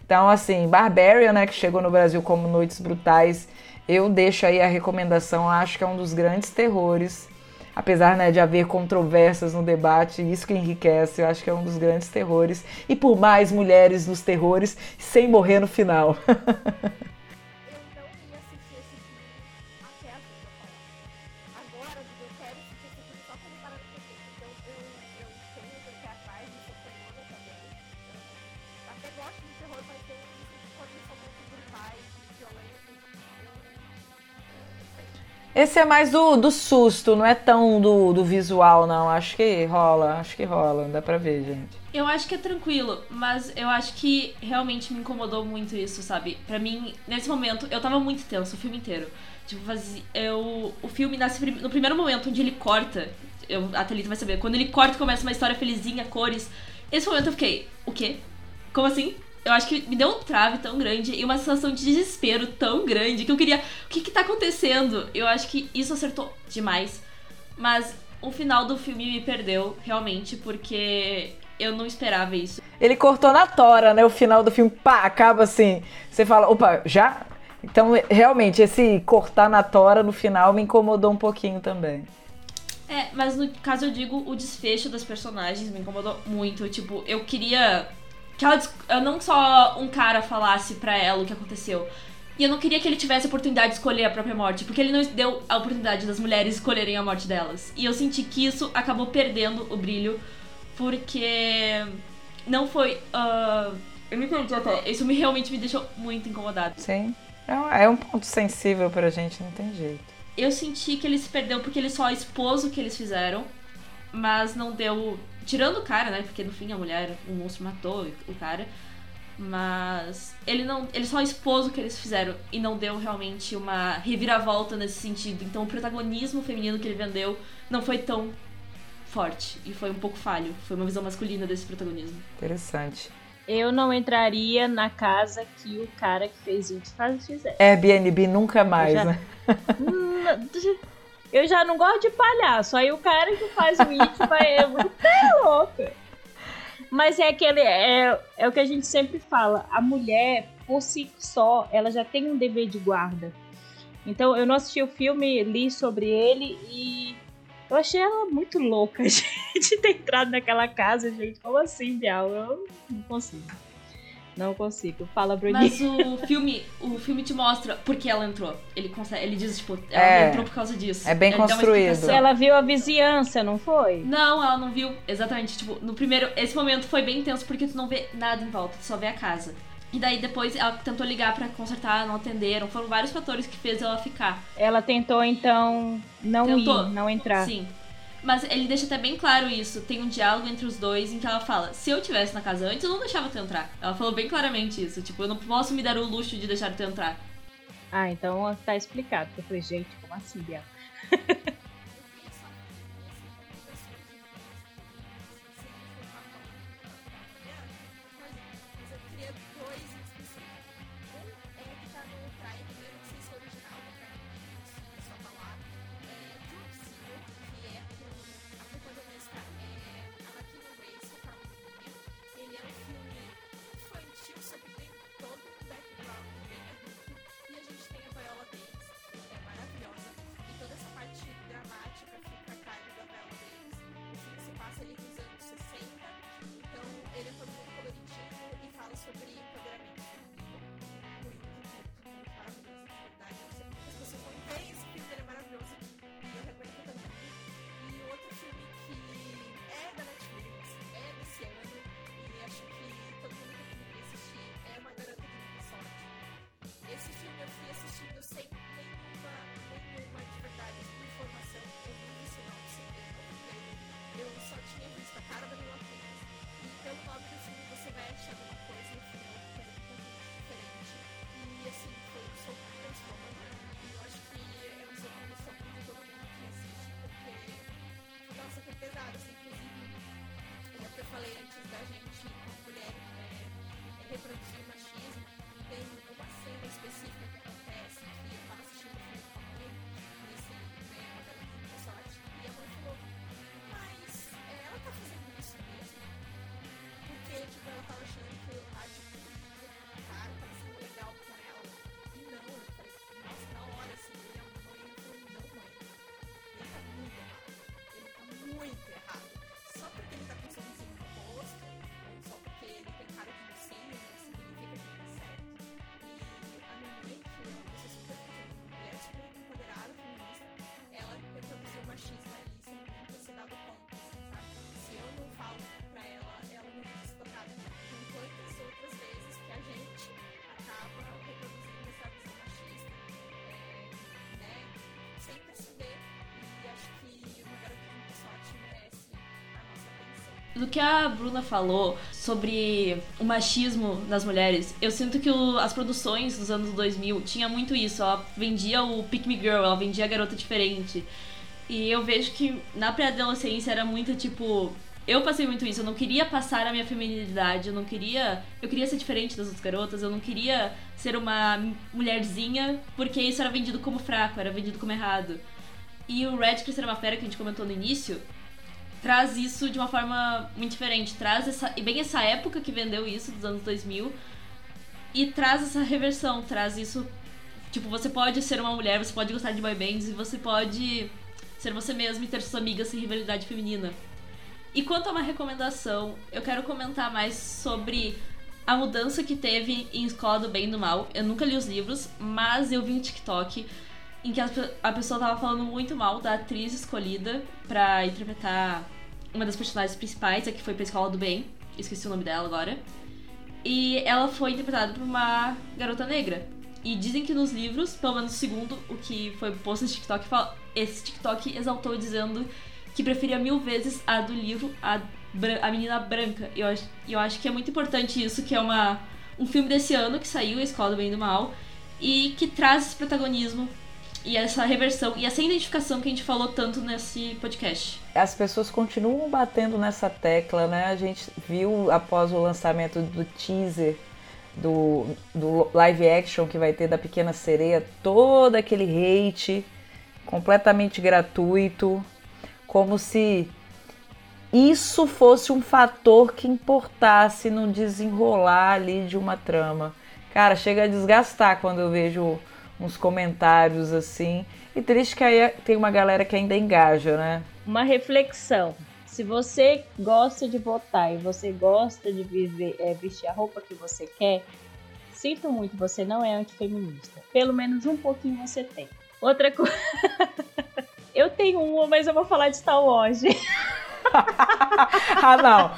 Então, 0.04 0.28
assim, 0.28 0.66
Barbarian, 0.66 1.32
né, 1.32 1.46
que 1.46 1.54
chegou 1.54 1.80
no 1.80 1.88
Brasil 1.88 2.20
como 2.20 2.48
Noites 2.48 2.80
Brutais, 2.80 3.46
eu 3.88 4.08
deixo 4.08 4.44
aí 4.44 4.60
a 4.60 4.66
recomendação, 4.66 5.48
acho 5.48 5.78
que 5.78 5.84
é 5.84 5.86
um 5.86 5.96
dos 5.96 6.12
grandes 6.12 6.50
terrores. 6.50 7.28
Apesar 7.76 8.16
né, 8.16 8.32
de 8.32 8.40
haver 8.40 8.66
controvérsias 8.66 9.54
no 9.54 9.62
debate, 9.62 10.20
isso 10.20 10.48
que 10.48 10.52
enriquece, 10.52 11.22
eu 11.22 11.28
acho 11.28 11.44
que 11.44 11.50
é 11.50 11.54
um 11.54 11.62
dos 11.62 11.78
grandes 11.78 12.08
terrores. 12.08 12.64
E 12.88 12.96
por 12.96 13.16
mais 13.16 13.52
mulheres 13.52 14.04
nos 14.04 14.20
terrores, 14.20 14.76
sem 14.98 15.28
morrer 15.28 15.60
no 15.60 15.68
final. 15.68 16.16
Esse 35.58 35.80
é 35.80 35.84
mais 35.84 36.12
do, 36.12 36.36
do 36.36 36.52
susto, 36.52 37.16
não 37.16 37.26
é 37.26 37.34
tão 37.34 37.80
do, 37.80 38.12
do 38.12 38.24
visual, 38.24 38.86
não. 38.86 39.10
Acho 39.10 39.34
que 39.34 39.64
rola, 39.64 40.20
acho 40.20 40.36
que 40.36 40.44
rola, 40.44 40.86
dá 40.86 41.02
pra 41.02 41.18
ver, 41.18 41.42
gente. 41.42 41.76
Eu 41.92 42.06
acho 42.06 42.28
que 42.28 42.36
é 42.36 42.38
tranquilo, 42.38 43.02
mas 43.10 43.52
eu 43.56 43.68
acho 43.68 43.94
que 43.94 44.36
realmente 44.40 44.92
me 44.92 45.00
incomodou 45.00 45.44
muito 45.44 45.74
isso, 45.74 46.00
sabe? 46.00 46.38
Pra 46.46 46.60
mim, 46.60 46.94
nesse 47.08 47.28
momento, 47.28 47.66
eu 47.72 47.80
tava 47.80 47.98
muito 47.98 48.24
tenso 48.28 48.54
o 48.54 48.56
filme 48.56 48.76
inteiro. 48.76 49.08
Tipo, 49.48 49.62
eu, 50.14 50.72
o 50.80 50.86
filme 50.86 51.16
nasce 51.16 51.44
no 51.44 51.68
primeiro 51.68 51.96
momento 51.96 52.28
onde 52.28 52.40
ele 52.40 52.52
corta, 52.52 53.08
eu, 53.48 53.68
a 53.74 53.84
Thalita 53.84 54.06
vai 54.06 54.16
saber, 54.16 54.38
quando 54.38 54.54
ele 54.54 54.66
corta 54.68 54.94
e 54.94 54.98
começa 54.98 55.22
uma 55.22 55.32
história 55.32 55.56
felizinha, 55.56 56.04
cores, 56.04 56.48
Esse 56.92 57.08
momento 57.08 57.26
eu 57.26 57.32
fiquei, 57.32 57.66
o 57.84 57.90
quê? 57.90 58.18
Como 58.72 58.86
assim? 58.86 59.16
Eu 59.44 59.52
acho 59.52 59.66
que 59.66 59.80
me 59.88 59.96
deu 59.96 60.08
um 60.08 60.20
trave 60.20 60.58
tão 60.58 60.76
grande 60.76 61.14
e 61.14 61.24
uma 61.24 61.38
sensação 61.38 61.70
de 61.70 61.84
desespero 61.84 62.46
tão 62.46 62.84
grande 62.84 63.24
que 63.24 63.32
eu 63.32 63.36
queria. 63.36 63.56
O 63.56 63.88
que 63.88 64.00
que 64.00 64.10
tá 64.10 64.20
acontecendo? 64.20 65.08
Eu 65.14 65.26
acho 65.26 65.48
que 65.48 65.70
isso 65.74 65.92
acertou 65.92 66.32
demais. 66.48 67.02
Mas 67.56 67.94
o 68.20 68.30
final 68.30 68.66
do 68.66 68.76
filme 68.76 69.06
me 69.06 69.20
perdeu, 69.20 69.76
realmente, 69.84 70.36
porque 70.36 71.34
eu 71.58 71.74
não 71.74 71.86
esperava 71.86 72.36
isso. 72.36 72.60
Ele 72.80 72.96
cortou 72.96 73.32
na 73.32 73.46
tora, 73.46 73.94
né? 73.94 74.04
O 74.04 74.10
final 74.10 74.42
do 74.42 74.50
filme, 74.50 74.70
pá, 74.70 75.02
acaba 75.02 75.42
assim. 75.42 75.82
Você 76.10 76.24
fala, 76.24 76.48
opa, 76.48 76.82
já? 76.84 77.26
Então, 77.62 77.92
realmente, 78.08 78.62
esse 78.62 79.00
cortar 79.04 79.48
na 79.50 79.62
tora 79.62 80.02
no 80.02 80.12
final 80.12 80.52
me 80.52 80.62
incomodou 80.62 81.10
um 81.10 81.16
pouquinho 81.16 81.60
também. 81.60 82.06
É, 82.88 83.08
mas 83.12 83.36
no 83.36 83.48
caso 83.62 83.86
eu 83.86 83.90
digo, 83.90 84.22
o 84.26 84.34
desfecho 84.34 84.88
das 84.88 85.04
personagens 85.04 85.70
me 85.70 85.80
incomodou 85.80 86.18
muito. 86.26 86.68
Tipo, 86.68 87.04
eu 87.06 87.24
queria 87.24 87.88
que 88.38 88.44
ela 88.44 89.00
não 89.02 89.20
só 89.20 89.76
um 89.78 89.88
cara 89.88 90.22
falasse 90.22 90.76
pra 90.76 90.96
ela 90.96 91.22
o 91.22 91.26
que 91.26 91.32
aconteceu. 91.32 91.86
E 92.38 92.44
eu 92.44 92.48
não 92.48 92.58
queria 92.58 92.78
que 92.78 92.86
ele 92.86 92.96
tivesse 92.96 93.26
a 93.26 93.28
oportunidade 93.28 93.70
de 93.70 93.74
escolher 93.74 94.04
a 94.04 94.10
própria 94.10 94.34
morte, 94.34 94.64
porque 94.64 94.80
ele 94.80 94.92
não 94.92 95.02
deu 95.12 95.42
a 95.48 95.56
oportunidade 95.56 96.06
das 96.06 96.20
mulheres 96.20 96.54
escolherem 96.54 96.96
a 96.96 97.02
morte 97.02 97.26
delas. 97.26 97.72
E 97.76 97.84
eu 97.84 97.92
senti 97.92 98.22
que 98.22 98.46
isso 98.46 98.70
acabou 98.72 99.08
perdendo 99.08 99.66
o 99.72 99.76
brilho, 99.76 100.20
porque 100.76 101.84
não 102.46 102.68
foi. 102.68 102.98
ah, 103.12 103.72
eu 104.08 104.16
me 104.16 104.28
perdi 104.28 104.54
até. 104.54 104.88
Isso 104.88 105.04
me, 105.04 105.14
realmente 105.14 105.50
me 105.50 105.58
deixou 105.58 105.84
muito 105.96 106.28
incomodada. 106.28 106.74
Sim. 106.78 107.14
É 107.46 107.54
um, 107.54 107.68
é 107.70 107.88
um 107.88 107.96
ponto 107.96 108.24
sensível 108.24 108.88
pra 108.88 109.10
gente, 109.10 109.42
não 109.42 109.50
tem 109.50 109.74
jeito. 109.74 110.04
Eu 110.36 110.52
senti 110.52 110.96
que 110.96 111.06
ele 111.06 111.18
se 111.18 111.28
perdeu 111.28 111.60
porque 111.60 111.78
ele 111.78 111.90
só 111.90 112.10
expôs 112.10 112.62
o 112.62 112.70
que 112.70 112.78
eles 112.78 112.96
fizeram, 112.96 113.44
mas 114.12 114.54
não 114.54 114.70
deu. 114.72 115.18
Tirando 115.48 115.78
o 115.78 115.82
cara, 115.82 116.10
né? 116.10 116.20
Porque 116.20 116.44
no 116.44 116.52
fim 116.52 116.70
a 116.72 116.76
mulher, 116.76 117.16
o 117.26 117.32
monstro 117.32 117.64
matou 117.64 118.06
o 118.28 118.34
cara. 118.34 118.68
Mas 119.38 120.34
ele 120.46 120.62
não. 120.62 120.86
Ele 120.92 121.06
só 121.06 121.22
expôs 121.22 121.66
o 121.66 121.70
que 121.70 121.80
eles 121.80 121.98
fizeram 121.98 122.34
e 122.52 122.60
não 122.60 122.76
deu 122.76 122.98
realmente 122.98 123.56
uma 123.56 123.94
reviravolta 123.94 124.76
nesse 124.76 125.00
sentido. 125.00 125.42
Então 125.42 125.62
o 125.62 125.66
protagonismo 125.66 126.42
feminino 126.42 126.78
que 126.78 126.86
ele 126.86 126.96
vendeu 126.96 127.38
não 127.70 127.80
foi 127.80 127.96
tão 127.96 128.30
forte. 129.06 129.58
E 129.64 129.72
foi 129.72 129.90
um 129.90 129.94
pouco 129.94 130.18
falho. 130.18 130.54
Foi 130.66 130.76
uma 130.76 130.84
visão 130.84 131.02
masculina 131.02 131.46
desse 131.46 131.64
protagonismo. 131.64 132.20
Interessante. 132.36 133.10
Eu 133.46 133.72
não 133.72 133.90
entraria 133.90 134.68
na 134.68 134.90
casa 134.90 135.46
que 135.56 135.78
o 135.78 135.88
cara 135.98 136.28
que 136.28 136.36
fez 136.44 136.70
It 136.70 136.90
faz 136.90 137.26
fizer. 137.26 137.56
Airbnb 137.58 138.26
nunca 138.26 138.62
mais, 138.64 138.92
Já- 138.92 139.04
né? 139.06 139.18
Eu 141.32 141.46
já 141.46 141.64
não 141.64 141.76
gosto 141.76 142.02
de 142.02 142.10
palhaço. 142.10 142.76
Aí 142.76 142.90
o 142.90 142.98
cara 142.98 143.36
que 143.36 143.48
faz 143.48 143.78
o 143.78 143.82
It 143.82 144.18
vai. 144.28 144.56
É 144.56 144.66
muito 144.66 144.92
louco. 145.42 145.84
Mas 146.90 147.18
é 147.18 147.28
aquele. 147.28 147.60
É, 147.60 148.18
é 148.36 148.48
o 148.48 148.52
que 148.52 148.60
a 148.60 148.64
gente 148.64 148.86
sempre 148.86 149.18
fala. 149.18 149.66
A 149.70 149.80
mulher, 149.80 150.48
por 150.66 150.80
si 150.80 151.10
só, 151.18 151.68
ela 151.72 151.90
já 151.90 152.04
tem 152.04 152.30
um 152.30 152.36
dever 152.36 152.66
de 152.66 152.78
guarda. 152.78 153.32
Então 154.06 154.36
eu 154.36 154.46
não 154.46 154.54
assisti 154.54 154.82
o 154.82 154.86
filme, 154.86 155.42
li 155.42 155.70
sobre 155.70 156.06
ele 156.06 156.58
e 156.70 157.14
eu 157.68 157.76
achei 157.76 158.00
ela 158.00 158.24
muito 158.26 158.58
louca 158.58 159.02
de 159.04 159.76
ter 159.76 159.90
entrado 159.90 160.30
naquela 160.30 160.66
casa, 160.66 161.10
gente. 161.10 161.38
Como 161.40 161.58
assim, 161.58 161.98
Bial? 161.98 162.30
Eu 162.30 162.66
não 162.88 163.02
consigo. 163.02 163.67
Não 164.38 164.54
consigo. 164.54 165.08
Fala, 165.14 165.36
Bruninho. 165.36 165.58
Mas 165.60 165.80
o 165.80 166.16
filme, 166.26 166.62
o 166.80 166.98
filme 166.98 167.22
te 167.22 167.34
mostra 167.34 167.74
por 167.76 167.96
que 167.96 168.08
ela 168.08 168.24
entrou. 168.24 168.54
Ele 168.76 168.88
consegue, 168.88 169.24
ele 169.24 169.36
diz, 169.36 169.58
tipo, 169.58 169.78
ela 169.90 170.04
É. 170.04 170.28
entrou 170.28 170.44
por 170.44 170.54
causa 170.54 170.76
disso. 170.76 171.08
É 171.08 171.14
bem 171.14 171.30
Ele 171.30 171.38
construído. 171.38 172.08
Ela 172.08 172.32
viu 172.32 172.54
a 172.54 172.60
vizinhança, 172.60 173.42
não 173.42 173.58
foi? 173.58 174.02
Não, 174.04 174.42
ela 174.42 174.56
não 174.56 174.70
viu. 174.70 174.92
Exatamente, 175.06 175.58
tipo, 175.58 175.76
no 175.82 175.92
primeiro. 175.94 176.30
Esse 176.36 176.54
momento 176.54 176.86
foi 176.86 177.02
bem 177.02 177.18
intenso 177.18 177.44
porque 177.44 177.66
tu 177.66 177.76
não 177.76 177.88
vê 177.88 178.08
nada 178.14 178.42
em 178.42 178.48
volta, 178.50 178.76
tu 178.78 178.84
só 178.84 178.96
vê 178.96 179.08
a 179.08 179.12
casa. 179.12 179.54
E 179.92 179.98
daí 179.98 180.18
depois 180.18 180.54
ela 180.54 180.72
tentou 180.72 181.06
ligar 181.06 181.34
pra 181.34 181.48
consertar, 181.48 182.06
não 182.06 182.16
atenderam. 182.16 182.68
Foram 182.68 182.88
vários 182.88 183.10
fatores 183.10 183.46
que 183.46 183.56
fez 183.56 183.80
ela 183.80 183.96
ficar. 183.96 184.38
Ela 184.54 184.82
tentou, 184.82 185.24
então, 185.24 185.98
não 186.22 186.44
Tentou. 186.44 186.84
ir, 186.86 186.90
não 186.90 187.08
entrar. 187.08 187.46
Sim. 187.46 187.66
Mas 188.22 188.44
ele 188.44 188.66
deixa 188.66 188.86
até 188.86 188.98
bem 188.98 189.16
claro 189.16 189.48
isso. 189.48 189.80
Tem 189.82 190.02
um 190.02 190.08
diálogo 190.08 190.48
entre 190.48 190.66
os 190.66 190.76
dois 190.76 191.12
em 191.12 191.18
que 191.18 191.26
ela 191.26 191.40
fala: 191.40 191.72
se 191.72 191.90
eu 191.90 192.02
tivesse 192.02 192.34
na 192.34 192.40
casa 192.40 192.66
antes, 192.66 192.82
eu 192.84 192.90
não 192.90 192.98
deixava 192.98 193.28
tu 193.28 193.38
entrar. 193.38 193.70
Ela 193.80 193.94
falou 193.94 194.12
bem 194.12 194.28
claramente 194.28 194.84
isso. 194.84 195.00
Tipo, 195.02 195.22
eu 195.22 195.28
não 195.28 195.36
posso 195.36 195.72
me 195.74 195.82
dar 195.82 195.96
o 195.96 196.04
luxo 196.04 196.36
de 196.36 196.46
deixar 196.46 196.74
tu 196.74 196.82
entrar. 196.82 197.16
Ah, 197.90 198.10
então 198.10 198.56
tá 198.66 198.76
explicado. 198.76 199.30
Eu 199.36 199.44
falei, 199.44 199.62
gente, 199.62 199.88
como 200.02 200.14
assim, 200.14 200.40
Biel? 200.40 200.62
Do 340.58 340.66
que 340.66 340.80
a 340.80 341.08
Bruna 341.08 341.40
falou 341.40 341.96
sobre 342.12 343.00
o 343.20 343.24
machismo 343.24 344.02
nas 344.08 344.24
mulheres, 344.24 344.74
eu 344.82 344.90
sinto 344.90 345.20
que 345.20 345.30
o- 345.30 345.56
as 345.58 345.72
produções 345.72 346.36
dos 346.36 346.50
anos 346.50 346.72
2000 346.74 347.20
tinha 347.20 347.48
muito 347.48 347.76
isso. 347.76 348.02
Ela 348.02 348.26
vendia 348.36 348.82
o 348.82 349.04
Pick 349.04 349.24
Me 349.26 349.36
Girl, 349.38 349.62
ela 349.64 349.76
vendia 349.76 350.04
a 350.04 350.08
garota 350.08 350.34
diferente. 350.34 351.04
E 351.68 351.88
eu 351.90 352.02
vejo 352.04 352.32
que 352.32 352.60
na 352.74 352.90
pré-adolescência 352.92 353.70
era 353.70 353.84
muito 353.84 354.14
tipo. 354.14 354.72
eu 355.06 355.22
passei 355.22 355.46
muito 355.46 355.64
isso. 355.66 355.80
Eu 355.80 355.84
não 355.86 355.94
queria 355.94 356.26
passar 356.26 356.66
a 356.66 356.70
minha 356.72 356.84
feminilidade. 356.84 357.68
Eu 357.68 357.74
não 357.74 357.84
queria. 357.84 358.42
Eu 358.60 358.68
queria 358.68 358.86
ser 358.86 358.96
diferente 358.98 359.36
das 359.38 359.46
outras 359.46 359.62
garotas. 359.64 360.02
Eu 360.02 360.10
não 360.10 360.20
queria 360.20 360.72
ser 360.96 361.16
uma 361.16 361.58
mulherzinha, 361.94 362.78
porque 362.96 363.18
isso 363.20 363.40
era 363.40 363.50
vendido 363.50 363.78
como 363.78 363.98
fraco, 363.98 364.38
era 364.38 364.50
vendido 364.50 364.78
como 364.78 364.92
errado. 364.92 365.40
E 366.08 366.26
o 366.26 366.36
Red 366.36 366.56
Crescer 366.56 366.84
uma 366.84 366.94
Fera, 366.96 367.16
que 367.16 367.22
a 367.22 367.24
gente 367.24 367.38
comentou 367.38 367.64
no 367.64 367.72
início, 367.72 368.20
traz 369.02 369.36
isso 369.36 369.70
de 369.70 369.78
uma 369.78 369.88
forma 369.88 370.50
muito 370.56 370.72
diferente. 370.72 371.14
Traz 371.14 371.48
essa. 371.48 371.68
Bem 371.70 372.00
essa 372.00 372.22
época 372.22 372.60
que 372.60 372.72
vendeu 372.72 373.06
isso, 373.06 373.32
dos 373.32 373.44
anos 373.44 373.62
2000. 373.62 374.12
E 375.14 375.26
traz 375.26 375.62
essa 375.62 375.82
reversão, 375.82 376.42
traz 376.42 376.76
isso. 376.76 377.06
Tipo, 377.70 377.88
você 377.88 378.08
pode 378.08 378.40
ser 378.42 378.60
uma 378.60 378.74
mulher, 378.74 378.98
você 378.98 379.12
pode 379.12 379.32
gostar 379.32 379.52
de 379.52 379.60
boy 379.60 379.74
bands 379.74 380.08
e 380.08 380.12
você 380.12 380.38
pode 380.38 381.10
ser 381.58 381.72
você 381.72 381.92
mesmo 381.92 382.24
e 382.24 382.26
ter 382.26 382.40
suas 382.40 382.54
amigas 382.54 382.88
sem 382.88 383.00
rivalidade 383.00 383.46
feminina. 383.46 383.92
E 384.74 384.82
quanto 384.82 385.08
a 385.08 385.12
uma 385.12 385.22
recomendação, 385.22 386.14
eu 386.30 386.40
quero 386.40 386.62
comentar 386.62 387.12
mais 387.12 387.34
sobre 387.34 388.16
a 388.66 388.76
mudança 388.76 389.24
que 389.24 389.34
teve 389.34 389.88
em 389.92 390.04
Escola 390.04 390.40
do 390.40 390.48
Bem 390.48 390.68
e 390.68 390.70
do 390.70 390.78
Mal. 390.78 391.08
Eu 391.14 391.24
nunca 391.24 391.44
li 391.44 391.56
os 391.56 391.66
livros, 391.66 392.08
mas 392.18 392.70
eu 392.70 392.82
vi 392.82 392.92
um 392.92 393.00
TikTok 393.00 393.66
em 394.28 394.32
que 394.32 394.40
a 394.40 394.92
pessoa 394.92 395.18
tava 395.18 395.40
falando 395.40 395.64
muito 395.64 395.96
mal 395.96 396.20
da 396.20 396.34
atriz 396.34 396.74
escolhida 396.74 397.42
para 397.66 398.04
interpretar 398.04 398.86
uma 399.32 399.46
das 399.46 399.56
personagens 399.56 399.96
principais, 399.96 400.46
a 400.46 400.52
que 400.52 400.62
foi 400.62 400.74
pra 400.74 400.82
Escola 400.82 401.08
do 401.08 401.16
Bem. 401.16 401.46
Esqueci 401.78 402.06
o 402.06 402.10
nome 402.10 402.24
dela 402.24 402.44
agora. 402.44 402.78
E 403.64 403.98
ela 403.98 404.28
foi 404.28 404.52
interpretada 404.52 404.92
por 404.92 405.02
uma 405.02 405.56
garota 405.78 406.04
negra. 406.04 406.46
E 406.84 406.94
dizem 406.94 407.24
que 407.24 407.32
nos 407.32 407.52
livros, 407.52 407.94
pelo 407.94 408.16
menos 408.16 408.32
segundo 408.32 408.78
o 408.88 408.96
que 408.96 409.34
foi 409.38 409.50
posto 409.52 409.82
nesse 409.82 409.94
TikTok, 409.94 410.26
esse 410.74 411.04
TikTok 411.04 411.56
exaltou 411.56 411.96
dizendo 411.96 412.46
que 412.94 413.02
preferia 413.02 413.38
mil 413.38 413.58
vezes 413.58 414.02
a 414.06 414.20
do 414.20 414.34
livro, 414.34 414.70
a, 414.82 415.00
a 415.62 415.70
menina 415.70 415.98
branca. 415.98 416.50
E 416.54 416.60
eu 416.60 416.66
acho, 416.66 416.84
eu 417.08 417.18
acho 417.18 417.40
que 417.40 417.48
é 417.48 417.50
muito 417.50 417.70
importante 417.70 418.22
isso, 418.22 418.42
que 418.42 418.54
é 418.54 418.60
uma, 418.60 419.00
um 419.38 419.46
filme 419.46 419.70
desse 419.70 419.94
ano 419.94 420.18
que 420.18 420.28
saiu, 420.28 420.58
A 420.58 420.62
Escola 420.62 420.90
do 420.90 420.96
Bem 420.96 421.08
e 421.08 421.12
do 421.12 421.18
Mal, 421.18 421.54
e 421.98 422.34
que 422.36 422.46
traz 422.46 422.88
esse 422.88 422.96
protagonismo 422.96 423.68
e 424.24 424.36
essa 424.36 424.64
reversão 424.64 425.14
e 425.16 425.24
essa 425.24 425.42
identificação 425.42 426.00
que 426.00 426.08
a 426.08 426.10
gente 426.10 426.22
falou 426.22 426.48
tanto 426.48 426.80
nesse 426.80 427.36
podcast. 427.40 428.00
As 428.14 428.34
pessoas 428.34 428.70
continuam 428.70 429.30
batendo 429.30 429.78
nessa 429.78 430.10
tecla, 430.10 430.66
né? 430.66 430.86
A 430.86 430.96
gente 430.96 431.30
viu 431.48 431.90
após 431.90 432.32
o 432.32 432.38
lançamento 432.38 433.00
do 433.00 433.24
teaser 433.24 433.96
do, 434.56 435.06
do 435.34 435.68
live 435.72 436.08
action 436.08 436.46
que 436.46 436.58
vai 436.58 436.72
ter 436.72 436.88
da 436.88 436.98
Pequena 436.98 437.32
Sereia, 437.32 437.86
todo 438.02 438.56
aquele 438.56 438.84
hate 438.84 439.64
completamente 440.26 441.00
gratuito, 441.00 442.04
como 442.66 442.98
se 442.98 443.48
isso 444.52 445.06
fosse 445.06 445.52
um 445.52 445.62
fator 445.62 446.32
que 446.34 446.48
importasse 446.48 447.50
no 447.50 447.70
desenrolar 447.70 448.72
ali 448.72 449.06
de 449.06 449.16
uma 449.16 449.36
trama. 449.36 449.94
Cara, 450.32 450.56
chega 450.56 450.84
a 450.84 450.88
desgastar 450.88 451.60
quando 451.60 451.80
eu 451.80 451.90
vejo 451.90 452.38
uns 452.80 452.96
comentários 452.96 453.92
assim. 453.92 454.44
E 454.74 454.82
triste 454.82 455.16
que 455.16 455.24
aí 455.24 455.48
tem 455.64 455.76
uma 455.76 455.90
galera 455.90 456.24
que 456.24 456.36
ainda 456.36 456.56
engaja, 456.56 457.16
né? 457.16 457.42
Uma 457.66 457.82
reflexão. 457.82 458.74
Se 459.06 459.24
você 459.24 459.84
gosta 459.98 460.48
de 460.48 460.58
votar 460.58 461.12
e 461.12 461.16
você 461.16 461.50
gosta 461.50 462.12
de 462.12 462.22
viver, 462.22 462.76
é, 462.78 462.94
vestir 462.94 463.28
a 463.28 463.32
roupa 463.32 463.60
que 463.60 463.74
você 463.74 464.06
quer, 464.06 464.44
sinto 465.12 465.50
muito, 465.50 465.76
você 465.76 466.04
não 466.04 466.24
é 466.24 466.34
antifeminista. 466.34 467.20
Pelo 467.32 467.52
menos 467.52 467.84
um 467.86 467.96
pouquinho 467.96 468.46
você 468.46 468.62
tem. 468.62 468.88
Outra 469.20 469.50
coisa. 469.50 469.72
eu 471.14 471.28
tenho 471.30 471.60
uma, 471.60 471.86
mas 471.88 472.06
eu 472.06 472.14
vou 472.14 472.24
falar 472.24 472.50
de 472.50 472.58
Star 472.58 472.80
Wars. 472.80 473.22
ah, 474.14 475.36
não. 475.36 475.72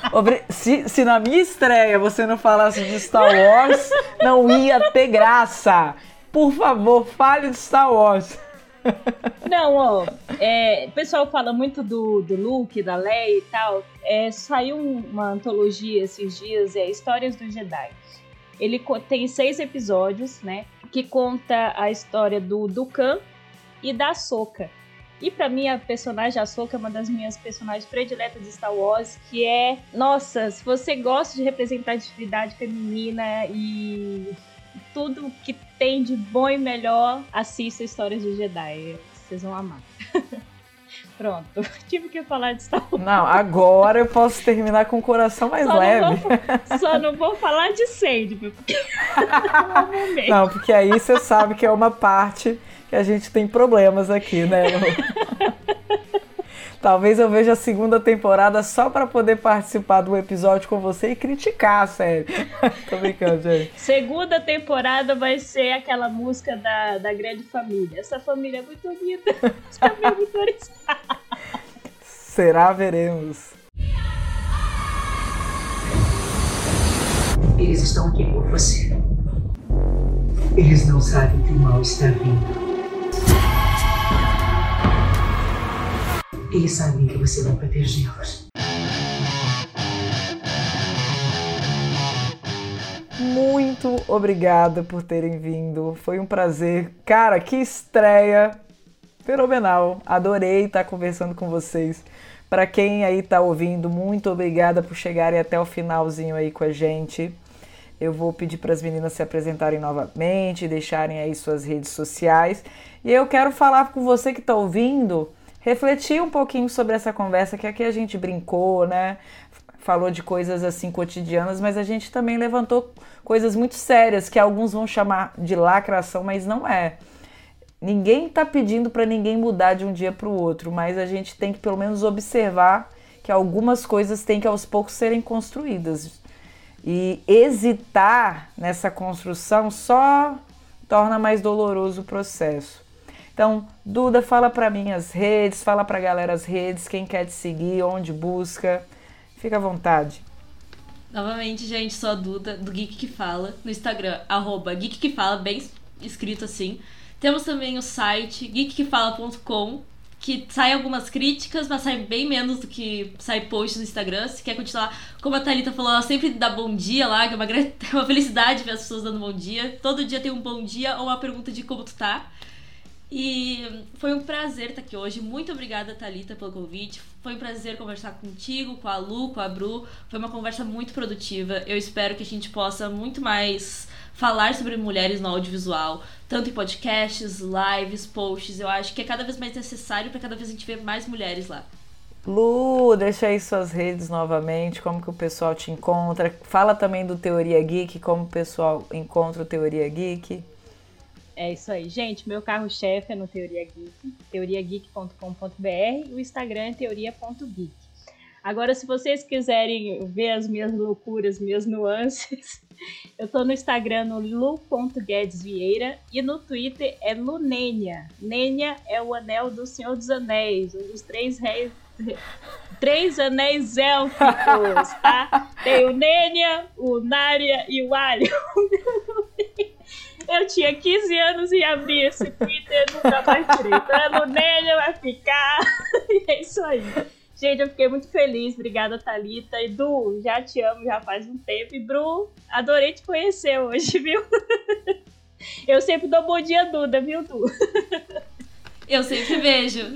Se, 0.50 0.88
se 0.88 1.04
na 1.04 1.18
minha 1.18 1.40
estreia 1.40 1.98
você 1.98 2.26
não 2.26 2.36
falasse 2.36 2.84
de 2.84 3.00
Star 3.00 3.34
Wars, 3.34 3.90
não 4.22 4.50
ia 4.50 4.90
ter 4.90 5.06
graça. 5.06 5.94
Por 6.32 6.52
favor, 6.52 7.06
fale 7.06 7.50
de 7.50 7.56
Star 7.56 7.92
Wars. 7.92 8.38
Não, 9.48 9.74
ó, 9.74 10.06
é, 10.38 10.86
o 10.88 10.92
pessoal 10.92 11.30
fala 11.30 11.52
muito 11.52 11.82
do, 11.82 12.22
do 12.22 12.36
Luke, 12.36 12.82
da 12.82 12.96
Leia 12.96 13.38
e 13.38 13.42
tal. 13.42 13.84
É, 14.04 14.30
saiu 14.30 14.78
uma 14.78 15.30
antologia 15.30 16.04
esses 16.04 16.38
dias, 16.38 16.76
é 16.76 16.88
Histórias 16.88 17.36
do 17.36 17.50
Jedi. 17.50 17.90
Ele 18.58 18.80
tem 19.08 19.26
seis 19.26 19.58
episódios, 19.58 20.40
né? 20.42 20.66
Que 20.92 21.02
conta 21.02 21.74
a 21.76 21.90
história 21.90 22.40
do 22.40 22.66
Dukan 22.66 23.18
e 23.82 23.92
da 23.92 24.14
Soka. 24.14 24.70
E 25.20 25.30
para 25.30 25.48
mim 25.48 25.68
a 25.68 25.78
personagem 25.78 26.40
Ahsoka 26.40 26.76
é 26.76 26.78
uma 26.78 26.90
das 26.90 27.08
minhas 27.08 27.36
personagens 27.36 27.84
prediletas 27.84 28.42
de 28.42 28.50
Star 28.50 28.72
Wars, 28.72 29.18
que 29.30 29.44
é, 29.44 29.78
nossa, 29.92 30.50
se 30.50 30.64
você 30.64 30.96
gosta 30.96 31.36
de 31.36 31.42
representatividade 31.42 32.54
feminina 32.54 33.44
e 33.46 34.34
tudo 34.92 35.30
que 35.44 35.54
tem 35.78 36.02
de 36.02 36.16
bom 36.16 36.48
e 36.48 36.58
melhor, 36.58 37.22
assista 37.32 37.82
Histórias 37.82 38.22
de 38.22 38.36
Jedi. 38.36 38.96
Vocês 39.14 39.42
vão 39.42 39.54
amar. 39.54 39.80
Pronto, 41.16 41.44
tive 41.86 42.08
que 42.08 42.22
falar 42.22 42.54
de 42.54 42.62
Star 42.62 42.82
Wars. 42.90 43.04
Não, 43.04 43.26
agora 43.26 43.98
eu 43.98 44.06
posso 44.06 44.42
terminar 44.42 44.86
com 44.86 44.98
o 44.98 45.02
coração 45.02 45.50
mais 45.50 45.66
só 45.66 45.78
leve. 45.78 46.06
Não 46.06 46.16
vou, 46.16 46.78
só 46.78 46.98
não 46.98 47.14
vou 47.14 47.36
falar 47.36 47.72
de 47.72 47.86
Sandman, 47.88 48.50
porque 48.50 48.76
não, 50.28 50.48
porque 50.48 50.72
aí 50.72 50.88
você 50.88 51.18
sabe 51.18 51.54
que 51.54 51.66
é 51.66 51.70
uma 51.70 51.90
parte 51.90 52.58
que 52.88 52.96
a 52.96 53.02
gente 53.02 53.30
tem 53.30 53.46
problemas 53.46 54.10
aqui, 54.10 54.44
né? 54.44 54.64
Talvez 56.80 57.18
eu 57.18 57.28
veja 57.28 57.52
a 57.52 57.56
segunda 57.56 58.00
temporada 58.00 58.62
só 58.62 58.88
para 58.88 59.06
poder 59.06 59.36
participar 59.36 60.00
do 60.00 60.16
episódio 60.16 60.66
com 60.66 60.80
você 60.80 61.10
e 61.10 61.16
criticar 61.16 61.82
a 61.82 61.86
série. 61.86 62.24
Tô 62.88 62.96
brincando, 62.96 63.42
gente. 63.42 63.78
Segunda 63.78 64.40
temporada 64.40 65.14
vai 65.14 65.38
ser 65.38 65.72
aquela 65.72 66.08
música 66.08 66.56
da, 66.56 66.96
da 66.96 67.12
grande 67.12 67.42
família. 67.42 68.00
Essa 68.00 68.18
família 68.18 68.60
é 68.60 68.62
muito 68.62 68.88
unida. 68.88 69.30
Muito 70.16 70.70
Será? 72.02 72.72
Veremos. 72.72 73.50
Eles 77.58 77.82
estão 77.82 78.08
aqui 78.08 78.24
por 78.24 78.48
você. 78.48 78.96
Eles 80.56 80.86
não 80.86 81.00
sabem 81.00 81.42
que 81.42 81.52
o 81.52 81.58
mal 81.58 81.82
está 81.82 82.06
vindo. 82.06 82.69
Eles 86.52 86.72
sabem 86.72 87.06
que 87.06 87.16
você 87.16 87.44
vai 87.44 87.54
protegê-los. 87.54 88.48
Muito 93.20 94.02
obrigada 94.08 94.82
por 94.82 95.00
terem 95.00 95.38
vindo. 95.38 95.96
Foi 96.02 96.18
um 96.18 96.26
prazer. 96.26 96.90
Cara, 97.06 97.38
que 97.38 97.54
estreia 97.54 98.58
fenomenal. 99.24 100.02
Adorei 100.04 100.64
estar 100.64 100.82
conversando 100.82 101.36
com 101.36 101.48
vocês. 101.48 102.02
Para 102.48 102.66
quem 102.66 103.04
aí 103.04 103.22
tá 103.22 103.40
ouvindo, 103.40 103.88
muito 103.88 104.28
obrigada 104.28 104.82
por 104.82 104.96
chegarem 104.96 105.38
até 105.38 105.60
o 105.60 105.64
finalzinho 105.64 106.34
aí 106.34 106.50
com 106.50 106.64
a 106.64 106.72
gente. 106.72 107.32
Eu 108.00 108.12
vou 108.12 108.32
pedir 108.32 108.56
para 108.56 108.72
as 108.72 108.82
meninas 108.82 109.12
se 109.12 109.22
apresentarem 109.22 109.78
novamente, 109.78 110.66
deixarem 110.66 111.20
aí 111.20 111.32
suas 111.32 111.64
redes 111.64 111.90
sociais. 111.90 112.64
E 113.04 113.12
eu 113.12 113.28
quero 113.28 113.52
falar 113.52 113.92
com 113.92 114.04
você 114.04 114.32
que 114.32 114.40
está 114.40 114.56
ouvindo 114.56 115.28
refletir 115.60 116.20
um 116.22 116.30
pouquinho 116.30 116.68
sobre 116.68 116.96
essa 116.96 117.12
conversa 117.12 117.56
que 117.56 117.66
aqui 117.66 117.84
a 117.84 117.90
gente 117.90 118.18
brincou, 118.18 118.86
né? 118.86 119.18
Falou 119.78 120.10
de 120.10 120.22
coisas 120.22 120.64
assim 120.64 120.90
cotidianas, 120.90 121.60
mas 121.60 121.76
a 121.76 121.82
gente 121.82 122.10
também 122.10 122.36
levantou 122.36 122.92
coisas 123.24 123.54
muito 123.54 123.74
sérias 123.74 124.28
que 124.28 124.38
alguns 124.38 124.72
vão 124.72 124.86
chamar 124.86 125.32
de 125.38 125.54
lacração, 125.54 126.24
mas 126.24 126.46
não 126.46 126.66
é. 126.66 126.98
Ninguém 127.80 128.26
está 128.26 128.44
pedindo 128.44 128.90
para 128.90 129.06
ninguém 129.06 129.38
mudar 129.38 129.74
de 129.74 129.86
um 129.86 129.92
dia 129.92 130.12
para 130.12 130.28
o 130.28 130.32
outro, 130.32 130.70
mas 130.70 130.98
a 130.98 131.06
gente 131.06 131.36
tem 131.36 131.52
que 131.52 131.58
pelo 131.58 131.78
menos 131.78 132.02
observar 132.02 132.90
que 133.22 133.32
algumas 133.32 133.86
coisas 133.86 134.22
têm 134.22 134.40
que 134.40 134.46
aos 134.46 134.66
poucos 134.66 134.92
serem 134.94 135.20
construídas. 135.22 136.20
E 136.84 137.22
hesitar 137.26 138.50
nessa 138.56 138.90
construção 138.90 139.70
só 139.70 140.36
torna 140.88 141.18
mais 141.18 141.40
doloroso 141.40 142.02
o 142.02 142.04
processo. 142.04 142.89
Então, 143.32 143.66
Duda, 143.84 144.20
fala 144.22 144.50
para 144.50 144.68
mim 144.70 144.92
as 144.92 145.12
redes, 145.12 145.62
fala 145.62 145.84
para 145.84 145.98
a 145.98 146.00
galera 146.00 146.32
as 146.32 146.44
redes, 146.44 146.88
quem 146.88 147.06
quer 147.06 147.24
te 147.24 147.32
seguir, 147.32 147.82
onde 147.82 148.12
busca. 148.12 148.84
Fica 149.36 149.56
à 149.56 149.60
vontade. 149.60 150.22
Novamente, 151.12 151.66
gente, 151.66 151.94
sou 151.94 152.10
a 152.10 152.14
Duda, 152.14 152.56
do 152.56 152.70
Geek 152.70 152.94
que 152.94 153.08
Fala, 153.08 153.54
no 153.64 153.70
Instagram, 153.70 154.20
arroba 154.28 154.72
Geek 154.74 154.98
que 154.98 155.10
Fala, 155.10 155.36
bem 155.36 155.62
escrito 156.00 156.44
assim. 156.44 156.78
Temos 157.18 157.42
também 157.42 157.76
o 157.76 157.82
site 157.82 158.46
geekquefala.com, 158.46 159.82
que 160.20 160.46
sai 160.50 160.72
algumas 160.72 161.10
críticas, 161.10 161.66
mas 161.66 161.82
sai 161.82 161.98
bem 161.98 162.28
menos 162.28 162.60
do 162.60 162.66
que 162.66 163.12
sai 163.18 163.42
posts 163.42 163.78
no 163.78 163.82
Instagram. 163.82 164.28
Se 164.28 164.42
quer 164.42 164.54
continuar, 164.54 164.96
como 165.20 165.34
a 165.34 165.40
Thalita 165.40 165.72
falou, 165.72 165.90
ela 165.90 166.02
sempre 166.02 166.30
dá 166.30 166.50
bom 166.50 166.76
dia 166.76 167.08
lá, 167.08 167.26
que 167.26 167.34
é 167.34 167.36
uma, 167.36 167.46
uma 167.92 168.06
felicidade 168.06 168.62
ver 168.62 168.72
as 168.72 168.80
pessoas 168.80 169.02
dando 169.02 169.18
bom 169.18 169.32
dia. 169.32 169.78
Todo 169.82 170.04
dia 170.04 170.20
tem 170.20 170.30
um 170.30 170.40
bom 170.40 170.62
dia 170.62 170.96
ou 170.98 171.04
uma 171.04 171.16
pergunta 171.16 171.50
de 171.50 171.62
como 171.62 171.82
tu 171.82 171.94
tá. 171.94 172.30
E 173.10 173.84
foi 173.94 174.14
um 174.14 174.22
prazer 174.22 174.70
estar 174.70 174.82
aqui 174.82 174.96
hoje. 174.96 175.20
Muito 175.20 175.50
obrigada, 175.50 175.94
Thalita, 175.94 176.36
pelo 176.36 176.52
convite. 176.52 177.02
Foi 177.22 177.34
um 177.34 177.38
prazer 177.38 177.76
conversar 177.76 178.12
contigo, 178.12 178.76
com 178.76 178.86
a 178.86 178.98
Lu, 178.98 179.30
com 179.30 179.40
a 179.40 179.48
Bru. 179.48 179.86
Foi 180.08 180.18
uma 180.18 180.28
conversa 180.28 180.64
muito 180.64 180.92
produtiva. 180.92 181.62
Eu 181.66 181.76
espero 181.76 182.14
que 182.14 182.22
a 182.22 182.26
gente 182.26 182.50
possa 182.50 182.88
muito 182.88 183.20
mais 183.20 183.88
falar 184.14 184.54
sobre 184.54 184.76
mulheres 184.76 185.20
no 185.20 185.28
audiovisual, 185.28 186.02
tanto 186.28 186.50
em 186.50 186.52
podcasts, 186.52 187.40
lives, 187.40 188.06
posts. 188.06 188.60
Eu 188.60 188.68
acho 188.68 188.94
que 188.94 189.02
é 189.02 189.04
cada 189.04 189.24
vez 189.24 189.38
mais 189.38 189.56
necessário 189.56 190.10
para 190.10 190.20
cada 190.20 190.36
vez 190.36 190.48
a 190.48 190.52
gente 190.52 190.66
ver 190.66 190.80
mais 190.82 191.08
mulheres 191.08 191.48
lá. 191.48 191.64
Lu, 192.26 192.94
deixa 192.96 193.28
aí 193.28 193.40
suas 193.40 193.72
redes 193.72 194.10
novamente, 194.10 194.82
como 194.82 195.00
que 195.00 195.08
o 195.08 195.12
pessoal 195.12 195.54
te 195.54 195.70
encontra. 195.70 196.32
Fala 196.42 196.74
também 196.74 197.04
do 197.04 197.16
Teoria 197.16 197.60
Geek, 197.62 197.98
como 197.98 198.24
o 198.24 198.28
pessoal 198.28 198.86
encontra 198.92 199.42
o 199.42 199.46
Teoria 199.46 199.88
Geek. 199.88 200.44
É 201.40 201.54
isso 201.54 201.72
aí, 201.72 201.88
gente. 201.88 202.28
Meu 202.28 202.42
carro-chefe 202.42 203.14
é 203.14 203.16
no 203.16 203.26
Teoria 203.26 203.64
Geek, 203.64 204.14
teoriageek.com.br. 204.30 206.12
O 206.12 206.20
Instagram 206.20 206.64
é 206.64 206.72
teoria.geek. 206.74 207.72
Agora, 208.44 208.74
se 208.74 208.84
vocês 208.84 209.24
quiserem 209.24 210.04
ver 210.04 210.32
as 210.32 210.46
minhas 210.46 210.70
loucuras, 210.70 211.40
minhas 211.40 211.64
nuances, 211.64 212.62
eu 213.18 213.26
tô 213.26 213.42
no 213.42 213.52
Instagram 213.54 214.04
no 214.04 214.20
lu.guedesvieira 214.20 215.98
e 216.12 216.20
no 216.20 216.40
Twitter 216.40 216.98
é 217.00 217.14
lunênia. 217.14 218.06
Nênia 218.20 218.76
é 218.86 219.00
o 219.00 219.14
anel 219.14 219.50
do 219.50 219.66
Senhor 219.66 219.96
dos 219.96 220.10
Anéis, 220.10 220.74
um 220.74 220.88
dos 220.88 221.00
três 221.00 221.38
reis 221.38 221.72
três 222.78 223.18
anéis 223.18 223.76
élficos, 223.76 224.88
tá? 225.02 225.50
Tem 225.62 225.84
o 225.84 225.92
Nênia, 225.92 226.66
o 226.76 226.98
Nária 227.00 227.66
e 227.68 227.82
o 227.82 227.94
Alho. 227.94 228.26
Eu 230.30 230.46
tinha 230.46 230.72
15 230.72 231.18
anos 231.18 231.50
e 231.50 231.64
abri 231.64 232.06
esse 232.06 232.30
Twitter 232.30 232.86
nunca 232.94 233.22
mais 233.22 233.46
a 233.48 234.18
Lunênia 234.18 234.76
vai 234.76 234.94
ficar. 234.94 235.58
E 236.08 236.30
é 236.30 236.40
isso 236.40 236.62
aí. 236.64 236.82
Gente, 237.34 237.60
eu 237.62 237.68
fiquei 237.68 237.88
muito 237.88 238.08
feliz. 238.08 238.54
Obrigada, 238.54 238.98
Thalita. 238.98 239.60
E 239.60 239.68
Du, 239.68 240.20
já 240.22 240.40
te 240.42 240.60
amo 240.60 240.84
já 240.84 241.00
faz 241.00 241.26
um 241.26 241.36
tempo. 241.38 241.74
E 241.74 241.80
Bru, 241.80 242.30
adorei 242.50 242.92
te 242.92 243.02
conhecer 243.02 243.58
hoje, 243.58 243.98
viu? 243.98 244.22
Eu 245.66 245.80
sempre 245.80 246.06
dou 246.06 246.22
bom 246.22 246.40
dia, 246.40 246.64
Duda, 246.66 247.00
viu, 247.00 247.22
Du? 247.24 247.44
Eu 248.90 249.04
sempre 249.04 249.38
vejo. 249.38 249.86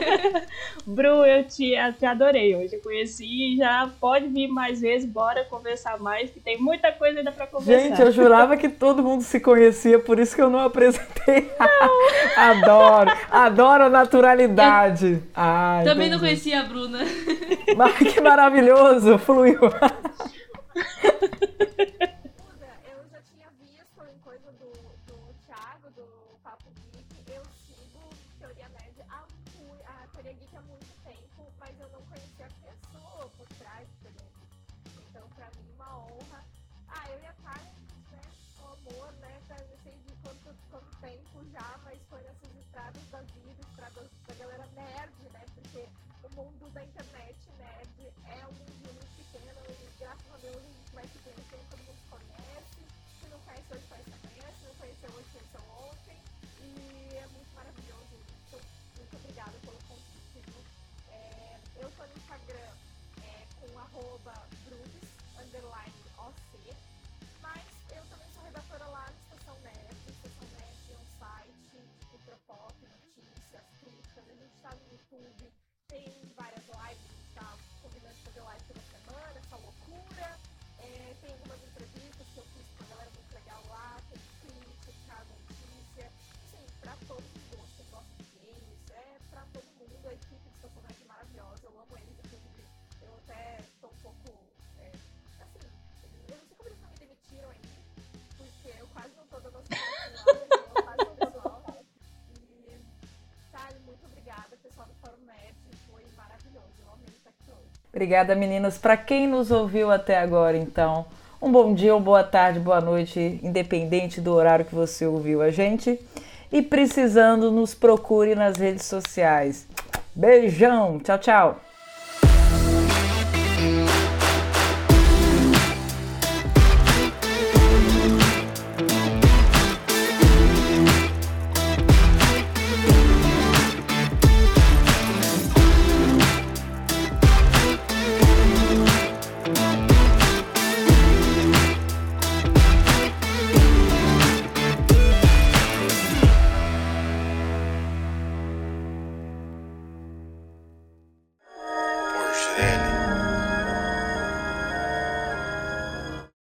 Bru, 0.86 1.26
eu 1.26 1.44
te, 1.44 1.72
eu 1.72 1.92
te 1.92 2.06
adorei 2.06 2.56
hoje. 2.56 2.76
Eu 2.76 2.80
conheci 2.80 3.58
já 3.58 3.90
pode 4.00 4.28
vir 4.28 4.48
mais 4.48 4.80
vezes, 4.80 5.06
bora 5.06 5.44
conversar 5.44 5.98
mais, 5.98 6.30
que 6.30 6.40
tem 6.40 6.58
muita 6.58 6.90
coisa 6.90 7.18
ainda 7.18 7.30
pra 7.30 7.46
conversar. 7.46 7.82
Gente, 7.82 8.00
eu 8.00 8.10
jurava 8.10 8.56
que 8.56 8.70
todo 8.70 9.02
mundo 9.02 9.22
se 9.22 9.38
conhecia, 9.38 9.98
por 9.98 10.18
isso 10.18 10.34
que 10.34 10.40
eu 10.40 10.48
não 10.48 10.60
apresentei. 10.60 11.52
Não. 11.60 12.34
adoro, 12.42 13.12
adoro 13.30 13.84
a 13.84 13.90
naturalidade. 13.90 15.22
Ai, 15.34 15.84
Também 15.84 16.08
não 16.08 16.18
conhecia 16.18 16.60
a 16.60 16.64
Bruna. 16.64 17.00
Mas 17.76 17.98
que 17.98 18.22
maravilhoso, 18.22 19.18
fluiu. 19.18 19.60
gente 75.20 75.52
Obrigada, 107.94 108.34
meninas. 108.34 108.76
Para 108.76 108.96
quem 108.96 109.28
nos 109.28 109.52
ouviu 109.52 109.88
até 109.88 110.18
agora, 110.18 110.56
então, 110.56 111.06
um 111.40 111.52
bom 111.52 111.72
dia, 111.72 111.94
uma 111.94 112.02
boa 112.02 112.24
tarde, 112.24 112.58
boa 112.58 112.80
noite, 112.80 113.38
independente 113.40 114.20
do 114.20 114.32
horário 114.32 114.64
que 114.64 114.74
você 114.74 115.06
ouviu 115.06 115.40
a 115.40 115.52
gente. 115.52 116.00
E 116.50 116.60
precisando, 116.60 117.52
nos 117.52 117.72
procure 117.72 118.34
nas 118.34 118.56
redes 118.56 118.84
sociais. 118.86 119.68
Beijão, 120.12 120.98
tchau, 120.98 121.18
tchau. 121.18 121.60